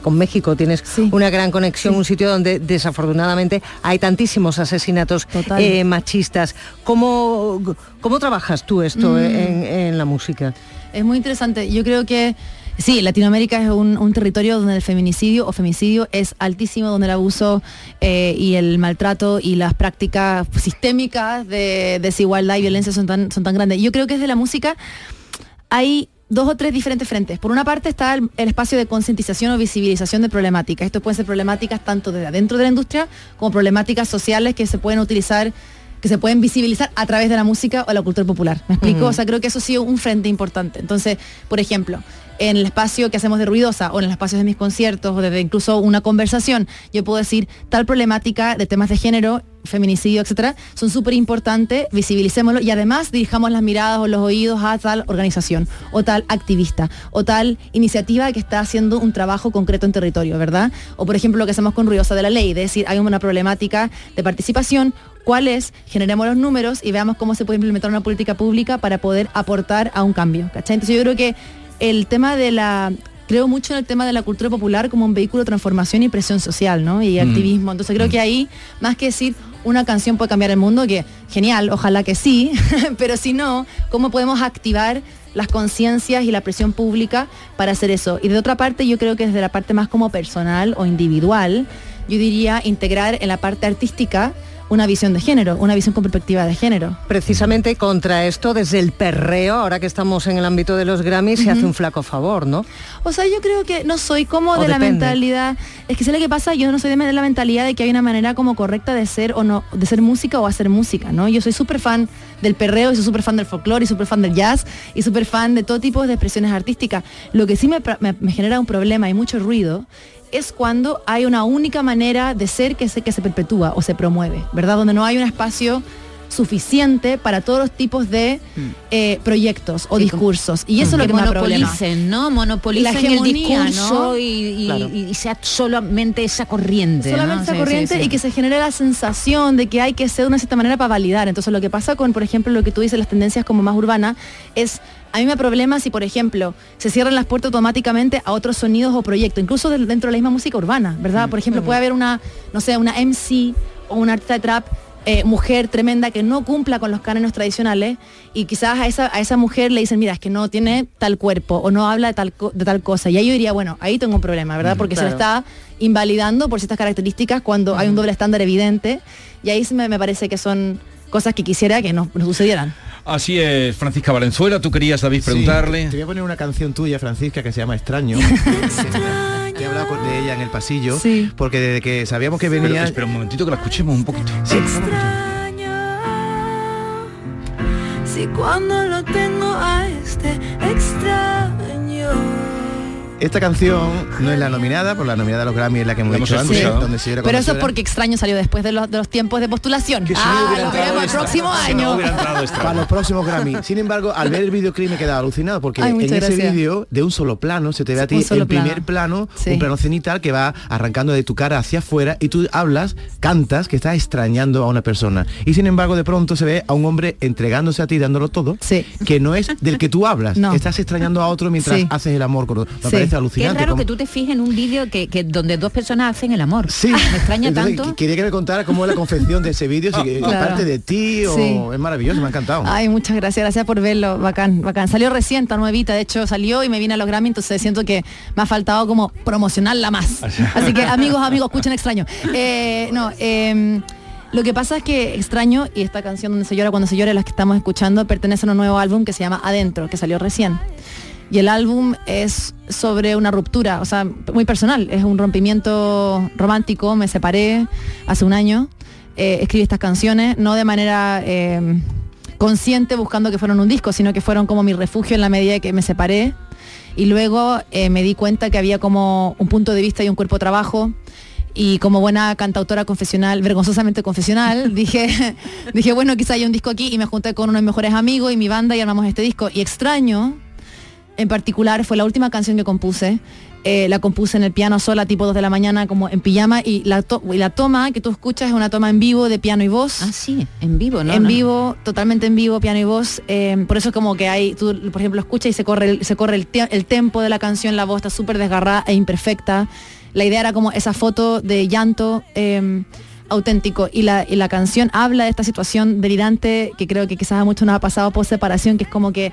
con 0.02 0.16
México 0.16 0.54
tienes 0.54 0.82
una 1.12 1.28
gran 1.28 1.50
conexión, 1.50 1.96
un 1.96 2.04
sitio 2.04 2.30
donde 2.30 2.60
desafortunadamente 2.60 3.62
hay 3.82 3.98
tantísimos 3.98 4.60
asesinatos 4.60 5.26
Total. 5.26 5.39
Eh, 5.58 5.84
machistas. 5.84 6.54
¿Cómo, 6.84 7.60
¿Cómo 8.00 8.18
trabajas 8.18 8.66
tú 8.66 8.82
esto 8.82 9.10
Mm. 9.10 9.18
en, 9.18 9.64
en 9.64 9.98
la 9.98 10.04
música? 10.04 10.54
Es 10.92 11.04
muy 11.04 11.16
interesante. 11.16 11.70
Yo 11.70 11.84
creo 11.84 12.04
que 12.04 12.34
sí, 12.78 13.00
Latinoamérica 13.02 13.62
es 13.62 13.70
un, 13.70 13.96
un 13.98 14.12
territorio 14.12 14.58
donde 14.58 14.74
el 14.76 14.82
feminicidio 14.82 15.46
o 15.46 15.52
femicidio 15.52 16.08
es 16.12 16.34
altísimo, 16.38 16.88
donde 16.88 17.06
el 17.06 17.12
abuso 17.12 17.62
eh, 18.00 18.34
y 18.36 18.54
el 18.54 18.78
maltrato 18.78 19.38
y 19.40 19.54
las 19.56 19.74
prácticas 19.74 20.48
sistémicas 20.58 21.46
de 21.46 21.98
desigualdad 22.02 22.56
y 22.56 22.62
violencia 22.62 22.92
son 22.92 23.06
tan, 23.06 23.30
son 23.30 23.44
tan 23.44 23.54
grandes. 23.54 23.80
Yo 23.80 23.92
creo 23.92 24.06
que 24.06 24.14
desde 24.14 24.26
la 24.26 24.36
música 24.36 24.76
hay 25.68 26.08
dos 26.30 26.48
o 26.48 26.56
tres 26.56 26.72
diferentes 26.72 27.06
frentes. 27.06 27.38
Por 27.38 27.50
una 27.50 27.64
parte 27.64 27.90
está 27.90 28.14
el, 28.14 28.30
el 28.38 28.48
espacio 28.48 28.78
de 28.78 28.86
concientización 28.86 29.52
o 29.52 29.58
visibilización 29.58 30.22
de 30.22 30.30
problemáticas. 30.30 30.86
Esto 30.86 31.02
pueden 31.02 31.16
ser 31.16 31.26
problemáticas 31.26 31.84
tanto 31.84 32.12
desde 32.12 32.28
adentro 32.28 32.56
de 32.56 32.62
la 32.62 32.68
industria 32.70 33.08
como 33.36 33.50
problemáticas 33.50 34.08
sociales 34.08 34.54
que 34.54 34.66
se 34.66 34.78
pueden 34.78 35.00
utilizar 35.00 35.52
que 36.00 36.08
se 36.08 36.16
pueden 36.16 36.40
visibilizar 36.40 36.90
a 36.94 37.04
través 37.04 37.28
de 37.28 37.36
la 37.36 37.44
música 37.44 37.84
o 37.86 37.92
la 37.92 38.00
cultura 38.00 38.26
popular. 38.26 38.62
¿Me 38.68 38.76
explico? 38.76 39.04
O 39.04 39.12
sea, 39.12 39.26
creo 39.26 39.40
que 39.40 39.48
eso 39.48 39.58
ha 39.58 39.62
sido 39.62 39.82
un 39.82 39.98
frente 39.98 40.30
importante. 40.30 40.80
Entonces, 40.80 41.18
por 41.46 41.60
ejemplo, 41.60 42.02
en 42.40 42.56
el 42.56 42.64
espacio 42.64 43.10
que 43.10 43.18
hacemos 43.18 43.38
de 43.38 43.44
Ruidosa 43.44 43.92
o 43.92 44.00
en 44.00 44.06
los 44.06 44.12
espacios 44.12 44.40
de 44.40 44.44
mis 44.44 44.56
conciertos 44.56 45.16
o 45.16 45.20
desde 45.20 45.40
incluso 45.40 45.78
una 45.78 46.00
conversación, 46.00 46.66
yo 46.92 47.04
puedo 47.04 47.18
decir 47.18 47.48
tal 47.68 47.84
problemática 47.84 48.56
de 48.56 48.66
temas 48.66 48.88
de 48.88 48.96
género, 48.96 49.42
feminicidio, 49.64 50.22
etcétera, 50.22 50.56
son 50.74 50.88
súper 50.88 51.12
importantes, 51.12 51.86
visibilicémoslo 51.92 52.62
y 52.62 52.70
además 52.70 53.12
dirijamos 53.12 53.50
las 53.50 53.60
miradas 53.60 53.98
o 53.98 54.06
los 54.06 54.20
oídos 54.20 54.64
a 54.64 54.78
tal 54.78 55.04
organización 55.06 55.68
o 55.92 56.02
tal 56.02 56.24
activista 56.28 56.88
o 57.10 57.24
tal 57.24 57.58
iniciativa 57.72 58.32
que 58.32 58.40
está 58.40 58.60
haciendo 58.60 58.98
un 58.98 59.12
trabajo 59.12 59.50
concreto 59.50 59.84
en 59.84 59.92
territorio, 59.92 60.38
¿verdad? 60.38 60.72
O 60.96 61.04
por 61.04 61.16
ejemplo 61.16 61.38
lo 61.38 61.44
que 61.44 61.52
hacemos 61.52 61.74
con 61.74 61.86
Ruidosa 61.86 62.14
de 62.14 62.22
la 62.22 62.30
Ley, 62.30 62.54
de 62.54 62.62
decir, 62.62 62.86
hay 62.88 62.98
una 62.98 63.18
problemática 63.18 63.90
de 64.16 64.22
participación, 64.22 64.94
¿cuál 65.24 65.46
es? 65.46 65.74
Generemos 65.86 66.26
los 66.26 66.38
números 66.38 66.80
y 66.82 66.90
veamos 66.92 67.18
cómo 67.18 67.34
se 67.34 67.44
puede 67.44 67.56
implementar 67.56 67.90
una 67.90 68.00
política 68.00 68.34
pública 68.34 68.78
para 68.78 68.96
poder 68.96 69.28
aportar 69.34 69.90
a 69.94 70.02
un 70.02 70.14
cambio, 70.14 70.50
¿cachai? 70.54 70.74
Entonces 70.74 70.96
yo 70.96 71.02
creo 71.02 71.16
que 71.16 71.34
el 71.80 72.06
tema 72.06 72.36
de 72.36 72.50
la 72.52 72.92
creo 73.26 73.46
mucho 73.46 73.74
en 73.74 73.78
el 73.78 73.84
tema 73.86 74.04
de 74.06 74.12
la 74.12 74.22
cultura 74.22 74.50
popular 74.50 74.90
como 74.90 75.04
un 75.04 75.14
vehículo 75.14 75.42
de 75.42 75.46
transformación 75.46 76.02
y 76.02 76.08
presión 76.08 76.40
social, 76.40 76.84
¿no? 76.84 77.00
Y 77.00 77.20
Mm. 77.20 77.28
activismo. 77.28 77.70
Entonces 77.70 77.94
creo 77.94 78.08
que 78.08 78.18
ahí, 78.18 78.48
más 78.80 78.96
que 78.96 79.06
decir 79.06 79.34
una 79.62 79.84
canción 79.84 80.16
puede 80.16 80.28
cambiar 80.28 80.50
el 80.50 80.56
mundo, 80.56 80.84
que 80.86 81.04
genial, 81.30 81.70
ojalá 81.70 82.02
que 82.02 82.16
sí, 82.16 82.50
pero 82.98 83.16
si 83.16 83.32
no, 83.32 83.66
¿cómo 83.88 84.10
podemos 84.10 84.42
activar 84.42 85.02
las 85.32 85.46
conciencias 85.46 86.24
y 86.24 86.32
la 86.32 86.40
presión 86.40 86.72
pública 86.72 87.28
para 87.56 87.70
hacer 87.70 87.92
eso? 87.92 88.18
Y 88.20 88.26
de 88.28 88.36
otra 88.36 88.56
parte, 88.56 88.84
yo 88.88 88.98
creo 88.98 89.14
que 89.14 89.28
desde 89.28 89.40
la 89.40 89.50
parte 89.50 89.74
más 89.74 89.86
como 89.86 90.08
personal 90.10 90.74
o 90.76 90.84
individual, 90.84 91.68
yo 92.08 92.18
diría 92.18 92.60
integrar 92.64 93.16
en 93.20 93.28
la 93.28 93.36
parte 93.36 93.66
artística 93.66 94.32
una 94.70 94.86
visión 94.86 95.12
de 95.12 95.20
género, 95.20 95.56
una 95.56 95.74
visión 95.74 95.92
con 95.92 96.02
perspectiva 96.02 96.46
de 96.46 96.54
género. 96.54 96.96
Precisamente 97.08 97.76
contra 97.76 98.24
esto, 98.24 98.54
desde 98.54 98.78
el 98.78 98.92
perreo, 98.92 99.56
ahora 99.56 99.80
que 99.80 99.86
estamos 99.86 100.26
en 100.28 100.38
el 100.38 100.44
ámbito 100.44 100.76
de 100.76 100.84
los 100.84 101.02
Grammys, 101.02 101.40
se 101.40 101.50
hace 101.50 101.66
un 101.66 101.74
flaco 101.74 102.02
favor, 102.02 102.46
¿no? 102.46 102.64
O 103.02 103.12
sea, 103.12 103.26
yo 103.26 103.40
creo 103.42 103.64
que 103.64 103.84
no 103.84 103.98
soy 103.98 104.24
como 104.24 104.52
O 104.52 104.60
de 104.60 104.68
la 104.68 104.78
mentalidad. 104.78 105.56
Es 105.88 105.96
que 105.96 106.04
sé 106.04 106.12
lo 106.12 106.18
que 106.18 106.28
pasa, 106.28 106.54
yo 106.54 106.70
no 106.70 106.78
soy 106.78 106.90
de 106.90 107.12
la 107.12 107.22
mentalidad 107.22 107.64
de 107.64 107.74
que 107.74 107.82
hay 107.82 107.90
una 107.90 108.02
manera 108.02 108.34
como 108.34 108.54
correcta 108.54 108.94
de 108.94 109.06
ser 109.06 109.32
o 109.34 109.42
no, 109.42 109.64
de 109.72 109.86
ser 109.86 110.00
música 110.02 110.40
o 110.40 110.46
hacer 110.46 110.68
música, 110.68 111.12
¿no? 111.12 111.28
Yo 111.28 111.40
soy 111.40 111.52
súper 111.52 111.80
fan 111.80 112.08
del 112.42 112.54
perreo, 112.54 112.92
y 112.92 112.96
soy 112.96 113.04
súper 113.04 113.22
fan 113.22 113.36
del 113.36 113.46
folclore, 113.46 113.84
y 113.84 113.86
súper 113.86 114.06
fan 114.06 114.22
del 114.22 114.34
jazz, 114.34 114.66
y 114.94 115.02
súper 115.02 115.24
fan 115.24 115.54
de 115.54 115.62
todo 115.62 115.80
tipo 115.80 116.06
de 116.06 116.14
expresiones 116.14 116.52
artísticas. 116.52 117.04
Lo 117.32 117.46
que 117.46 117.56
sí 117.56 117.68
me, 117.68 117.80
genera 118.30 118.60
un 118.60 118.66
problema 118.66 119.08
y 119.08 119.14
mucho 119.14 119.38
ruido 119.38 119.86
es 120.32 120.52
cuando 120.52 121.02
hay 121.06 121.26
una 121.26 121.44
única 121.44 121.82
manera 121.82 122.34
de 122.34 122.46
ser 122.46 122.76
que 122.76 122.88
se, 122.88 123.02
que 123.02 123.12
se 123.12 123.20
perpetúa 123.20 123.72
o 123.74 123.82
se 123.82 123.94
promueve, 123.94 124.44
¿verdad? 124.52 124.76
Donde 124.76 124.94
no 124.94 125.04
hay 125.04 125.16
un 125.16 125.24
espacio 125.24 125.82
suficiente 126.30 127.18
para 127.18 127.42
todos 127.42 127.58
los 127.58 127.70
tipos 127.70 128.08
de 128.08 128.40
eh, 128.90 129.20
proyectos 129.22 129.86
o 129.90 129.98
discursos. 129.98 130.64
Y 130.66 130.80
eso 130.80 130.96
que 130.96 130.96
es 130.96 130.98
lo 131.02 131.06
que 131.08 131.12
me 131.20 131.26
da 131.26 131.30
problema. 131.32 131.66
monopolicen, 131.66 132.08
¿no? 132.08 132.30
Monopolicen 132.30 132.84
La 132.94 133.00
el 133.00 133.22
discurso 133.22 133.94
¿no? 134.12 134.16
y, 134.16 134.22
y- 134.22 134.66
Claro. 134.66 134.88
y 134.88 135.14
sea 135.14 135.36
solamente 135.42 136.24
esa 136.24 136.46
corriente. 136.46 137.10
solamente 137.10 137.36
¿no? 137.36 137.42
esa 137.42 137.52
Sí, 137.52 137.58
corriente 137.58 137.94
sí, 137.94 138.00
sí. 138.00 138.06
y 138.06 138.08
que 138.08 138.18
se 138.18 138.30
genere 138.30 138.58
la 138.58 138.70
sensación 138.70 139.56
de 139.56 139.66
que 139.66 139.80
hay 139.82 139.92
que 139.92 140.08
ser 140.08 140.24
de 140.24 140.28
una 140.28 140.38
cierta 140.38 140.56
manera 140.56 140.76
para 140.76 140.88
validar. 140.88 141.28
Entonces 141.28 141.52
lo 141.52 141.60
que 141.60 141.68
pasa 141.68 141.96
con, 141.96 142.12
por 142.12 142.22
ejemplo, 142.22 142.52
lo 142.52 142.62
que 142.62 142.72
tú 142.72 142.80
dices, 142.80 142.98
las 142.98 143.08
tendencias 143.08 143.44
como 143.44 143.62
más 143.62 143.74
urbanas, 143.74 144.16
es 144.54 144.80
a 145.12 145.18
mí 145.18 145.26
me 145.26 145.36
problema 145.36 145.80
si, 145.80 145.90
por 145.90 146.04
ejemplo, 146.04 146.54
se 146.78 146.88
cierran 146.88 147.16
las 147.16 147.26
puertas 147.26 147.48
automáticamente 147.48 148.22
a 148.24 148.30
otros 148.30 148.56
sonidos 148.56 148.94
o 148.94 149.02
proyectos, 149.02 149.42
incluso 149.42 149.68
dentro 149.68 150.06
de 150.08 150.12
la 150.12 150.18
misma 150.18 150.30
música 150.30 150.56
urbana, 150.56 150.96
¿verdad? 151.00 151.28
Por 151.28 151.40
ejemplo, 151.40 151.62
puede 151.64 151.78
haber 151.78 151.92
una, 151.92 152.20
no 152.52 152.60
sé, 152.60 152.76
una 152.76 152.92
MC 153.04 153.52
o 153.88 153.96
una 153.96 154.12
artista 154.12 154.34
de 154.34 154.40
trap 154.40 154.66
eh, 155.06 155.24
mujer 155.24 155.68
tremenda 155.68 156.10
que 156.10 156.22
no 156.22 156.44
cumpla 156.44 156.78
con 156.78 156.90
los 156.90 157.00
cánones 157.00 157.32
tradicionales 157.32 157.96
y 158.34 158.44
quizás 158.44 158.78
a 158.78 158.86
esa, 158.86 159.10
a 159.14 159.20
esa 159.20 159.36
mujer 159.36 159.72
le 159.72 159.80
dicen, 159.80 159.98
mira, 159.98 160.12
es 160.12 160.18
que 160.18 160.28
no 160.30 160.48
tiene 160.48 160.86
tal 160.98 161.16
cuerpo 161.18 161.56
o 161.56 161.70
no 161.70 161.90
habla 161.90 162.08
de 162.08 162.14
tal, 162.14 162.32
co- 162.32 162.52
de 162.54 162.64
tal 162.64 162.82
cosa. 162.82 163.08
Y 163.10 163.16
ahí 163.16 163.26
yo 163.26 163.32
diría, 163.32 163.52
bueno, 163.52 163.78
ahí 163.80 163.98
tengo 163.98 164.14
un 164.16 164.20
problema, 164.20 164.56
¿verdad? 164.56 164.76
Porque 164.76 164.96
se 164.96 165.02
lo 165.02 165.08
está 165.08 165.44
invalidando 165.78 166.48
por 166.48 166.60
ciertas 166.60 166.76
características 166.78 167.40
cuando 167.42 167.76
hay 167.78 167.88
un 167.88 167.94
doble 167.94 168.12
estándar 168.12 168.42
evidente 168.42 169.00
y 169.42 169.50
ahí 169.50 169.64
sí 169.64 169.72
me, 169.74 169.88
me 169.88 169.98
parece 169.98 170.28
que 170.28 170.36
son 170.36 170.78
cosas 171.08 171.34
que 171.34 171.42
quisiera 171.42 171.80
que 171.82 171.92
no, 171.94 172.10
no 172.14 172.24
sucedieran. 172.26 172.74
Así 173.06 173.38
es, 173.40 173.74
Francisca 173.76 174.12
Valenzuela, 174.12 174.60
tú 174.60 174.70
querías, 174.70 175.00
David, 175.00 175.20
Sí, 175.20 175.24
preguntarle. 175.24 175.84
te 175.86 175.96
voy 175.96 176.02
a 176.02 176.06
poner 176.06 176.22
una 176.22 176.36
canción 176.36 176.74
tuya, 176.74 176.98
Francisca, 176.98 177.42
que 177.42 177.50
se 177.50 177.60
llama 177.62 177.74
Extraño. 177.74 178.18
Con- 179.86 180.02
de 180.04 180.18
ella 180.20 180.34
en 180.34 180.40
el 180.40 180.50
pasillo, 180.50 180.98
porque 181.36 181.60
desde 181.60 181.80
que 181.80 182.06
sabíamos 182.06 182.40
que 182.40 182.48
Pero, 182.50 182.62
venía... 182.62 182.84
espera 182.84 183.06
un 183.06 183.12
momentito 183.12 183.44
que 183.44 183.50
la 183.50 183.56
escuchemos 183.56 183.94
un 183.94 184.04
poquito. 184.04 184.32
Si 188.04 188.26
cuando 188.26 188.84
lo 188.86 189.04
tengo 189.04 189.46
a 189.46 189.86
este 189.88 190.32
extraño. 190.60 191.89
Esta 193.20 193.38
canción 193.38 193.90
no 194.20 194.32
es 194.32 194.38
la 194.38 194.48
nominada, 194.48 194.94
por 194.94 195.04
la 195.06 195.14
nominada 195.14 195.42
a 195.42 195.44
los 195.44 195.54
Grammy 195.54 195.80
es 195.80 195.86
la 195.86 195.94
que 195.94 196.00
hemos 196.00 196.16
dicho 196.16 196.38
antes, 196.38 196.56
escuchado. 196.56 196.80
donde 196.80 196.98
se 196.98 197.22
Pero 197.22 197.36
eso 197.36 197.52
es 197.52 197.58
porque 197.58 197.82
extraño 197.82 198.16
salió 198.16 198.34
después 198.34 198.64
de 198.64 198.72
los, 198.72 198.90
de 198.90 198.96
los 198.96 199.10
tiempos 199.10 199.40
de 199.42 199.48
postulación. 199.48 200.06
Ah, 200.16 200.54
lo 200.58 200.70
veremos 200.70 201.04
el 201.04 201.10
próximo 201.10 201.52
año. 201.52 201.98
Para 202.56 202.72
los 202.74 202.86
próximos 202.86 203.26
Grammy. 203.26 203.56
Sin 203.62 203.76
embargo, 203.76 204.12
al 204.16 204.30
ver 204.30 204.40
el 204.42 204.50
videoclip 204.50 204.88
me 204.88 204.94
he 204.94 204.98
quedado 204.98 205.18
alucinado 205.20 205.60
porque 205.60 205.82
Ay, 205.82 205.90
en 205.92 206.00
ese 206.14 206.34
vídeo 206.34 206.86
de 206.90 207.02
un 207.02 207.10
solo 207.10 207.38
plano 207.38 207.74
se 207.74 207.84
te 207.84 207.94
ve 207.94 208.00
a 208.00 208.06
ti 208.06 208.24
en 208.30 208.46
primer 208.46 208.82
plano. 208.82 209.28
Sí. 209.34 209.50
un 209.50 209.58
plano 209.58 209.76
cenital 209.76 210.22
que 210.22 210.32
va 210.32 210.54
arrancando 210.70 211.12
de 211.12 211.22
tu 211.22 211.34
cara 211.34 211.58
hacia 211.58 211.80
afuera 211.80 212.16
y 212.20 212.30
tú 212.30 212.48
hablas, 212.52 212.96
cantas 213.20 213.68
que 213.68 213.76
estás 213.76 213.96
extrañando 213.96 214.64
a 214.64 214.68
una 214.68 214.80
persona. 214.80 215.26
Y 215.44 215.52
sin 215.52 215.66
embargo, 215.66 215.94
de 215.94 216.04
pronto 216.04 216.36
se 216.36 216.46
ve 216.46 216.64
a 216.66 216.72
un 216.72 216.86
hombre 216.86 217.18
entregándose 217.20 217.82
a 217.82 217.86
ti, 217.86 217.98
dándolo 217.98 218.28
todo, 218.28 218.56
que 219.04 219.20
no 219.20 219.34
es 219.34 219.48
del 219.60 219.76
que 219.76 219.90
tú 219.90 220.06
hablas. 220.06 220.38
No. 220.38 220.54
Estás 220.54 220.78
extrañando 220.78 221.20
a 221.20 221.26
otro 221.28 221.50
mientras 221.50 221.80
Sí. 221.80 221.86
haces 221.90 222.14
el 222.16 222.22
amor 222.22 222.46
con 222.46 222.58
otro. 222.58 222.74
Me 222.82 222.88
Sí. 222.90 222.96
parece 222.96 223.09
Qué 223.10 223.16
alucinante. 223.16 223.58
raro 223.60 223.72
como- 223.72 223.80
que 223.80 223.84
tú 223.86 223.96
te 223.96 224.06
fijes 224.06 224.34
en 224.34 224.40
un 224.40 224.54
vídeo 224.54 224.88
que, 224.90 225.08
que 225.08 225.24
donde 225.24 225.56
dos 225.56 225.72
personas 225.72 226.16
hacen 226.16 226.32
el 226.32 226.40
amor. 226.40 226.70
Sí. 226.70 226.88
Me 226.88 227.16
extraña 227.16 227.48
Entonces, 227.48 227.76
tanto. 227.76 227.92
qu- 227.92 227.96
Quería 227.96 228.16
que 228.16 228.22
me 228.24 228.30
contara 228.30 228.64
cómo 228.64 228.84
es 228.84 228.88
la 228.90 228.94
confección 228.94 229.42
de 229.42 229.50
ese 229.50 229.68
vídeo, 229.68 229.92
si 229.94 230.02
que 230.02 230.18
Claro. 230.20 230.46
parte 230.48 230.64
de 230.64 230.78
ti 230.78 231.24
o 231.26 231.34
Sí. 231.34 231.60
es 231.72 231.78
maravilloso, 231.78 232.20
me 232.20 232.26
ha 232.26 232.28
encantado. 232.28 232.62
Ay, 232.66 232.88
muchas 232.88 233.16
gracias, 233.16 233.42
gracias 233.44 233.64
por 233.64 233.80
verlo, 233.80 234.18
bacán, 234.18 234.62
bacán. 234.62 234.88
Salió 234.88 235.10
recién, 235.10 235.44
está 235.44 235.56
nuevita, 235.56 235.94
de 235.94 236.00
hecho 236.00 236.26
salió 236.26 236.62
y 236.64 236.68
me 236.68 236.78
vine 236.78 236.94
a 236.94 236.96
los 236.96 237.06
Grammy, 237.06 237.28
entonces 237.28 237.60
siento 237.60 237.84
que 237.84 238.04
me 238.36 238.42
ha 238.42 238.46
faltado 238.46 238.86
como 238.86 239.08
promocionarla 239.24 239.90
más. 239.90 240.22
Así 240.54 240.72
que 240.72 240.82
amigos, 240.84 241.20
amigos, 241.22 241.48
escuchen 241.50 241.72
extraño. 241.72 242.06
Eh, 242.34 242.88
no, 242.92 243.10
eh, 243.18 243.80
lo 244.32 244.42
que 244.44 244.54
pasa 244.54 244.76
es 244.76 244.82
que 244.84 245.16
extraño 245.16 245.66
y 245.74 245.82
esta 245.82 246.02
canción 246.02 246.30
donde 246.32 246.44
se 246.44 246.54
llora 246.54 246.70
cuando 246.70 246.86
se 246.86 246.96
llora, 246.96 247.12
las 247.14 247.24
que 247.24 247.30
estamos 247.30 247.56
escuchando, 247.56 248.06
pertenece 248.06 248.46
a 248.46 248.50
un 248.52 248.56
nuevo 248.56 248.78
álbum 248.78 249.04
que 249.04 249.12
se 249.12 249.20
llama 249.24 249.40
Adentro, 249.42 249.88
que 249.88 249.96
salió 249.96 250.18
recién. 250.20 250.58
Y 251.30 251.38
el 251.38 251.48
álbum 251.48 251.94
es 252.06 252.54
sobre 252.68 253.14
una 253.14 253.30
ruptura, 253.30 253.80
o 253.80 253.84
sea, 253.84 254.04
muy 254.32 254.44
personal, 254.44 254.88
es 254.90 255.04
un 255.04 255.16
rompimiento 255.16 256.28
romántico, 256.36 256.96
me 256.96 257.06
separé 257.06 257.68
hace 258.06 258.24
un 258.24 258.32
año, 258.32 258.68
eh, 259.16 259.38
escribí 259.42 259.62
estas 259.62 259.78
canciones, 259.78 260.38
no 260.38 260.54
de 260.54 260.64
manera 260.64 261.22
eh, 261.24 261.80
consciente 262.40 262.96
buscando 262.96 263.30
que 263.30 263.38
fueran 263.38 263.60
un 263.60 263.68
disco, 263.68 263.92
sino 263.92 264.14
que 264.14 264.22
fueron 264.22 264.46
como 264.46 264.62
mi 264.62 264.72
refugio 264.72 265.14
en 265.14 265.20
la 265.20 265.28
medida 265.28 265.60
que 265.60 265.74
me 265.74 265.82
separé. 265.82 266.32
Y 266.96 267.04
luego 267.04 267.58
eh, 267.70 267.90
me 267.90 268.02
di 268.02 268.14
cuenta 268.14 268.48
que 268.48 268.56
había 268.56 268.78
como 268.78 269.36
un 269.38 269.46
punto 269.46 269.74
de 269.74 269.82
vista 269.82 270.02
y 270.02 270.08
un 270.08 270.16
cuerpo 270.16 270.36
de 270.36 270.40
trabajo. 270.40 270.90
Y 271.52 271.78
como 271.80 272.00
buena 272.00 272.34
cantautora 272.36 272.86
confesional, 272.86 273.42
vergonzosamente 273.42 274.02
confesional, 274.02 274.74
dije, 274.74 275.36
dije, 275.74 275.92
bueno, 275.92 276.16
quizá 276.16 276.34
haya 276.34 276.46
un 276.46 276.52
disco 276.52 276.70
aquí 276.70 276.88
y 276.90 276.96
me 276.96 277.04
junté 277.04 277.34
con 277.34 277.50
uno 277.50 277.58
de 277.58 277.62
mis 277.62 277.66
mejores 277.66 277.92
amigos 277.92 278.32
y 278.32 278.38
mi 278.38 278.48
banda 278.48 278.74
y 278.74 278.80
armamos 278.80 279.04
este 279.04 279.20
disco. 279.20 279.50
Y 279.52 279.60
extraño, 279.60 280.38
en 281.16 281.28
particular, 281.28 281.84
fue 281.84 281.96
la 281.96 282.04
última 282.04 282.30
canción 282.30 282.56
que 282.56 282.64
compuse. 282.64 283.18
Eh, 283.62 283.88
la 283.90 283.98
compuse 283.98 284.38
en 284.38 284.42
el 284.42 284.52
piano 284.52 284.78
sola, 284.78 285.04
tipo 285.04 285.26
2 285.26 285.34
de 285.34 285.42
la 285.42 285.50
mañana, 285.50 285.86
como 285.86 286.08
en 286.08 286.20
pijama, 286.20 286.62
y 286.64 286.82
la, 286.84 287.02
to- 287.02 287.22
y 287.30 287.36
la 287.36 287.50
toma 287.50 287.92
que 287.92 288.00
tú 288.00 288.08
escuchas 288.08 288.48
es 288.48 288.54
una 288.54 288.70
toma 288.70 288.88
en 288.88 288.98
vivo 289.00 289.28
de 289.28 289.38
piano 289.38 289.62
y 289.62 289.68
voz. 289.68 290.00
Ah, 290.00 290.12
sí, 290.12 290.46
en 290.62 290.78
vivo, 290.78 291.04
¿no? 291.04 291.12
En 291.12 291.24
No. 291.24 291.28
vivo, 291.28 291.76
totalmente 291.84 292.26
en 292.26 292.36
vivo, 292.36 292.58
piano 292.58 292.78
y 292.78 292.84
voz. 292.84 293.20
eh, 293.28 293.62
por 293.68 293.76
eso 293.76 293.92
como 293.92 294.14
que 294.14 294.28
hay, 294.30 294.54
tú, 294.54 294.74
por 294.90 295.02
ejemplo, 295.02 295.20
escuchas 295.20 295.50
y 295.50 295.52
se 295.52 295.62
corre, 295.64 295.90
el, 295.90 296.04
se 296.06 296.16
corre 296.16 296.36
el, 296.36 296.48
el 296.70 296.86
tempo 296.86 297.20
de 297.20 297.28
la 297.28 297.38
canción, 297.38 297.76
la 297.76 297.84
voz 297.84 297.96
está 297.96 298.08
súper 298.08 298.38
desgarrada 298.38 298.82
e 298.86 298.94
imperfecta. 298.94 299.68
La 300.14 300.24
idea 300.24 300.40
era 300.40 300.54
como 300.54 300.72
esa 300.72 300.94
foto 300.94 301.42
de 301.42 301.68
llanto 301.68 302.22
eh, 302.34 302.82
auténtico 303.28 303.90
y 303.92 304.02
la, 304.02 304.24
y 304.28 304.36
la 304.36 304.48
canción 304.48 304.90
habla 304.94 305.24
de 305.24 305.30
esta 305.30 305.44
situación 305.44 306.00
delirante 306.00 306.72
que 306.78 306.86
creo 306.86 307.06
que 307.06 307.16
quizás 307.16 307.40
a 307.40 307.44
muchos 307.44 307.66
nos 307.66 307.76
ha 307.76 307.80
pasado 307.80 308.10
por 308.10 308.24
separación, 308.24 308.78
que 308.78 308.84
es 308.84 308.90
como 308.90 309.12
que 309.12 309.32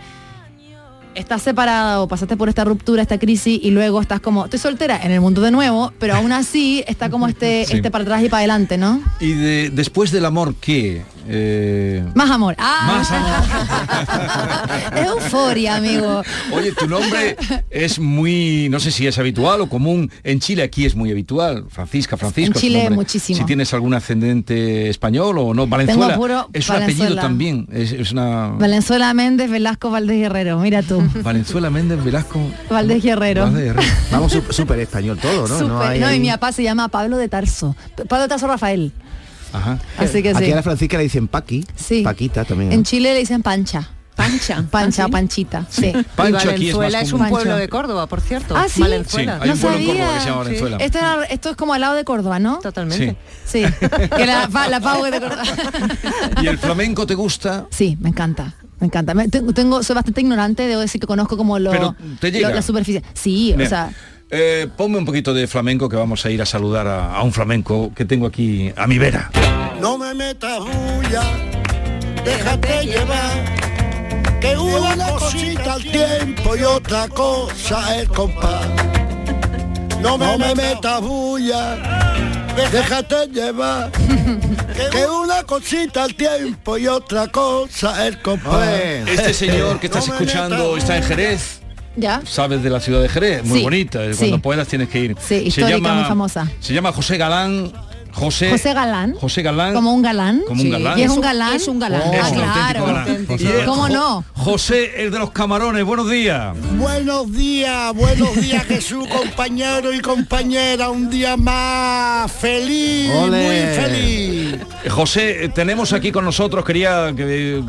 estás 1.18 1.42
separada 1.42 2.02
o 2.02 2.08
pasaste 2.08 2.38
por 2.38 2.48
esta 2.50 2.64
ruptura, 2.64 3.02
esta 3.02 3.18
crisis 3.18 3.60
y 3.62 3.72
luego 3.72 4.00
estás 4.02 4.20
como, 4.22 4.46
estoy 4.46 4.60
soltera 4.60 5.00
en 5.04 5.12
el 5.12 5.20
mundo 5.22 5.42
de 5.42 5.52
nuevo, 5.52 5.92
pero 6.00 6.16
aún 6.16 6.32
así 6.32 6.84
está 6.88 7.10
como 7.10 7.28
este, 7.28 7.66
Sí. 7.66 7.78
este 7.78 7.92
para 7.92 8.04
atrás 8.04 8.24
y 8.24 8.30
para 8.30 8.40
adelante, 8.40 8.78
¿no? 8.78 9.02
Y 9.20 9.34
de, 9.34 9.70
después 9.72 10.12
del 10.12 10.26
amor, 10.26 10.56
¿qué? 10.62 11.04
Eh, 11.30 12.04
Más 12.16 12.30
amor. 12.32 12.56
Ah, 12.58 12.86
Más 12.88 13.12
Euforia, 15.06 15.76
amigo. 15.76 16.22
Oye, 16.54 16.72
tu 16.72 16.88
nombre 16.88 17.36
es 17.70 18.00
muy, 18.00 18.68
no 18.70 18.80
sé 18.80 18.92
si 18.92 19.08
es 19.08 19.18
habitual 19.18 19.62
o 19.62 19.68
común. 19.70 20.12
En 20.24 20.40
Chile 20.40 20.64
aquí 20.64 20.86
es 20.86 20.96
muy 20.96 21.12
habitual. 21.12 21.66
Francisca, 21.70 22.18
Francisco. 22.18 22.54
En 22.58 22.62
Chile 22.62 22.90
muchísimo. 22.90 23.38
Si 23.40 23.46
tienes 23.46 23.74
algún 23.74 23.94
ascendente 23.94 24.90
español 24.90 25.38
o 25.38 25.54
no. 25.54 25.68
Valenzuela 25.68 26.16
puro 26.16 26.50
es 26.54 26.70
un 26.70 26.76
apellido 26.78 27.16
también. 27.16 27.68
Es, 27.72 27.92
es 27.92 28.12
una... 28.12 28.50
Valenzuela 28.50 29.14
Méndez, 29.14 29.50
Velasco 29.50 29.90
Valdés 29.92 30.18
Guerrero. 30.20 30.60
Mira 30.60 30.82
tú. 30.84 31.04
Valenzuela 31.24 31.70
Méndez 31.70 32.04
Velasco. 32.04 32.40
Valdés 32.70 33.04
Guerrero. 33.04 33.44
Valdés 33.44 33.66
Guerrero. 33.66 33.88
Vamos 34.12 34.32
sú- 34.32 34.44
súper 34.52 34.80
español 34.80 35.18
todo, 35.22 35.48
¿no? 35.48 35.62
No, 35.68 35.82
hay 35.82 36.00
No, 36.00 36.14
y 36.14 36.20
mi 36.20 36.30
papá 36.30 36.52
se 36.52 36.64
llama 36.64 36.88
Pablo 36.88 37.18
de 37.18 37.28
Tarso. 37.28 37.76
Pablo 38.08 38.24
de 38.24 38.28
Tarso 38.30 38.48
Rafael. 38.48 38.92
Ajá. 39.54 39.80
Así 39.98 40.22
que 40.24 40.30
Aquí 40.32 40.46
sí. 40.46 40.52
a 40.52 40.56
la 40.56 40.64
Francisca 40.64 40.98
le 40.98 41.04
dicen 41.04 41.28
Paqui, 41.28 41.66
Sí. 41.76 42.02
Paquita 42.04 42.46
también. 42.46 42.72
En 42.72 42.84
Chile 42.84 43.14
le 43.14 43.20
dicen 43.20 43.42
Pancha. 43.44 43.90
Pancha. 44.16 44.64
Pancha 44.72 45.06
o 45.06 45.10
Panchita. 45.10 45.66
Sí. 45.70 45.94
Pancho 46.16 46.50
aquí 46.50 46.70
es 46.70 46.76
más 46.76 46.92
Valenzuela 46.92 47.02
es, 47.02 47.14
un 47.14 47.30
pueblo 47.30 47.56
de 47.56 47.70
Córdoba, 47.70 48.08
por 48.08 48.20
cierto. 48.22 48.56
Ah, 48.58 48.66
sí. 48.68 48.82
Valenzuela. 48.82 49.36
Sí, 49.38 49.44
hay 49.44 49.50
un 49.52 49.60
pueblo 49.60 49.78
en 49.78 49.86
sabía. 49.86 50.04
Córdoba 50.04 50.14
que 50.18 50.20
se 50.24 50.30
llama 50.30 50.42
Sí. 50.44 50.46
Valenzuela. 50.50 50.78
Esto, 50.78 50.98
era- 50.98 51.24
esto 51.26 51.50
es 51.52 51.56
como 51.56 51.74
al 51.76 51.82
lado 51.82 51.96
de 51.96 52.04
Córdoba, 52.04 52.40
¿no? 52.40 52.58
Totalmente. 52.58 53.16
Sí. 53.46 53.64
Que 54.16 54.26
la, 54.26 54.50
la 54.70 54.80
Pau 54.82 55.06
es 55.06 55.12
de 55.12 55.20
Córdoba. 55.22 55.44
¿Y 56.42 56.48
el 56.48 56.58
flamenco 56.58 57.06
te 57.06 57.14
gusta? 57.14 57.68
Sí, 57.70 57.96
me 58.02 58.10
encanta. 58.10 58.56
Me 58.80 58.88
encanta. 58.88 59.14
Me- 59.14 59.28
tengo, 59.28 59.54
tengo- 59.54 59.84
soy 59.84 59.96
bastante 59.96 60.22
ignorante, 60.22 60.64
debo 60.68 60.82
decir 60.82 61.00
que 61.00 61.08
conozco 61.08 61.38
como 61.38 61.58
lo, 61.60 61.70
Pero 61.72 61.96
te 62.20 62.32
llega. 62.32 62.50
lo- 62.50 62.56
la 62.56 62.62
superficie. 62.64 63.04
Sí, 63.14 63.54
o 63.54 63.66
sea, 63.68 63.92
Eh, 64.30 64.68
ponme 64.76 64.98
un 64.98 65.06
poquito 65.06 65.34
de 65.34 65.48
flamenco 65.48 65.88
que 65.88 65.96
vamos 65.96 66.26
a 66.26 66.30
ir 66.30 66.42
a 66.42 66.46
saludar 66.46 66.86
a, 66.88 67.16
a 67.16 67.24
un 67.24 67.32
flamenco 67.32 67.94
que 67.96 68.04
tengo 68.04 68.28
aquí 68.28 68.74
a 68.76 68.86
mi 68.86 68.98
vera. 68.98 69.32
No 69.80 69.98
me 69.98 70.14
metas 70.14 70.60
bulla, 70.60 71.24
déjate 72.26 72.86
llevar, 72.86 74.40
que 74.42 74.58
una 74.58 75.08
cosita 75.12 75.74
al 75.74 75.84
tiempo 75.84 76.56
y 76.58 76.64
otra 76.64 77.08
cosa 77.08 77.98
el 77.98 78.08
compás. 78.10 78.68
No 80.02 80.18
me, 80.18 80.56
metas 80.56 81.02
bulla, 81.02 81.78
déjate 82.72 83.28
llevar, 83.28 83.92
que 83.92 85.06
una 85.24 85.44
cosita 85.44 86.04
al 86.04 86.16
tiempo 86.16 86.78
y 86.78 86.88
otra 86.88 87.28
cosa 87.28 88.06
el 88.08 88.22
compás. 88.22 88.68
Este 89.08 89.34
señor 89.34 89.80
que 89.80 89.88
estás 89.88 90.08
escuchando 90.08 90.76
está 90.76 90.98
en 90.98 91.04
Jerez. 91.04 91.62
Ya. 91.98 92.22
Sabes 92.26 92.64
de 92.64 92.70
la 92.70 92.80
ciudad 92.80 93.02
de 93.02 93.10
Jerez, 93.10 93.44
muy 93.44 93.58
Sí, 93.60 93.64
bonita. 93.64 94.04
eh, 94.06 94.14
sí. 94.14 94.20
Cuando 94.20 94.40
puedas 94.40 94.68
tienes 94.68 94.88
que 94.90 95.00
ir. 95.00 95.16
Sí, 95.20 95.36
histórica, 95.48 95.94
muy 95.94 96.04
famosa. 96.06 96.50
Se 96.62 96.74
llama 96.74 96.92
José 96.94 97.18
Galán. 97.18 97.72
José, 98.18 98.50
José 98.50 98.74
Galán. 98.74 99.14
José 99.14 99.42
Galán. 99.44 99.74
Como 99.76 99.94
un 99.94 100.02
galán. 100.02 100.42
Como 100.48 100.62
un 100.64 100.70
galán. 100.72 100.98
Y 100.98 101.04
es 101.04 101.12
un 101.12 101.22
galán. 101.22 101.56
es 101.56 101.68
un 101.68 101.80
galán. 101.80 102.02
Oh, 102.04 102.12
Ah, 102.12 102.28
es 102.28 102.32
un 102.32 102.40
auténtico 102.40 102.82
claro. 102.82 102.86
galán. 102.88 103.28
Y 103.40 103.46
es 103.46 103.66
¿Cómo 103.66 103.90
no? 103.90 104.24
José, 104.34 105.04
el 105.04 105.12
de 105.12 105.20
los 105.20 105.30
camarones, 105.32 105.84
buenos 105.86 106.10
días. 106.10 106.56
Buenos 106.80 107.32
días, 107.32 107.94
buenos 107.94 108.36
días 108.36 108.64
Jesús, 108.66 109.08
compañero 109.08 109.94
y 109.94 110.00
compañera, 110.00 110.90
un 110.90 111.10
día 111.10 111.38
más 111.38 112.32
feliz, 112.32 113.10
muy 113.14 113.30
feliz. 113.76 114.56
José, 114.90 115.52
tenemos 115.54 115.94
aquí 115.94 116.12
con 116.12 116.26
nosotros, 116.26 116.66
quería 116.66 117.14
que 117.16 117.60
eh, 117.60 117.64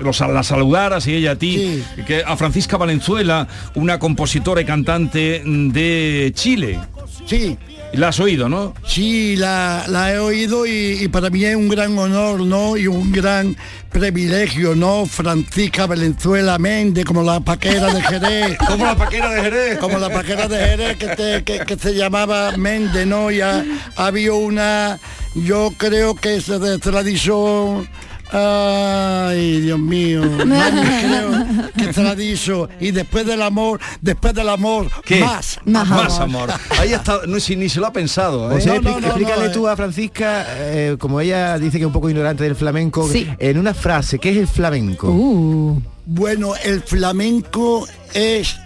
los, 0.00 0.20
la 0.20 0.42
saludaras 0.42 1.06
y 1.06 1.14
ella 1.14 1.32
a 1.32 1.36
ti, 1.36 1.82
que 2.06 2.22
a 2.26 2.36
Francisca 2.36 2.76
Valenzuela, 2.76 3.48
una 3.74 3.98
compositora 3.98 4.60
y 4.60 4.64
cantante 4.64 5.42
de 5.44 6.32
Chile. 6.34 6.78
Sí, 7.26 7.56
La 7.94 8.08
has 8.08 8.20
oído, 8.20 8.48
¿no? 8.48 8.74
Sí, 8.86 9.34
la, 9.36 9.84
la 9.88 10.12
he 10.12 10.18
oído 10.18 10.66
y, 10.66 10.98
y 11.02 11.08
para 11.08 11.30
mí 11.30 11.44
es 11.44 11.56
un 11.56 11.68
gran 11.68 11.98
honor, 11.98 12.40
¿no? 12.40 12.76
Y 12.76 12.86
un 12.86 13.10
gran 13.10 13.56
privilegio, 13.90 14.74
¿no? 14.76 15.06
Francisca 15.06 15.86
Valenzuela 15.86 16.58
Méndez, 16.58 17.04
como 17.04 17.22
la 17.22 17.40
paquera 17.40 17.92
de 17.92 18.02
Jerez. 18.02 18.58
como 18.68 18.84
la 18.84 18.94
paquera 18.96 19.30
de 19.30 19.40
Jerez. 19.42 19.78
Como 19.78 19.98
la 19.98 20.10
paquera 20.10 20.46
de 20.46 20.58
Jerez 20.58 20.96
que, 20.98 21.06
te- 21.08 21.44
que- 21.44 21.58
que 21.64 21.76
se 21.78 21.94
llamaba 21.94 22.52
Méndez, 22.56 23.06
¿no? 23.06 23.30
Y 23.30 23.40
ha, 23.40 23.64
ha 23.96 24.06
habido 24.06 24.36
una, 24.36 24.98
yo 25.34 25.72
creo 25.76 26.14
que 26.14 26.36
es 26.36 26.46
de 26.46 26.78
tradición... 26.78 27.88
Ay, 28.30 29.60
Dios 29.62 29.78
mío, 29.78 30.24
no 30.38 30.44
me 30.44 30.60
creo 31.00 31.70
que 31.76 31.92
se 31.92 32.02
la 32.02 32.14
dicho. 32.14 32.68
Y 32.80 32.90
después 32.90 33.26
del 33.26 33.40
amor, 33.42 33.80
después 34.00 34.34
del 34.34 34.48
amor, 34.48 34.88
¿Qué? 35.04 35.20
más. 35.20 35.58
Más 35.64 36.20
amor. 36.20 36.50
Ahí 36.78 36.92
está, 36.92 37.20
no, 37.26 37.40
si, 37.40 37.56
ni 37.56 37.68
se 37.68 37.80
lo 37.80 37.86
ha 37.86 37.92
pensado. 37.92 38.52
¿eh? 38.52 38.56
Explícale 38.58 39.48
tú 39.50 39.66
a 39.66 39.76
Francisca, 39.76 40.44
eh, 40.48 40.96
como 40.98 41.20
ella 41.20 41.58
dice 41.58 41.78
que 41.78 41.84
es 41.84 41.86
un 41.86 41.92
poco 41.92 42.10
ignorante 42.10 42.44
del 42.44 42.56
flamenco, 42.56 43.08
en 43.12 43.58
una 43.58 43.74
frase, 43.74 44.18
¿qué 44.18 44.30
es 44.30 44.36
el 44.36 44.48
flamenco? 44.48 45.08
Uh. 45.08 45.80
Bueno, 46.04 46.54
el 46.64 46.82
flamenco 46.82 47.86
es 48.14 48.56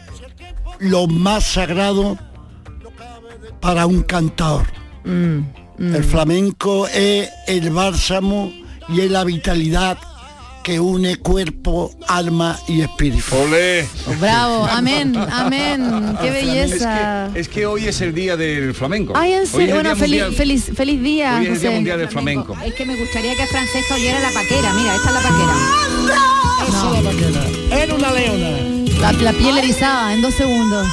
lo 0.78 1.06
más 1.06 1.44
sagrado 1.44 2.18
para 3.60 3.86
un 3.86 4.02
cantador. 4.02 4.66
El 5.04 6.04
flamenco 6.04 6.86
es 6.88 7.28
el 7.48 7.70
bálsamo 7.70 8.52
y 8.88 9.00
es 9.00 9.10
la 9.10 9.24
vitalidad 9.24 9.98
que 10.62 10.78
une 10.78 11.16
cuerpo, 11.16 11.92
alma 12.06 12.56
y 12.68 12.82
espíritu. 12.82 13.34
¡Olé! 13.34 13.84
Bravo, 14.20 14.64
amén, 14.66 15.12
amén, 15.16 16.16
qué 16.22 16.30
belleza. 16.30 17.26
Es 17.26 17.32
que, 17.32 17.40
es 17.40 17.48
que 17.48 17.66
hoy 17.66 17.86
es 17.88 18.00
el 18.00 18.14
día 18.14 18.36
del 18.36 18.72
flamenco. 18.72 19.12
Ay, 19.16 19.32
en 19.32 19.42
es 19.42 19.48
serio, 19.48 19.74
bueno, 19.74 19.90
Día 19.90 19.96
feliz, 19.96 20.22
Mundial- 20.22 20.36
feliz, 20.36 20.70
feliz 20.76 21.02
día. 21.02 21.36
Hoy 21.40 21.46
es 21.46 21.52
el 21.54 21.60
Día. 21.60 21.70
Mundial 21.72 21.98
del 21.98 22.08
Flamenco. 22.08 22.56
Es 22.64 22.74
que 22.74 22.86
me 22.86 22.94
gustaría 22.96 23.34
que 23.34 23.46
Francesca 23.46 23.94
oyera 23.96 24.20
la 24.20 24.30
paquera. 24.30 24.72
Mira, 24.74 24.94
esta 24.94 25.08
es 25.08 25.14
la 25.14 25.20
paquera. 25.20 25.54
Eso 26.68 26.92
la 26.92 27.10
paquera. 27.10 27.82
Era 27.82 27.94
una 27.96 28.12
leona. 28.12 29.00
La, 29.00 29.12
la 29.12 29.32
piel 29.32 29.58
erizada 29.58 30.14
en 30.14 30.22
dos 30.22 30.32
segundos. 30.34 30.86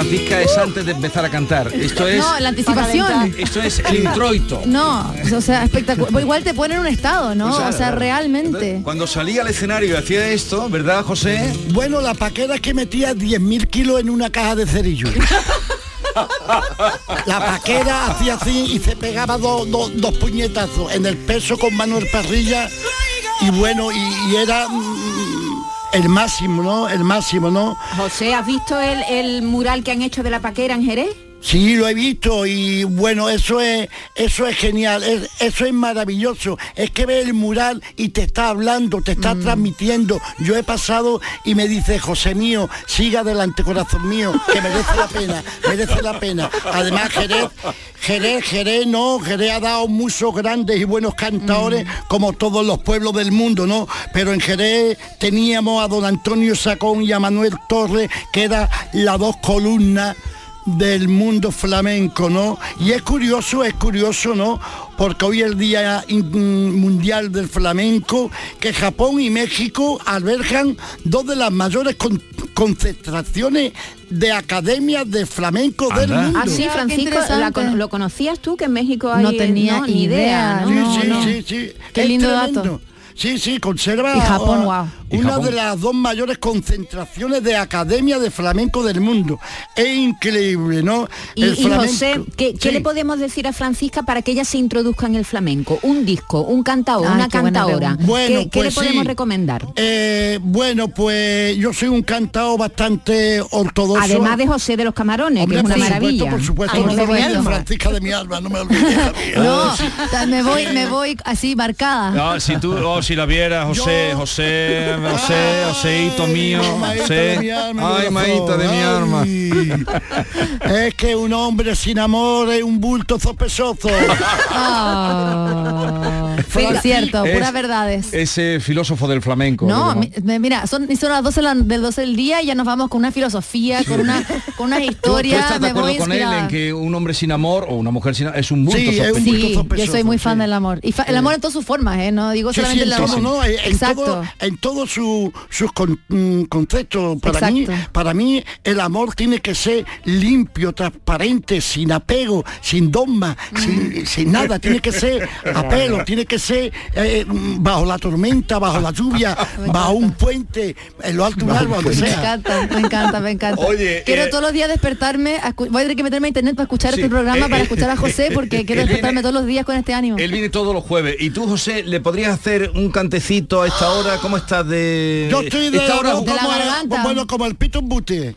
Francisca, 0.00 0.40
es 0.40 0.56
antes 0.56 0.86
de 0.86 0.92
empezar 0.92 1.26
a 1.26 1.28
cantar. 1.28 1.70
Esto 1.74 2.08
es. 2.08 2.18
No, 2.18 2.40
la 2.40 2.48
anticipación. 2.48 3.34
Esto 3.36 3.60
es 3.60 3.80
el 3.80 4.04
introito. 4.04 4.62
No, 4.64 5.12
o 5.34 5.40
sea, 5.42 5.62
espectacular. 5.62 6.10
Igual 6.22 6.42
te 6.42 6.54
pone 6.54 6.74
en 6.74 6.80
un 6.80 6.86
estado, 6.86 7.34
¿no? 7.34 7.54
Pues, 7.54 7.74
O 7.74 7.76
sea, 7.76 7.90
realmente. 7.90 8.80
Cuando 8.82 9.06
salía 9.06 9.42
al 9.42 9.48
escenario 9.48 9.90
y 9.90 9.96
hacía 9.96 10.28
esto, 10.28 10.70
¿verdad, 10.70 11.04
José? 11.04 11.52
Bueno, 11.72 12.00
la 12.00 12.14
paquera 12.14 12.54
es 12.54 12.62
que 12.62 12.72
metía 12.72 13.12
10.000 13.12 13.66
kilos 13.68 14.00
en 14.00 14.08
una 14.08 14.30
caja 14.30 14.54
de 14.56 14.66
cerillo. 14.66 15.08
La 17.26 17.38
paquera 17.38 18.06
hacía 18.06 18.34
así 18.34 18.72
y 18.72 18.80
se 18.80 18.96
pegaba 18.96 19.38
dos 19.38 19.68
puñetazos 20.18 20.92
en 20.92 21.06
el 21.06 21.16
peso 21.16 21.56
con 21.56 21.76
Manuel 21.76 22.08
Parrilla 22.10 22.68
y 23.42 23.50
bueno, 23.50 23.90
y, 23.90 24.32
y 24.32 24.36
era 24.36 24.66
el 25.92 26.08
máximo, 26.08 26.62
¿no? 26.62 26.88
El 26.88 27.04
máximo, 27.04 27.50
¿no? 27.50 27.76
José, 27.96 28.34
¿has 28.34 28.46
visto 28.46 28.78
el, 28.80 29.02
el 29.08 29.42
mural 29.42 29.82
que 29.82 29.92
han 29.92 30.02
hecho 30.02 30.22
de 30.22 30.30
la 30.30 30.40
paquera 30.40 30.74
en 30.74 30.84
Jerez? 30.84 31.16
Sí, 31.42 31.74
lo 31.76 31.88
he 31.88 31.94
visto 31.94 32.44
y 32.46 32.84
bueno, 32.84 33.28
eso 33.30 33.60
es 33.60 33.88
eso 34.14 34.46
es 34.46 34.56
genial, 34.56 35.02
es- 35.02 35.28
eso 35.40 35.64
es 35.64 35.72
maravilloso. 35.72 36.58
Es 36.76 36.90
que 36.90 37.06
ves 37.06 37.26
el 37.26 37.32
mural 37.34 37.82
y 37.96 38.10
te 38.10 38.22
está 38.22 38.48
hablando, 38.48 39.00
te 39.02 39.12
está 39.12 39.34
transmitiendo. 39.34 40.20
Yo 40.38 40.54
he 40.56 40.62
pasado 40.62 41.20
y 41.44 41.54
me 41.54 41.66
dice, 41.66 41.98
José 41.98 42.34
mío, 42.34 42.68
siga 42.86 43.20
adelante, 43.20 43.64
corazón 43.64 44.06
mío, 44.08 44.32
que 44.52 44.60
merece 44.60 44.94
la 44.96 45.06
pena, 45.08 45.44
merece 45.66 46.02
la 46.02 46.20
pena. 46.20 46.50
Además, 46.72 47.08
Jerez, 47.10 47.46
Jerez, 48.02 48.44
Jerez, 48.44 48.86
no, 48.86 49.18
Jerez 49.20 49.52
ha 49.52 49.60
dado 49.60 49.88
muchos 49.88 50.34
grandes 50.34 50.78
y 50.78 50.84
buenos 50.84 51.14
cantadores, 51.14 51.86
como 52.08 52.32
todos 52.34 52.64
los 52.66 52.78
pueblos 52.80 53.14
del 53.14 53.32
mundo, 53.32 53.66
¿no? 53.66 53.88
Pero 54.12 54.32
en 54.34 54.40
Jerez 54.40 54.98
teníamos 55.18 55.82
a 55.82 55.88
don 55.88 56.04
Antonio 56.04 56.54
Sacón 56.54 57.02
y 57.02 57.12
a 57.12 57.18
Manuel 57.18 57.54
Torres, 57.68 58.10
que 58.32 58.44
eran 58.44 58.68
las 58.92 59.18
dos 59.18 59.36
columnas 59.38 60.16
del 60.78 61.08
mundo 61.08 61.50
flamenco, 61.50 62.28
¿no? 62.30 62.58
Y 62.78 62.92
es 62.92 63.02
curioso, 63.02 63.64
es 63.64 63.74
curioso, 63.74 64.34
¿no? 64.34 64.60
Porque 64.96 65.24
hoy 65.24 65.40
es 65.40 65.46
el 65.46 65.58
Día 65.58 66.04
Mundial 66.08 67.32
del 67.32 67.48
Flamenco, 67.48 68.30
que 68.60 68.72
Japón 68.72 69.20
y 69.20 69.30
México 69.30 69.98
albergan 70.04 70.76
dos 71.04 71.26
de 71.26 71.36
las 71.36 71.50
mayores 71.52 71.96
con- 71.96 72.22
concentraciones 72.54 73.72
de 74.10 74.32
academias 74.32 75.08
de 75.10 75.24
flamenco 75.26 75.88
del 75.94 76.10
mundo. 76.10 76.38
Ah, 76.42 76.46
sí, 76.48 76.66
Francisco. 76.72 77.18
¿la 77.38 77.52
con- 77.52 77.78
¿lo 77.78 77.88
conocías 77.88 78.38
tú 78.40 78.56
que 78.56 78.64
en 78.64 78.72
México 78.72 79.12
hay? 79.12 79.22
No 79.22 79.32
tenía 79.32 79.80
ni 79.86 80.02
idea, 80.04 80.62
¿no? 80.62 80.70
no, 80.70 80.94
sí, 80.94 81.00
sí, 81.02 81.08
no. 81.08 81.22
sí, 81.24 81.44
sí. 81.46 81.72
Qué 81.92 82.02
Es 82.02 82.08
lindo 82.08 82.28
tremendo. 82.28 82.62
dato. 82.62 82.80
Sí, 83.20 83.38
sí, 83.38 83.58
conserva 83.58 84.16
Y 84.16 84.20
Japón. 84.20 84.66
Y 85.10 85.18
una 85.18 85.30
Japón. 85.30 85.44
de 85.44 85.52
las 85.52 85.78
dos 85.78 85.92
mayores 85.92 86.38
concentraciones 86.38 87.42
de 87.42 87.54
academia 87.54 88.18
de 88.18 88.30
flamenco 88.30 88.82
del 88.82 89.00
mundo. 89.02 89.38
Es 89.76 89.94
increíble, 89.94 90.82
¿no? 90.82 91.06
Y, 91.34 91.42
El 91.42 91.52
y 91.58 91.64
flamenco- 91.64 91.82
José, 91.92 92.20
¿qué, 92.36 92.72
le 92.72 92.80
podemos 92.80 93.18
decir 93.18 93.46
a 93.46 93.52
Francisca 93.52 94.04
para 94.04 94.22
que 94.22 94.30
ella 94.30 94.44
se 94.46 94.56
introduzca 94.56 95.06
en 95.06 95.16
el 95.16 95.26
flamenco? 95.26 95.78
Un 95.82 96.06
disco, 96.06 96.40
un 96.40 96.62
cantador, 96.62 97.08
Ay, 97.08 97.14
una 97.16 97.28
cantadora. 97.28 97.96
Bueno, 98.00 98.40
¿Qué, 98.44 98.48
qué 98.50 98.58
le 98.60 98.64
pues 98.66 98.74
podemos 98.74 99.02
sí. 99.02 99.08
recomendar? 99.08 99.66
Eh, 99.76 100.38
bueno, 100.42 100.88
pues 100.88 101.58
yo 101.58 101.74
soy 101.74 101.88
un 101.88 102.02
cantado 102.02 102.56
bastante 102.56 103.42
ortodoxo. 103.50 104.00
Además 104.02 104.38
de 104.38 104.46
José 104.46 104.78
de 104.78 104.84
los 104.84 104.94
Camarones, 104.94 105.42
Hombre, 105.42 105.56
que 105.56 105.60
es 105.60 105.64
una 105.66 105.74
por 105.74 105.82
supuesto, 105.84 106.00
maravilla. 106.00 106.30
por 106.30 106.42
supuesto, 106.42 106.76
supuesto, 106.78 107.02
supuesto. 107.04 107.42
Francisca 107.42 107.90
de 107.90 108.00
mi 108.00 108.12
alma, 108.12 108.40
no 108.40 108.48
me 108.48 108.60
olvides. 108.60 108.98
No, 109.36 110.26
me 110.26 110.42
voy, 110.42 110.66
me 110.72 110.86
voy 110.86 111.16
así 111.24 111.54
marcada. 111.56 112.10
No, 112.12 112.40
si 112.40 112.56
tú, 112.58 112.72
oh, 112.76 113.02
si 113.02 113.09
la 113.16 113.26
vieras, 113.26 113.66
José, 113.66 114.12
José, 114.14 114.94
José, 115.10 115.64
Joséito 115.66 116.26
mío, 116.26 116.60
José. 116.98 117.52
Ay, 117.52 118.10
maíta 118.10 118.56
de 118.56 118.68
mi 118.68 118.80
arma. 118.80 119.24
Es 120.70 120.94
que 120.94 121.16
un 121.16 121.32
hombre 121.32 121.74
sin 121.74 121.98
amor 121.98 122.50
es 122.52 122.62
un 122.62 122.80
bulto 122.80 123.18
zopesoso. 123.18 123.88
Es 126.40 126.82
cierto, 126.82 127.24
Es- 127.24 127.34
puras 127.34 127.52
verdades. 127.52 128.12
Ese 128.12 128.60
filósofo 128.60 129.08
del 129.08 129.22
flamenco. 129.22 129.66
No, 129.66 129.94
mi- 129.94 130.10
mira, 130.38 130.66
son, 130.66 130.88
son 130.96 131.10
las 131.10 131.22
12 131.22 131.42
la- 131.42 131.54
del 131.54 131.82
12 131.82 132.00
del 132.02 132.16
día 132.16 132.42
y 132.42 132.46
ya 132.46 132.54
nos 132.54 132.66
vamos 132.66 132.88
con 132.88 132.98
una 132.98 133.12
filosofía, 133.12 133.84
con 133.84 134.00
una 134.00 134.22
con 134.56 134.66
unas 134.68 134.80
¿Tú, 134.80 134.86
tú 134.86 134.90
historias. 134.92 135.40
estás 135.44 135.60
de 135.60 135.72
voy 135.72 135.80
acuerdo 135.94 135.98
con 135.98 136.12
él 136.12 136.22
en 136.40 136.48
que 136.48 136.72
un 136.72 136.94
hombre 136.94 137.14
sin 137.14 137.32
amor 137.32 137.66
o 137.68 137.74
una 137.76 137.90
mujer 137.90 138.14
sin 138.14 138.26
amor 138.28 138.38
es 138.38 138.50
un 138.50 138.64
bulto 138.64 138.78
Sí, 138.80 138.98
es 139.00 139.12
un 139.12 139.24
bulto 139.24 139.46
Sí, 139.48 139.54
sospechoso, 139.54 139.86
yo 139.86 139.92
soy 139.92 140.04
muy 140.04 140.18
fan 140.18 140.34
sí. 140.36 140.40
del 140.42 140.52
amor. 140.52 140.80
Y 140.82 140.92
fa- 140.92 141.02
el 141.04 141.16
amor 141.16 141.34
en 141.34 141.40
todas 141.40 141.52
sus 141.54 141.64
formas, 141.64 141.98
¿eh? 141.98 142.12
No 142.12 142.30
digo 142.32 142.52
Sí, 142.52 142.60
sí, 142.60 142.66
solamente 142.66 142.84
en 142.84 142.90
el 142.92 142.96
todo, 143.06 143.16
amor. 143.16 143.22
¿no? 143.36 143.44
En, 143.44 143.72
Exacto. 143.72 144.04
todo, 144.04 144.24
en 144.40 144.56
todos 144.58 144.90
su- 144.90 145.32
sus 145.48 145.72
con- 145.72 146.00
mm, 146.08 146.42
conceptos. 146.44 147.18
Para 147.20 147.50
mí, 147.50 147.60
Exacto. 147.62 147.90
para 147.92 148.14
mí 148.14 148.42
el 148.64 148.80
amor 148.80 149.14
tiene 149.14 149.40
que 149.40 149.54
ser 149.54 149.84
limpio, 150.04 150.72
transparente, 150.72 151.60
sin 151.60 151.92
apego, 151.92 152.44
sin 152.60 152.90
dogma, 152.90 153.36
Mm. 153.52 153.56
sin, 153.58 154.06
sin 154.06 154.32
nada. 154.32 154.58
Tiene 154.58 154.80
que 154.80 154.92
ser 154.92 155.28
apelo, 155.54 156.04
tiene 156.04 156.26
que 156.26 156.29
ser 156.38 156.72
eh, 156.94 157.24
mm, 157.26 157.62
bajo 157.62 157.84
la 157.84 157.98
tormenta, 157.98 158.58
bajo 158.58 158.80
la 158.80 158.90
lluvia, 158.92 159.36
bajo 159.66 159.92
un 159.92 160.12
puente, 160.12 160.76
en 161.02 161.16
lo 161.16 161.24
alto 161.24 161.44
de 161.44 161.50
un 161.52 161.56
árbol, 161.58 161.84
donde 161.84 162.00
Me 162.00 162.06
sea. 162.08 162.18
encanta, 162.18 162.68
me 162.72 162.80
encanta, 162.80 163.20
me 163.20 163.30
encanta. 163.30 163.64
Oye, 163.64 164.02
quiero 164.06 164.22
eh, 164.24 164.28
todos 164.28 164.42
los 164.42 164.52
días 164.52 164.68
despertarme, 164.68 165.36
a 165.42 165.52
voy 165.56 165.68
a 165.68 165.80
tener 165.84 165.96
que 165.96 166.02
meterme 166.02 166.26
a 166.26 166.30
internet 166.30 166.54
para 166.54 166.64
escuchar 166.64 166.94
Sí, 166.94 167.00
este 167.00 167.10
programa, 167.10 167.46
eh, 167.46 167.50
para 167.50 167.58
eh, 167.58 167.62
escuchar 167.62 167.90
a 167.90 167.96
José, 167.96 168.30
porque 168.34 168.58
quiero 168.64 168.80
viene- 168.80 168.84
despertarme 168.84 169.22
todos 169.22 169.34
los 169.34 169.46
días 169.46 169.64
con 169.64 169.76
este 169.76 169.94
ánimo. 169.94 170.18
Él 170.18 170.30
viene 170.32 170.48
todos 170.48 170.74
los 170.74 170.84
jueves. 170.84 171.16
¿Y 171.18 171.30
tú, 171.30 171.46
José, 171.46 171.82
le 171.82 172.00
podrías 172.00 172.32
hacer 172.38 172.70
un 172.74 172.90
cantecito 172.90 173.62
a 173.62 173.66
esta 173.68 173.90
hora? 173.90 174.18
¿Cómo 174.18 174.36
estás 174.36 174.66
de...? 174.66 175.28
Yo 175.30 175.40
estoy 175.40 175.70
de, 175.70 175.78
esta 175.78 175.98
hora- 175.98 176.12
como, 176.12 176.24
De 176.24 176.34
la 176.34 176.42
como- 176.42 176.50
garganta. 176.50 177.02
bueno, 177.02 177.26
como 177.26 177.46
el 177.46 177.54
pito 177.56 177.78
en 177.80 177.88
bute. 177.88 178.36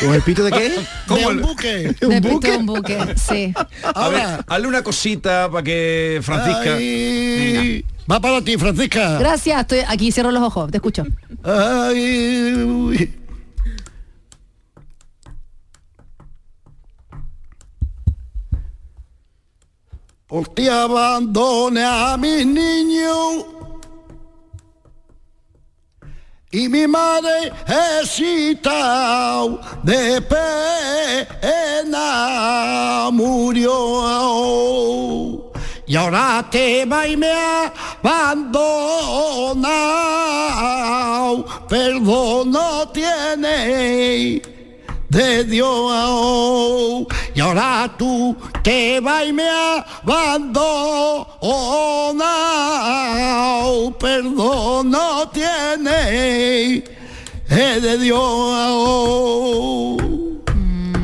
¿Con 0.00 0.14
el 0.14 0.22
pito 0.22 0.44
de 0.44 0.50
qué? 0.52 0.70
De 1.14 1.26
un 1.26 1.40
buque. 1.40 1.94
De 2.00 2.20
pito 2.22 2.58
un 2.58 2.66
buque, 2.66 2.98
sí. 3.16 3.52
A 3.94 4.08
ver, 4.08 4.20
Ahora. 4.20 4.44
hazle 4.46 4.66
una 4.68 4.82
cosita 4.82 5.50
para 5.50 5.62
que 5.62 6.20
Francisca... 6.22 6.74
Ay, 6.76 7.33
va 8.10 8.20
para 8.20 8.42
ti, 8.42 8.56
Francisca. 8.56 9.18
Gracias, 9.18 9.60
estoy 9.60 9.80
aquí, 9.86 10.12
cierro 10.12 10.30
los 10.30 10.42
ojos, 10.42 10.70
te 10.70 10.78
escucho. 10.78 11.04
Ay, 11.42 12.52
uy. 12.54 13.24
porque 20.34 20.68
abandone 20.68 21.84
a 21.84 22.16
mis 22.16 22.44
niños. 22.44 23.44
Y 26.50 26.68
mi 26.68 26.88
madre 26.88 27.52
excitado 28.00 29.60
de 29.84 30.20
pena 31.42 32.00
murió. 33.12 33.72
Y 35.86 35.96
ahora 35.96 36.46
te 36.50 36.86
va 36.86 37.06
y 37.06 37.14
me 37.14 37.30
abandonado, 37.30 38.64
perdón 41.68 42.52
no 42.52 42.88
tiene 42.88 44.40
de 45.10 45.44
Dios. 45.44 47.06
Y 47.34 47.40
ahora 47.40 47.94
tú 47.98 48.34
te 48.62 48.98
vas 49.00 49.26
y 49.26 49.32
me 49.34 49.46
abandonado, 49.46 51.18
perdón 53.98 54.90
no 54.90 55.28
tiene 55.28 56.82
es 57.46 57.82
de 57.82 57.98
Dios. 57.98 58.22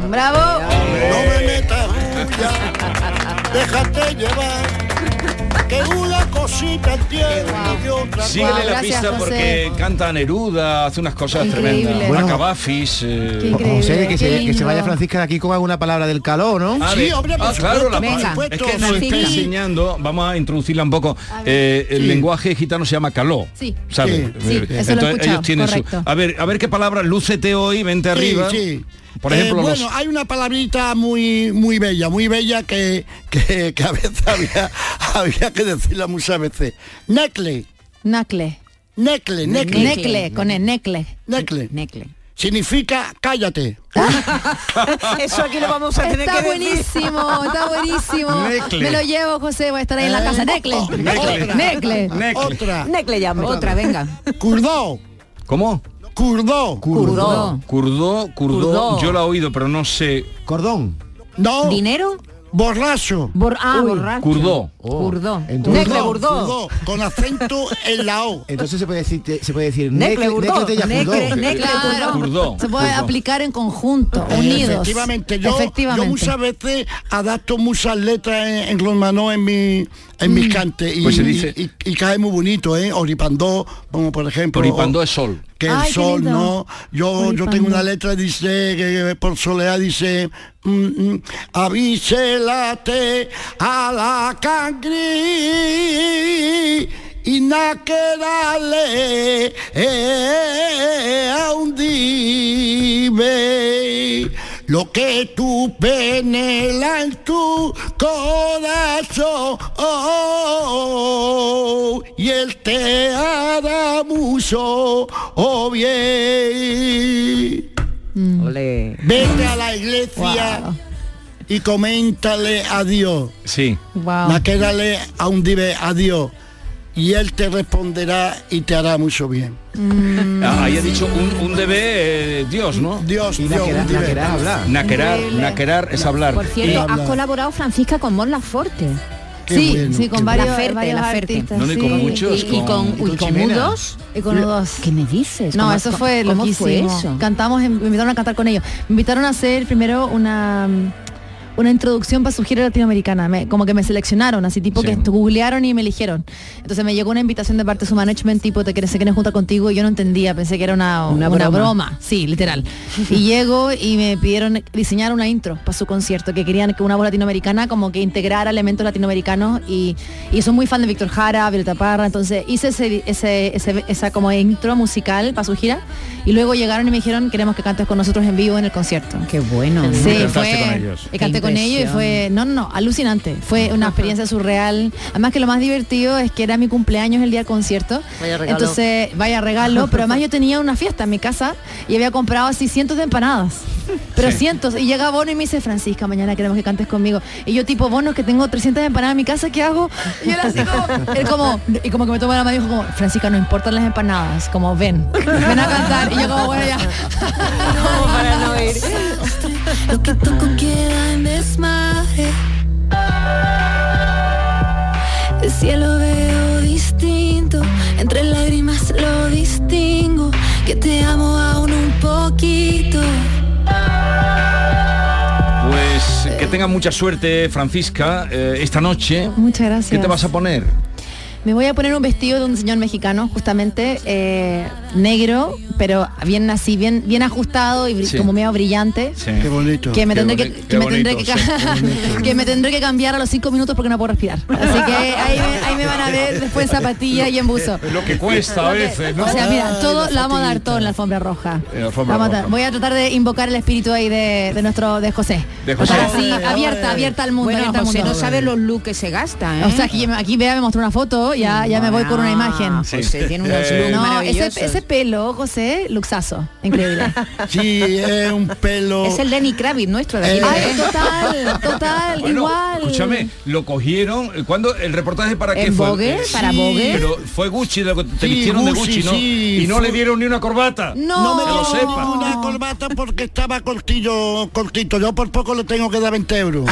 Bravo. 0.08 0.62
No 1.10 1.18
me 1.28 1.38
metas 1.46 1.90
déjate 3.52 4.14
llevar. 4.14 4.69
Que 5.70 5.80
una 5.96 6.26
cosita 6.30 6.94
entiendo 6.94 7.52
y 7.84 7.88
otra 7.88 8.24
Síguele 8.24 8.50
la 8.50 8.64
Gracias, 8.64 8.82
pista 9.00 9.08
José. 9.16 9.18
porque 9.18 9.72
canta 9.78 10.12
Neruda, 10.12 10.86
hace 10.86 10.98
unas 11.00 11.14
cosas 11.14 11.46
Increíble. 11.46 11.82
tremendas. 11.84 12.08
Bueno. 12.08 12.24
Macabafis. 12.26 13.02
eh, 13.04 13.52
José, 13.52 14.08
que 14.08 14.18
se, 14.18 14.44
que 14.44 14.52
se 14.54 14.64
vaya. 14.64 14.82
Francisca 14.82 15.18
de 15.18 15.24
aquí 15.24 15.38
con 15.38 15.52
alguna 15.52 15.78
palabra 15.78 16.08
del 16.08 16.22
calor, 16.22 16.60
¿no? 16.60 16.78
Ah, 16.84 16.94
de- 16.96 17.12
ah, 17.12 17.52
claro, 17.56 17.88
la 17.88 18.00
Venga. 18.00 18.34
es 18.50 18.58
que 18.60 18.78
nos 18.78 18.96
está 18.96 19.16
enseñando, 19.20 19.96
vamos 20.00 20.28
a 20.28 20.36
introducirla 20.36 20.82
un 20.82 20.90
poco. 20.90 21.16
eh, 21.46 21.86
el 21.90 22.00
Sí. 22.02 22.06
lenguaje 22.08 22.54
gitano 22.56 22.84
se 22.84 22.92
llama 22.92 23.12
caló. 23.12 23.46
Sí. 23.54 23.76
¿sabes? 23.90 24.30
Sí, 24.40 24.48
sí, 24.48 24.74
eso 24.74 24.94
lo 24.96 25.02
he 25.02 25.10
escuchado, 25.10 25.12
ellos 25.22 25.42
tienen 25.42 25.68
su. 25.68 25.84
A 26.04 26.14
ver, 26.14 26.34
a 26.38 26.44
ver 26.46 26.58
qué 26.58 26.66
palabra, 26.68 27.02
lúcete 27.04 27.54
hoy, 27.54 27.82
vente 27.84 28.10
Sí, 28.12 28.18
arriba. 28.18 28.50
sí. 28.50 28.84
Por 29.20 29.32
Eh, 29.32 29.40
ejemplo, 29.40 29.62
los- 29.62 29.78
bueno, 29.80 29.88
hay 29.94 30.06
una 30.08 30.24
palabrita 30.24 30.94
muy 30.94 31.52
muy 31.52 31.78
bella, 31.78 32.08
muy 32.08 32.28
bella 32.28 32.62
que, 32.62 33.04
que, 33.30 33.74
que 33.74 33.84
a 33.84 33.92
veces 33.92 34.12
había, 34.26 34.70
había 35.14 35.52
que 35.52 35.64
decirla 35.64 36.06
muchas 36.06 36.38
veces. 36.38 36.74
Necle, 37.06 37.64
Nacle. 38.02 38.58
necle, 38.96 39.46
necle, 39.46 39.80
Necle, 39.84 40.32
con 40.32 40.50
el 40.50 40.64
necle. 40.64 41.06
necle. 41.26 41.68
Necle. 41.72 42.08
Significa 42.34 43.12
cállate. 43.20 43.76
Eso 45.18 45.42
aquí 45.42 45.60
lo 45.60 45.68
vamos 45.68 45.98
a 45.98 46.02
tener 46.08 46.20
Está 46.20 46.42
que 46.42 46.48
decir. 46.48 46.68
buenísimo, 46.68 47.44
está 47.44 47.66
buenísimo. 47.66 48.48
Necle. 48.48 48.78
Me 48.84 48.90
lo 48.90 49.02
llevo, 49.02 49.40
José, 49.40 49.70
voy 49.70 49.80
a 49.80 49.82
estar 49.82 49.98
ahí 49.98 50.06
en 50.06 50.12
la 50.12 50.24
casa. 50.24 50.44
Necle. 50.44 50.76
Necle. 50.96 51.54
Necle. 51.54 52.08
Necle. 52.08 52.32
Otra. 52.36 52.84
Necle 52.86 53.20
llame. 53.20 53.44
Otra, 53.44 53.74
venga. 53.74 54.06
Curdó, 54.38 54.98
¿Cómo? 55.46 55.82
Curdó. 56.24 56.80
Curdo. 56.80 57.60
Curdó, 57.66 58.30
curdó, 58.34 58.34
Curdó. 58.34 59.00
yo 59.00 59.12
la 59.12 59.20
he 59.20 59.24
oído, 59.24 59.50
pero 59.52 59.68
no 59.68 59.84
sé. 59.84 60.24
Cordón. 60.44 60.96
No, 61.36 61.68
¿Dinero? 61.68 62.16
borracho. 62.52 63.30
Bor 63.32 63.56
ah, 63.60 63.80
borracho. 63.80 64.22
Curdó. 64.22 64.70
Curdó. 64.78 65.40
Entonces, 65.48 65.86
Necle 65.86 66.02
Burdó. 66.02 66.28
Curdó, 66.40 66.68
con 66.84 67.00
acento 67.00 67.66
en 67.86 68.04
la 68.06 68.24
O. 68.24 68.44
entonces 68.48 68.80
se 68.80 68.86
puede 68.86 68.98
decir, 69.04 69.22
se 69.40 69.52
puede 69.52 69.66
decir 69.66 69.92
Necle, 69.92 70.26
necle, 70.26 70.48
necle, 70.48 70.64
te 70.64 70.76
ya 70.76 70.86
Necle, 70.86 71.04
Curdó. 71.28 71.36
necle, 71.36 71.62
Claro. 71.62 72.12
Curdó. 72.12 72.56
Se 72.58 72.68
puede 72.68 72.88
Curdó. 72.88 73.00
aplicar 73.04 73.40
en 73.42 73.52
conjunto, 73.52 74.26
unidos. 74.36 74.68
Efectivamente, 74.74 75.38
yo, 75.38 75.50
Efectivamente. 75.50 76.06
yo 76.06 76.10
muchas 76.10 76.38
veces 76.38 76.86
adapto 77.10 77.56
muchas 77.56 77.96
letras 77.96 78.48
en, 78.48 78.68
en 78.70 78.78
romano 78.80 79.30
en 79.30 79.44
mi 79.44 79.88
en 80.20 80.34
mis 80.34 80.52
cantes 80.52 80.96
y, 80.96 81.02
Pues 81.02 81.16
dice- 81.24 81.52
y, 81.56 81.62
y- 81.62 81.70
y 81.86 81.94
cae 81.94 82.18
muy 82.18 82.30
bonito, 82.30 82.76
¿eh? 82.76 82.92
Oripandó, 82.92 83.66
como 83.90 84.12
por 84.12 84.26
ejemplo. 84.28 84.60
Oripandó 84.60 85.02
es 85.02 85.10
sol. 85.10 85.42
Que 85.58 85.66
el 85.66 85.72
Ay, 85.76 85.92
sol. 85.92 86.22
¿no? 86.22 86.66
Yo, 86.92 87.32
yo 87.32 87.46
tengo 87.48 87.66
una 87.66 87.82
letra 87.82 88.14
dice 88.16 88.74
que 88.76 89.16
por 89.18 89.36
soleá 89.36 89.76
dice 89.78 90.30
mm, 90.64 90.70
mm, 91.12 91.22
avíselate 91.52 93.28
a 93.58 93.92
la 93.92 94.38
cangri 94.40 94.96
y 97.22 97.38
na 97.40 97.74
que 97.84 98.16
dale 98.18 99.52
eh, 99.74 101.30
a 101.38 101.52
un 101.52 101.74
dime 103.20 104.30
lo 104.70 104.90
que 104.92 105.26
tú 105.34 105.74
penela 105.80 107.02
en 107.02 107.16
tu 107.24 107.74
corazón 107.98 109.58
y 112.16 112.28
él 112.28 112.56
te 112.62 113.08
hará 113.10 114.04
mucho 114.04 115.08
oh 115.34 115.70
bien 115.72 117.70
Ole. 118.44 118.96
vete 119.02 119.44
a 119.46 119.56
la 119.56 119.74
iglesia 119.76 120.60
Wow. 120.62 120.74
y 121.48 121.60
coméntale 121.60 122.62
a 122.70 122.84
Dios 122.84 123.30
Sí. 123.44 123.76
Wow. 123.94 124.28
Naquérale 124.28 125.00
a 125.18 125.26
un 125.26 125.42
dive 125.42 125.74
a 125.80 125.92
Dios 125.94 126.30
y 126.94 127.12
él 127.12 127.32
te 127.32 127.48
responderá 127.48 128.36
y 128.50 128.62
te 128.62 128.74
hará 128.74 128.98
mucho 128.98 129.28
bien. 129.28 129.56
Ah, 130.42 130.64
Ahí 130.64 130.76
ha 130.76 130.82
dicho 130.82 131.06
un, 131.06 131.46
un 131.50 131.56
debe 131.56 132.40
eh, 132.40 132.46
Dios, 132.50 132.78
¿no? 132.78 133.00
Dios, 133.06 133.38
Y 133.38 133.48
Dios, 133.48 133.68
naquerar, 133.68 134.30
hablar. 134.32 134.68
Naquerar, 134.68 135.20
naquerar 135.32 135.88
es 135.92 136.04
hablar. 136.04 136.34
Por 136.34 136.46
cierto, 136.46 136.72
Y 136.72 137.00
has 137.00 137.06
colaborado, 137.06 137.50
Francisca, 137.52 137.98
con 137.98 138.14
Mon 138.14 138.30
Laferte. 138.30 138.88
Qué 139.46 139.56
sí, 139.56 139.70
bueno, 139.76 139.96
sí, 139.96 140.08
con 140.08 140.24
varios, 140.24 140.48
varios 140.74 140.94
la 141.00 141.04
Ferte. 141.10 141.34
artistas. 141.38 141.58
No, 141.58 141.72
y 141.72 141.76
con 141.76 141.88
sí. 141.88 141.94
muchos, 141.96 142.44
Y, 142.44 142.46
y 142.56 142.60
con, 142.64 142.92
con- 142.92 143.12
y 143.12 143.16
con 143.16 143.28
Chimena. 143.28 143.68
U2. 143.70 143.94
Y 144.14 144.20
con 144.20 144.38
U2. 144.40 144.68
¿Qué 144.82 144.92
me 144.92 145.04
dices? 145.06 145.56
No, 145.56 145.64
¿Cómo- 145.64 145.74
eso 145.76 145.92
fue 145.92 146.22
¿Cómo 146.24 146.42
loquísimo. 146.42 146.66
fue 146.66 146.78
eso? 146.98 147.16
Cantamos, 147.18 147.60
en- 147.62 147.78
me 147.80 147.86
invitaron 147.86 148.10
a 148.10 148.14
cantar 148.14 148.34
con 148.36 148.46
ellos. 148.46 148.62
Me 148.88 148.92
invitaron 148.94 149.24
a 149.24 149.30
hacer 149.30 149.66
primero 149.66 150.06
una 150.06 150.68
una 151.56 151.70
introducción 151.70 152.22
para 152.22 152.34
su 152.34 152.42
gira 152.44 152.62
latinoamericana. 152.62 153.28
Me- 153.28 153.46
como 153.48 153.66
que 153.66 153.74
me 153.74 153.82
seleccionaron, 153.82 154.44
así 154.44 154.60
tipo 154.60 154.80
Sí. 154.80 154.86
que 154.88 154.94
googlearon 155.10 155.64
y 155.64 155.74
me 155.74 155.82
eligieron. 155.82 156.24
Entonces 156.58 156.84
me 156.84 156.94
llegó 156.94 157.10
una 157.10 157.20
invitación 157.20 157.56
de 157.58 157.64
parte 157.64 157.84
de 157.84 157.88
su 157.88 157.94
management, 157.94 158.40
tipo, 158.40 158.64
te 158.64 158.72
quieres, 158.72 158.90
se 158.90 158.96
quieren 158.98 159.14
juntar 159.14 159.32
contigo, 159.32 159.70
y 159.70 159.74
yo 159.74 159.82
no 159.82 159.88
entendía, 159.88 160.34
pensé 160.34 160.56
que 160.58 160.64
era 160.64 160.74
una, 160.74 161.08
Una 161.08 161.28
una, 161.28 161.36
broma. 161.48 161.58
broma. 161.58 161.98
Sí, 162.00 162.26
literal. 162.26 162.64
y 163.10 163.16
llego 163.24 163.72
y 163.72 163.96
me 163.96 164.16
pidieron 164.16 164.62
diseñar 164.72 165.12
una 165.12 165.28
intro 165.28 165.56
para 165.56 165.72
su 165.76 165.86
concierto, 165.86 166.32
que 166.32 166.44
querían 166.44 166.72
que 166.74 166.82
una 166.82 166.96
voz 166.96 167.04
latinoamericana 167.04 167.68
como 167.68 167.92
que 167.92 168.00
integrara 168.00 168.50
elementos 168.50 168.84
latinoamericanos 168.84 169.60
y, 169.68 169.96
y 170.32 170.42
soy 170.42 170.54
muy 170.54 170.66
fan 170.66 170.80
de 170.80 170.86
Víctor 170.86 171.08
Jara, 171.08 171.50
Violeta 171.50 171.74
Parra, 171.74 172.06
entonces 172.06 172.44
hice 172.48 172.68
ese, 172.68 173.02
ese- 173.06 173.54
ese- 173.54 173.84
esa 173.88 174.10
como 174.10 174.32
intro 174.32 174.76
musical 174.76 175.34
para 175.34 175.44
su 175.44 175.54
gira 175.56 175.80
y 176.24 176.32
luego 176.32 176.54
llegaron 176.54 176.86
y 176.86 176.90
me 176.90 176.96
dijeron 176.98 177.30
queremos 177.30 177.54
que 177.56 177.62
cantes 177.62 177.86
con 177.86 177.98
nosotros 177.98 178.24
en 178.24 178.36
vivo 178.36 178.56
en 178.58 178.64
el 178.64 178.70
concierto. 178.72 179.18
Qué 179.30 179.40
bueno. 179.40 179.82
¿no? 179.82 179.92
Sí, 179.92 180.24
fue. 180.28 180.58
con 180.60 180.74
ellos. 180.74 181.08
y 181.12 181.18
canté 181.18 181.39
Con 181.40 181.56
ellos 181.56 181.82
y 181.82 181.86
fue. 181.86 182.28
No, 182.30 182.44
no, 182.44 182.52
no, 182.54 182.68
alucinante. 182.72 183.36
Fue 183.40 183.70
una 183.72 183.86
experiencia 183.88 184.26
surreal. 184.26 184.92
Además 185.10 185.32
que 185.32 185.40
lo 185.40 185.46
más 185.46 185.60
divertido 185.60 186.18
es 186.18 186.30
que 186.30 186.42
era 186.42 186.56
mi 186.56 186.68
cumpleaños 186.68 187.22
el 187.22 187.30
día 187.30 187.40
del 187.40 187.46
concierto. 187.46 188.02
Vaya 188.20 188.38
regalo. 188.38 188.58
Entonces, 188.58 189.16
vaya 189.16 189.40
regalo. 189.40 189.88
Pero 189.88 190.02
además 190.04 190.20
yo 190.20 190.28
tenía 190.30 190.60
una 190.60 190.76
fiesta 190.76 191.04
en 191.04 191.10
mi 191.10 191.18
casa 191.18 191.54
y 191.88 191.94
había 191.94 192.10
comprado 192.10 192.48
así 192.48 192.68
cientos 192.68 192.96
de 192.96 193.04
empanadas. 193.04 193.54
Pero 194.14 194.30
cientos. 194.30 194.74
Y 194.76 194.86
llega 194.86 195.10
Bono 195.10 195.30
y 195.30 195.34
me 195.34 195.44
dice, 195.44 195.60
Francisca, 195.60 196.06
mañana 196.06 196.36
queremos 196.36 196.56
que 196.56 196.62
cantes 196.62 196.86
conmigo. 196.86 197.20
Y 197.46 197.54
yo 197.54 197.64
tipo, 197.64 197.88
Bono, 197.88 198.14
que 198.14 198.22
tengo 198.22 198.46
300 198.46 198.84
empanadas 198.84 199.12
en 199.12 199.16
mi 199.16 199.24
casa, 199.24 199.50
¿qué 199.50 199.62
hago? 199.62 199.90
Y 200.24 200.30
él 200.30 200.38
así 200.42 200.60
como, 200.60 201.12
él 201.14 201.28
como, 201.28 201.60
y 201.82 201.90
como 201.90 202.06
que 202.06 202.12
me 202.12 202.18
toma 202.18 202.36
la 202.36 202.44
mano 202.44 202.56
y 202.56 202.60
dijo 202.60 202.68
como, 202.70 202.84
Francisca, 202.92 203.30
no 203.30 203.38
importan 203.38 203.74
las 203.74 203.84
empanadas, 203.84 204.48
como 204.48 204.76
ven, 204.76 205.06
ven 205.12 205.58
a 205.58 205.66
cantar. 205.66 206.12
Y 206.12 206.16
yo 206.16 206.28
como, 206.28 206.46
bueno, 206.46 206.66
ya. 206.66 206.78
Como 207.80 208.12
para 208.12 208.36
no 208.36 208.62
ir. 208.62 208.76
Lo 209.88 210.02
que 210.02 210.14
toco 210.14 210.46
queda 210.58 211.12
en 211.12 211.24
desmadre. 211.24 212.30
El 215.42 215.50
cielo 215.50 215.98
veo 215.98 216.60
distinto, 216.60 217.62
entre 217.98 218.24
lágrimas 218.24 218.92
lo 218.96 219.28
distingo, 219.28 220.30
que 220.66 220.74
te 220.74 221.02
amo 221.02 221.36
aún 221.36 221.72
un 221.72 221.90
poquito. 222.00 223.00
Pues 225.70 226.36
que 226.38 226.46
tenga 226.46 226.66
mucha 226.66 226.90
suerte, 226.90 227.48
Francisca, 227.48 228.28
eh, 228.30 228.58
esta 228.60 228.80
noche. 228.80 229.30
Muchas 229.36 229.66
gracias. 229.68 229.90
¿Qué 229.90 229.98
te 229.98 230.06
vas 230.06 230.24
a 230.24 230.28
poner? 230.28 230.64
Me 231.44 231.54
voy 231.54 231.64
a 231.66 231.72
poner 231.74 231.94
un 231.94 232.02
vestido 232.02 232.38
de 232.38 232.44
un 232.44 232.56
señor 232.56 232.76
mexicano, 232.76 233.28
justamente 233.32 233.98
eh, 234.04 234.66
negro, 234.94 235.56
pero 235.78 236.06
bien 236.26 236.50
así, 236.50 236.76
bien, 236.76 237.02
bien 237.06 237.22
ajustado 237.22 237.88
y 237.88 238.04
Sí. 238.04 238.18
como 238.18 238.32
medio 238.34 238.52
brillante. 238.52 239.14
Qué 239.24 239.48
bonito. 239.48 239.92
Que 239.92 240.04
me, 240.04 240.14
Qué 240.14 240.20
tendré 240.20 240.36
boni- 240.36 240.52
que, 240.54 240.60
qué 240.60 240.66
que 240.68 240.78
me 240.78 240.84
tendré 240.86 241.16
que, 241.16 241.32
bonito, 241.32 241.42
sí, 241.76 242.18
que 242.22 242.34
me 242.34 242.44
tendré 242.44 242.70
que 242.72 242.80
cambiar 242.80 243.14
a 243.14 243.18
los 243.18 243.30
cinco 243.30 243.50
minutos 243.50 243.74
porque 243.74 243.88
no 243.88 243.96
puedo 243.96 244.08
respirar. 244.08 244.38
Así 244.48 244.84
que 244.84 244.92
ahí 244.94 245.38
me, 245.38 245.66
ahí 245.66 245.76
me 245.76 245.86
van 245.86 246.00
a 246.02 246.10
ver 246.10 246.40
después 246.40 246.66
en 246.70 246.76
zapatilla 246.76 247.28
y 247.28 247.38
en 247.38 247.46
buzo. 247.46 247.78
Lo 247.92 248.04
que 248.04 248.18
cuesta 248.18 248.68
a 248.68 248.72
veces, 248.72 249.16
¿no? 249.16 249.24
O 249.24 249.28
sea, 249.28 249.46
mira, 249.48 249.76
Ay, 249.76 249.80
todo 249.80 250.04
la 250.06 250.10
lo 250.10 250.16
vamos 250.20 250.38
a 250.40 250.42
dar 250.42 250.60
todo 250.60 250.76
en 250.76 250.82
la 250.84 250.90
alfombra 250.90 251.18
roja. 251.20 251.60
En 251.72 251.80
la 251.80 251.86
alfombra 251.86 252.16
Vamos 252.18 252.26
a 252.26 252.30
roja. 252.32 252.42
dar- 252.42 252.50
voy 252.50 252.62
a 252.62 252.70
tratar 252.70 252.92
de 252.92 253.10
invocar 253.12 253.48
el 253.48 253.56
espíritu 253.56 253.92
ahí 253.92 254.10
de, 254.10 254.52
de 254.54 254.62
nuestro 254.62 255.00
de 255.00 255.10
José. 255.12 255.42
De 255.64 255.74
José. 255.74 255.94
Para 255.94 256.06
así, 256.06 256.30
abierta, 256.30 256.90
abierta 256.90 257.22
al 257.22 257.32
mundo. 257.32 257.44
Bueno, 257.44 257.58
abierta 257.60 257.78
al 257.78 257.84
mundo. 257.86 258.04
no 258.04 258.14
sabe 258.14 258.42
los 258.42 258.58
looks 258.58 258.84
que 258.84 258.94
se 258.94 259.08
gasta, 259.10 259.58
¿eh? 259.60 259.64
O 259.64 259.70
sea, 259.70 259.86
aquí, 259.86 260.04
aquí 260.14 260.36
vea, 260.36 260.54
me 260.54 260.60
mostró 260.60 260.80
una 260.80 260.90
foto, 260.90 261.29
ya, 261.34 261.66
ya 261.66 261.80
me 261.80 261.90
voy 261.90 262.04
con 262.04 262.20
una 262.20 262.30
imagen. 262.30 262.84
Sí. 262.84 262.96
José 262.98 263.24
tiene 263.24 263.44
unos 263.44 263.70
Eh, 263.70 263.90
No, 263.92 264.20
ese, 264.20 264.64
ese 264.64 264.82
pelo, 264.82 265.32
José, 265.34 265.86
luxazo. 265.90 266.46
Increíble. 266.62 267.12
Sí, 267.48 267.82
es 267.98 268.30
un 268.32 268.46
pelo. 268.48 269.06
Es 269.06 269.18
el 269.18 269.30
Lenny 269.30 269.52
Kravitz 269.54 269.88
nuestro 269.90 270.20
de 270.20 270.26
aquí. 270.26 270.40
Ay, 270.46 270.76
total, 270.76 271.60
total, 271.60 272.20
Bueno, 272.20 272.38
igual. 272.40 272.78
Escúchame, 272.82 273.28
lo 273.46 273.64
cogieron. 273.64 274.30
¿Cuándo 274.44 274.74
el 274.76 274.92
reportaje 274.92 275.36
para 275.36 275.54
qué 275.54 275.66
¿En 275.66 275.74
fue? 275.74 275.88
Vogue? 275.88 276.14
Eh, 276.16 276.20
¿Para 276.32 276.50
sí, 276.50 276.56
Vogue? 276.56 276.90
Pero 276.94 277.16
fue 277.34 277.48
Gucci, 277.48 277.82
lo 277.82 277.96
que 277.96 278.04
te 278.04 278.26
Sí, 278.26 278.34
vistieron 278.34 278.64
de 278.64 278.72
Gucci, 278.72 279.02
¿no? 279.02 279.10
sí, 279.12 279.60
y 279.62 279.66
no 279.66 279.76
fue- 279.76 279.86
le 279.86 279.92
dieron 279.92 280.18
ni 280.18 280.26
una 280.26 280.40
corbata. 280.40 280.92
No. 280.96 281.22
No 281.22 281.34
me 281.36 281.44
Que 281.44 281.48
lo 281.50 281.56
dio 281.64 281.64
sepa. 281.80 282.04
ninguna 282.04 282.40
corbata 282.40 282.88
porque 282.90 283.24
estaba 283.24 283.60
cortillo, 283.60 284.48
cortito. 284.52 284.98
Yo 284.98 285.12
por 285.14 285.30
poco 285.30 285.54
le 285.54 285.64
tengo 285.64 285.90
que 285.90 286.00
dar 286.00 286.12
20 286.12 286.38
euros. 286.38 286.64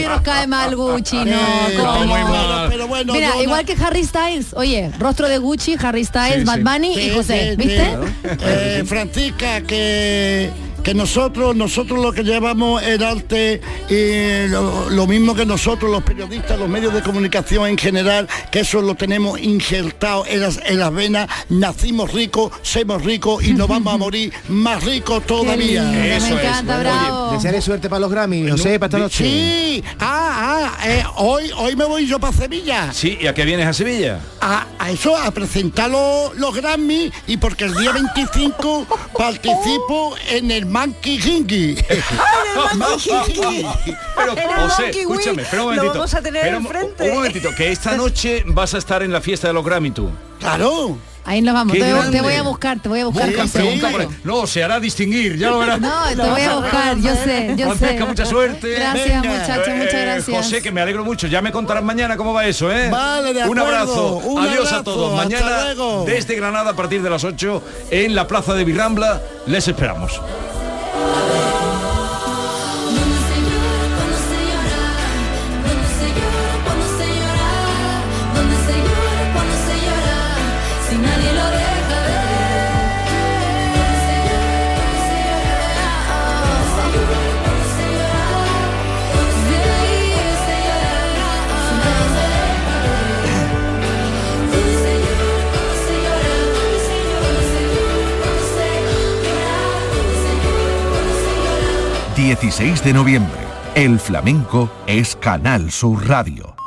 Oye, 0.00 0.08
nos 0.08 0.20
cae 0.22 0.46
mal 0.46 0.74
Gucci, 0.76 1.16
no. 1.24 1.24
Pero 1.68 1.92
muy 1.98 2.06
bueno, 2.08 2.28
mal. 2.28 2.68
pero 2.70 2.88
bueno, 2.88 3.12
Mira, 3.12 3.42
igual 3.42 3.64
que 3.64 3.76
Harry 3.82 4.04
Styles. 4.04 4.48
Oye, 4.54 4.90
rostro 4.98 5.28
de 5.28 5.38
Gucci, 5.38 5.76
Harry 5.82 6.04
Styles, 6.04 6.38
Sí, 6.40 6.44
Bad 6.44 6.56
sí. 6.56 6.62
Bunny 6.62 6.92
y 6.92 7.00
Sí, 7.08 7.10
José. 7.14 7.50
sí, 7.50 7.56
¿Viste? 7.56 7.96
Eh, 8.40 8.84
Francisca, 8.86 9.60
que, 9.62 10.50
que 10.82 10.94
nosotros, 10.94 11.54
nosotros 11.56 12.00
lo 12.00 12.12
que 12.12 12.22
llevamos 12.22 12.82
el 12.82 13.02
arte 13.02 13.60
y 13.88 14.48
lo, 14.48 14.90
lo 14.90 15.06
mismo 15.06 15.34
que 15.34 15.44
nosotros, 15.44 15.90
los 15.90 16.02
periodistas, 16.02 16.58
los 16.58 16.68
medios 16.68 16.92
de 16.94 17.02
comunicación 17.02 17.66
en 17.68 17.78
general, 17.78 18.28
que 18.50 18.60
eso 18.60 18.80
lo 18.80 18.94
tenemos 18.94 19.40
injertado 19.40 20.24
en 20.26 20.40
las, 20.40 20.60
en 20.64 20.78
las 20.78 20.92
venas, 20.92 21.28
nacimos 21.48 22.12
ricos, 22.12 22.52
somos 22.62 23.04
ricos 23.04 23.44
y 23.44 23.52
nos 23.52 23.68
vamos 23.68 23.94
a 23.94 23.96
morir 23.98 24.32
más 24.48 24.82
ricos 24.84 25.26
todavía. 25.26 25.82
me 25.84 26.16
Eso 26.16 26.38
es. 26.38 26.64
bravo. 26.64 27.32
Desearle 27.32 27.60
suerte 27.60 27.88
para 27.88 28.00
los 28.00 28.10
Grammy, 28.10 28.48
José, 28.50 28.78
para 28.78 28.88
esta 28.88 28.98
noche. 28.98 29.24
Sí, 29.24 29.84
ah, 29.98 30.76
ah, 30.80 30.88
eh, 30.88 31.04
hoy, 31.16 31.50
hoy 31.56 31.76
me 31.76 31.84
voy 31.84 32.06
yo 32.06 32.18
para 32.18 32.32
Sevilla. 32.32 32.92
Sí, 32.92 33.18
¿y 33.20 33.26
a 33.26 33.34
qué 33.34 33.44
vienes 33.44 33.66
a 33.66 33.72
Sevilla? 33.72 34.20
a, 34.40 34.66
a 34.78 34.90
eso, 34.90 35.16
a 35.16 35.30
presentar 35.30 35.90
los, 35.90 36.36
los 36.36 36.54
Grammy 36.54 37.12
y 37.26 37.36
porque 37.36 37.64
el 37.64 37.74
día 37.74 37.92
25 37.92 38.86
participo 39.18 40.14
en 40.30 40.50
el 40.50 40.66
Monkey 40.70 41.18
Hinky. 41.20 41.74
Pero, 44.16 44.36
José, 44.68 44.90
escúchame, 44.90 45.42
espera 45.42 45.62
un 45.64 45.70
lo 45.70 45.82
momentito. 45.82 45.94
vamos 45.94 46.14
a 46.14 46.22
tener 46.22 46.54
un- 46.54 46.64
enfrente. 46.66 47.08
Un 47.10 47.14
momentito, 47.16 47.50
que 47.56 47.72
esta 47.72 47.96
noche 47.96 48.44
vas 48.46 48.74
a 48.74 48.78
estar 48.78 49.02
en 49.02 49.12
la 49.12 49.20
fiesta 49.20 49.48
de 49.48 49.54
los 49.54 49.64
Grammy 49.64 49.90
tú. 49.90 50.10
Claro. 50.38 50.96
Ahí 51.26 51.42
nos 51.42 51.52
vamos. 51.54 51.74
Te, 51.74 51.80
te 51.80 51.92
grande. 51.92 52.20
voy 52.22 52.34
a 52.34 52.42
buscar, 52.42 52.80
te 52.80 52.88
voy 52.88 53.00
a 53.00 53.04
buscar. 53.06 53.28
Busca, 53.30 53.44
pregunta 53.52 53.90
por 53.90 54.00
ahí. 54.00 54.08
No, 54.24 54.46
se 54.46 54.64
hará 54.64 54.80
distinguir, 54.80 55.36
ya 55.36 55.50
lo 55.50 55.58
verás. 55.58 55.78
No, 55.80 55.92
te 56.08 56.30
voy 56.30 56.40
a 56.40 56.54
buscar, 56.56 56.96
yo 56.96 57.14
sé, 57.14 57.54
yo 57.56 57.70
sé. 57.72 57.76
Francesca, 57.76 58.06
mucha 58.06 58.24
suerte. 58.26 58.70
Gracias, 58.72 59.22
Venga. 59.22 59.38
muchachos, 59.38 59.68
muchas 59.76 59.94
Eh, 59.94 60.02
gracias. 60.02 60.36
José, 60.44 60.62
que 60.62 60.72
me 60.72 60.80
alegro 60.80 61.04
mucho. 61.04 61.26
Ya 61.26 61.42
me 61.42 61.52
contarás 61.52 61.84
mañana 61.84 62.16
cómo 62.16 62.32
va 62.32 62.46
eso, 62.46 62.72
¿eh? 62.72 62.88
Vale, 62.90 63.34
de 63.34 63.40
Un 63.44 63.58
acuerdo. 63.58 63.64
abrazo. 63.66 64.16
Un 64.24 64.42
Adiós 64.42 64.66
a 64.72 64.76
abrazo. 64.78 64.82
todos. 64.84 65.20
Hasta 65.20 65.24
Mañana 65.44 65.74
desde 66.06 66.34
Granada 66.36 66.70
a 66.70 66.74
partir 66.76 67.02
de 67.02 67.10
las 67.10 67.22
8 67.22 67.62
en 67.90 68.14
la 68.14 68.26
plaza 68.26 68.54
de 68.54 68.64
Virrambla. 68.64 69.20
Les 69.46 69.68
esperamos. 69.68 70.20
16 102.30 102.84
de 102.84 102.92
noviembre. 102.92 103.40
El 103.74 103.98
flamenco 103.98 104.70
es 104.86 105.16
Canal 105.16 105.72
Sur 105.72 106.06
Radio. 106.06 106.59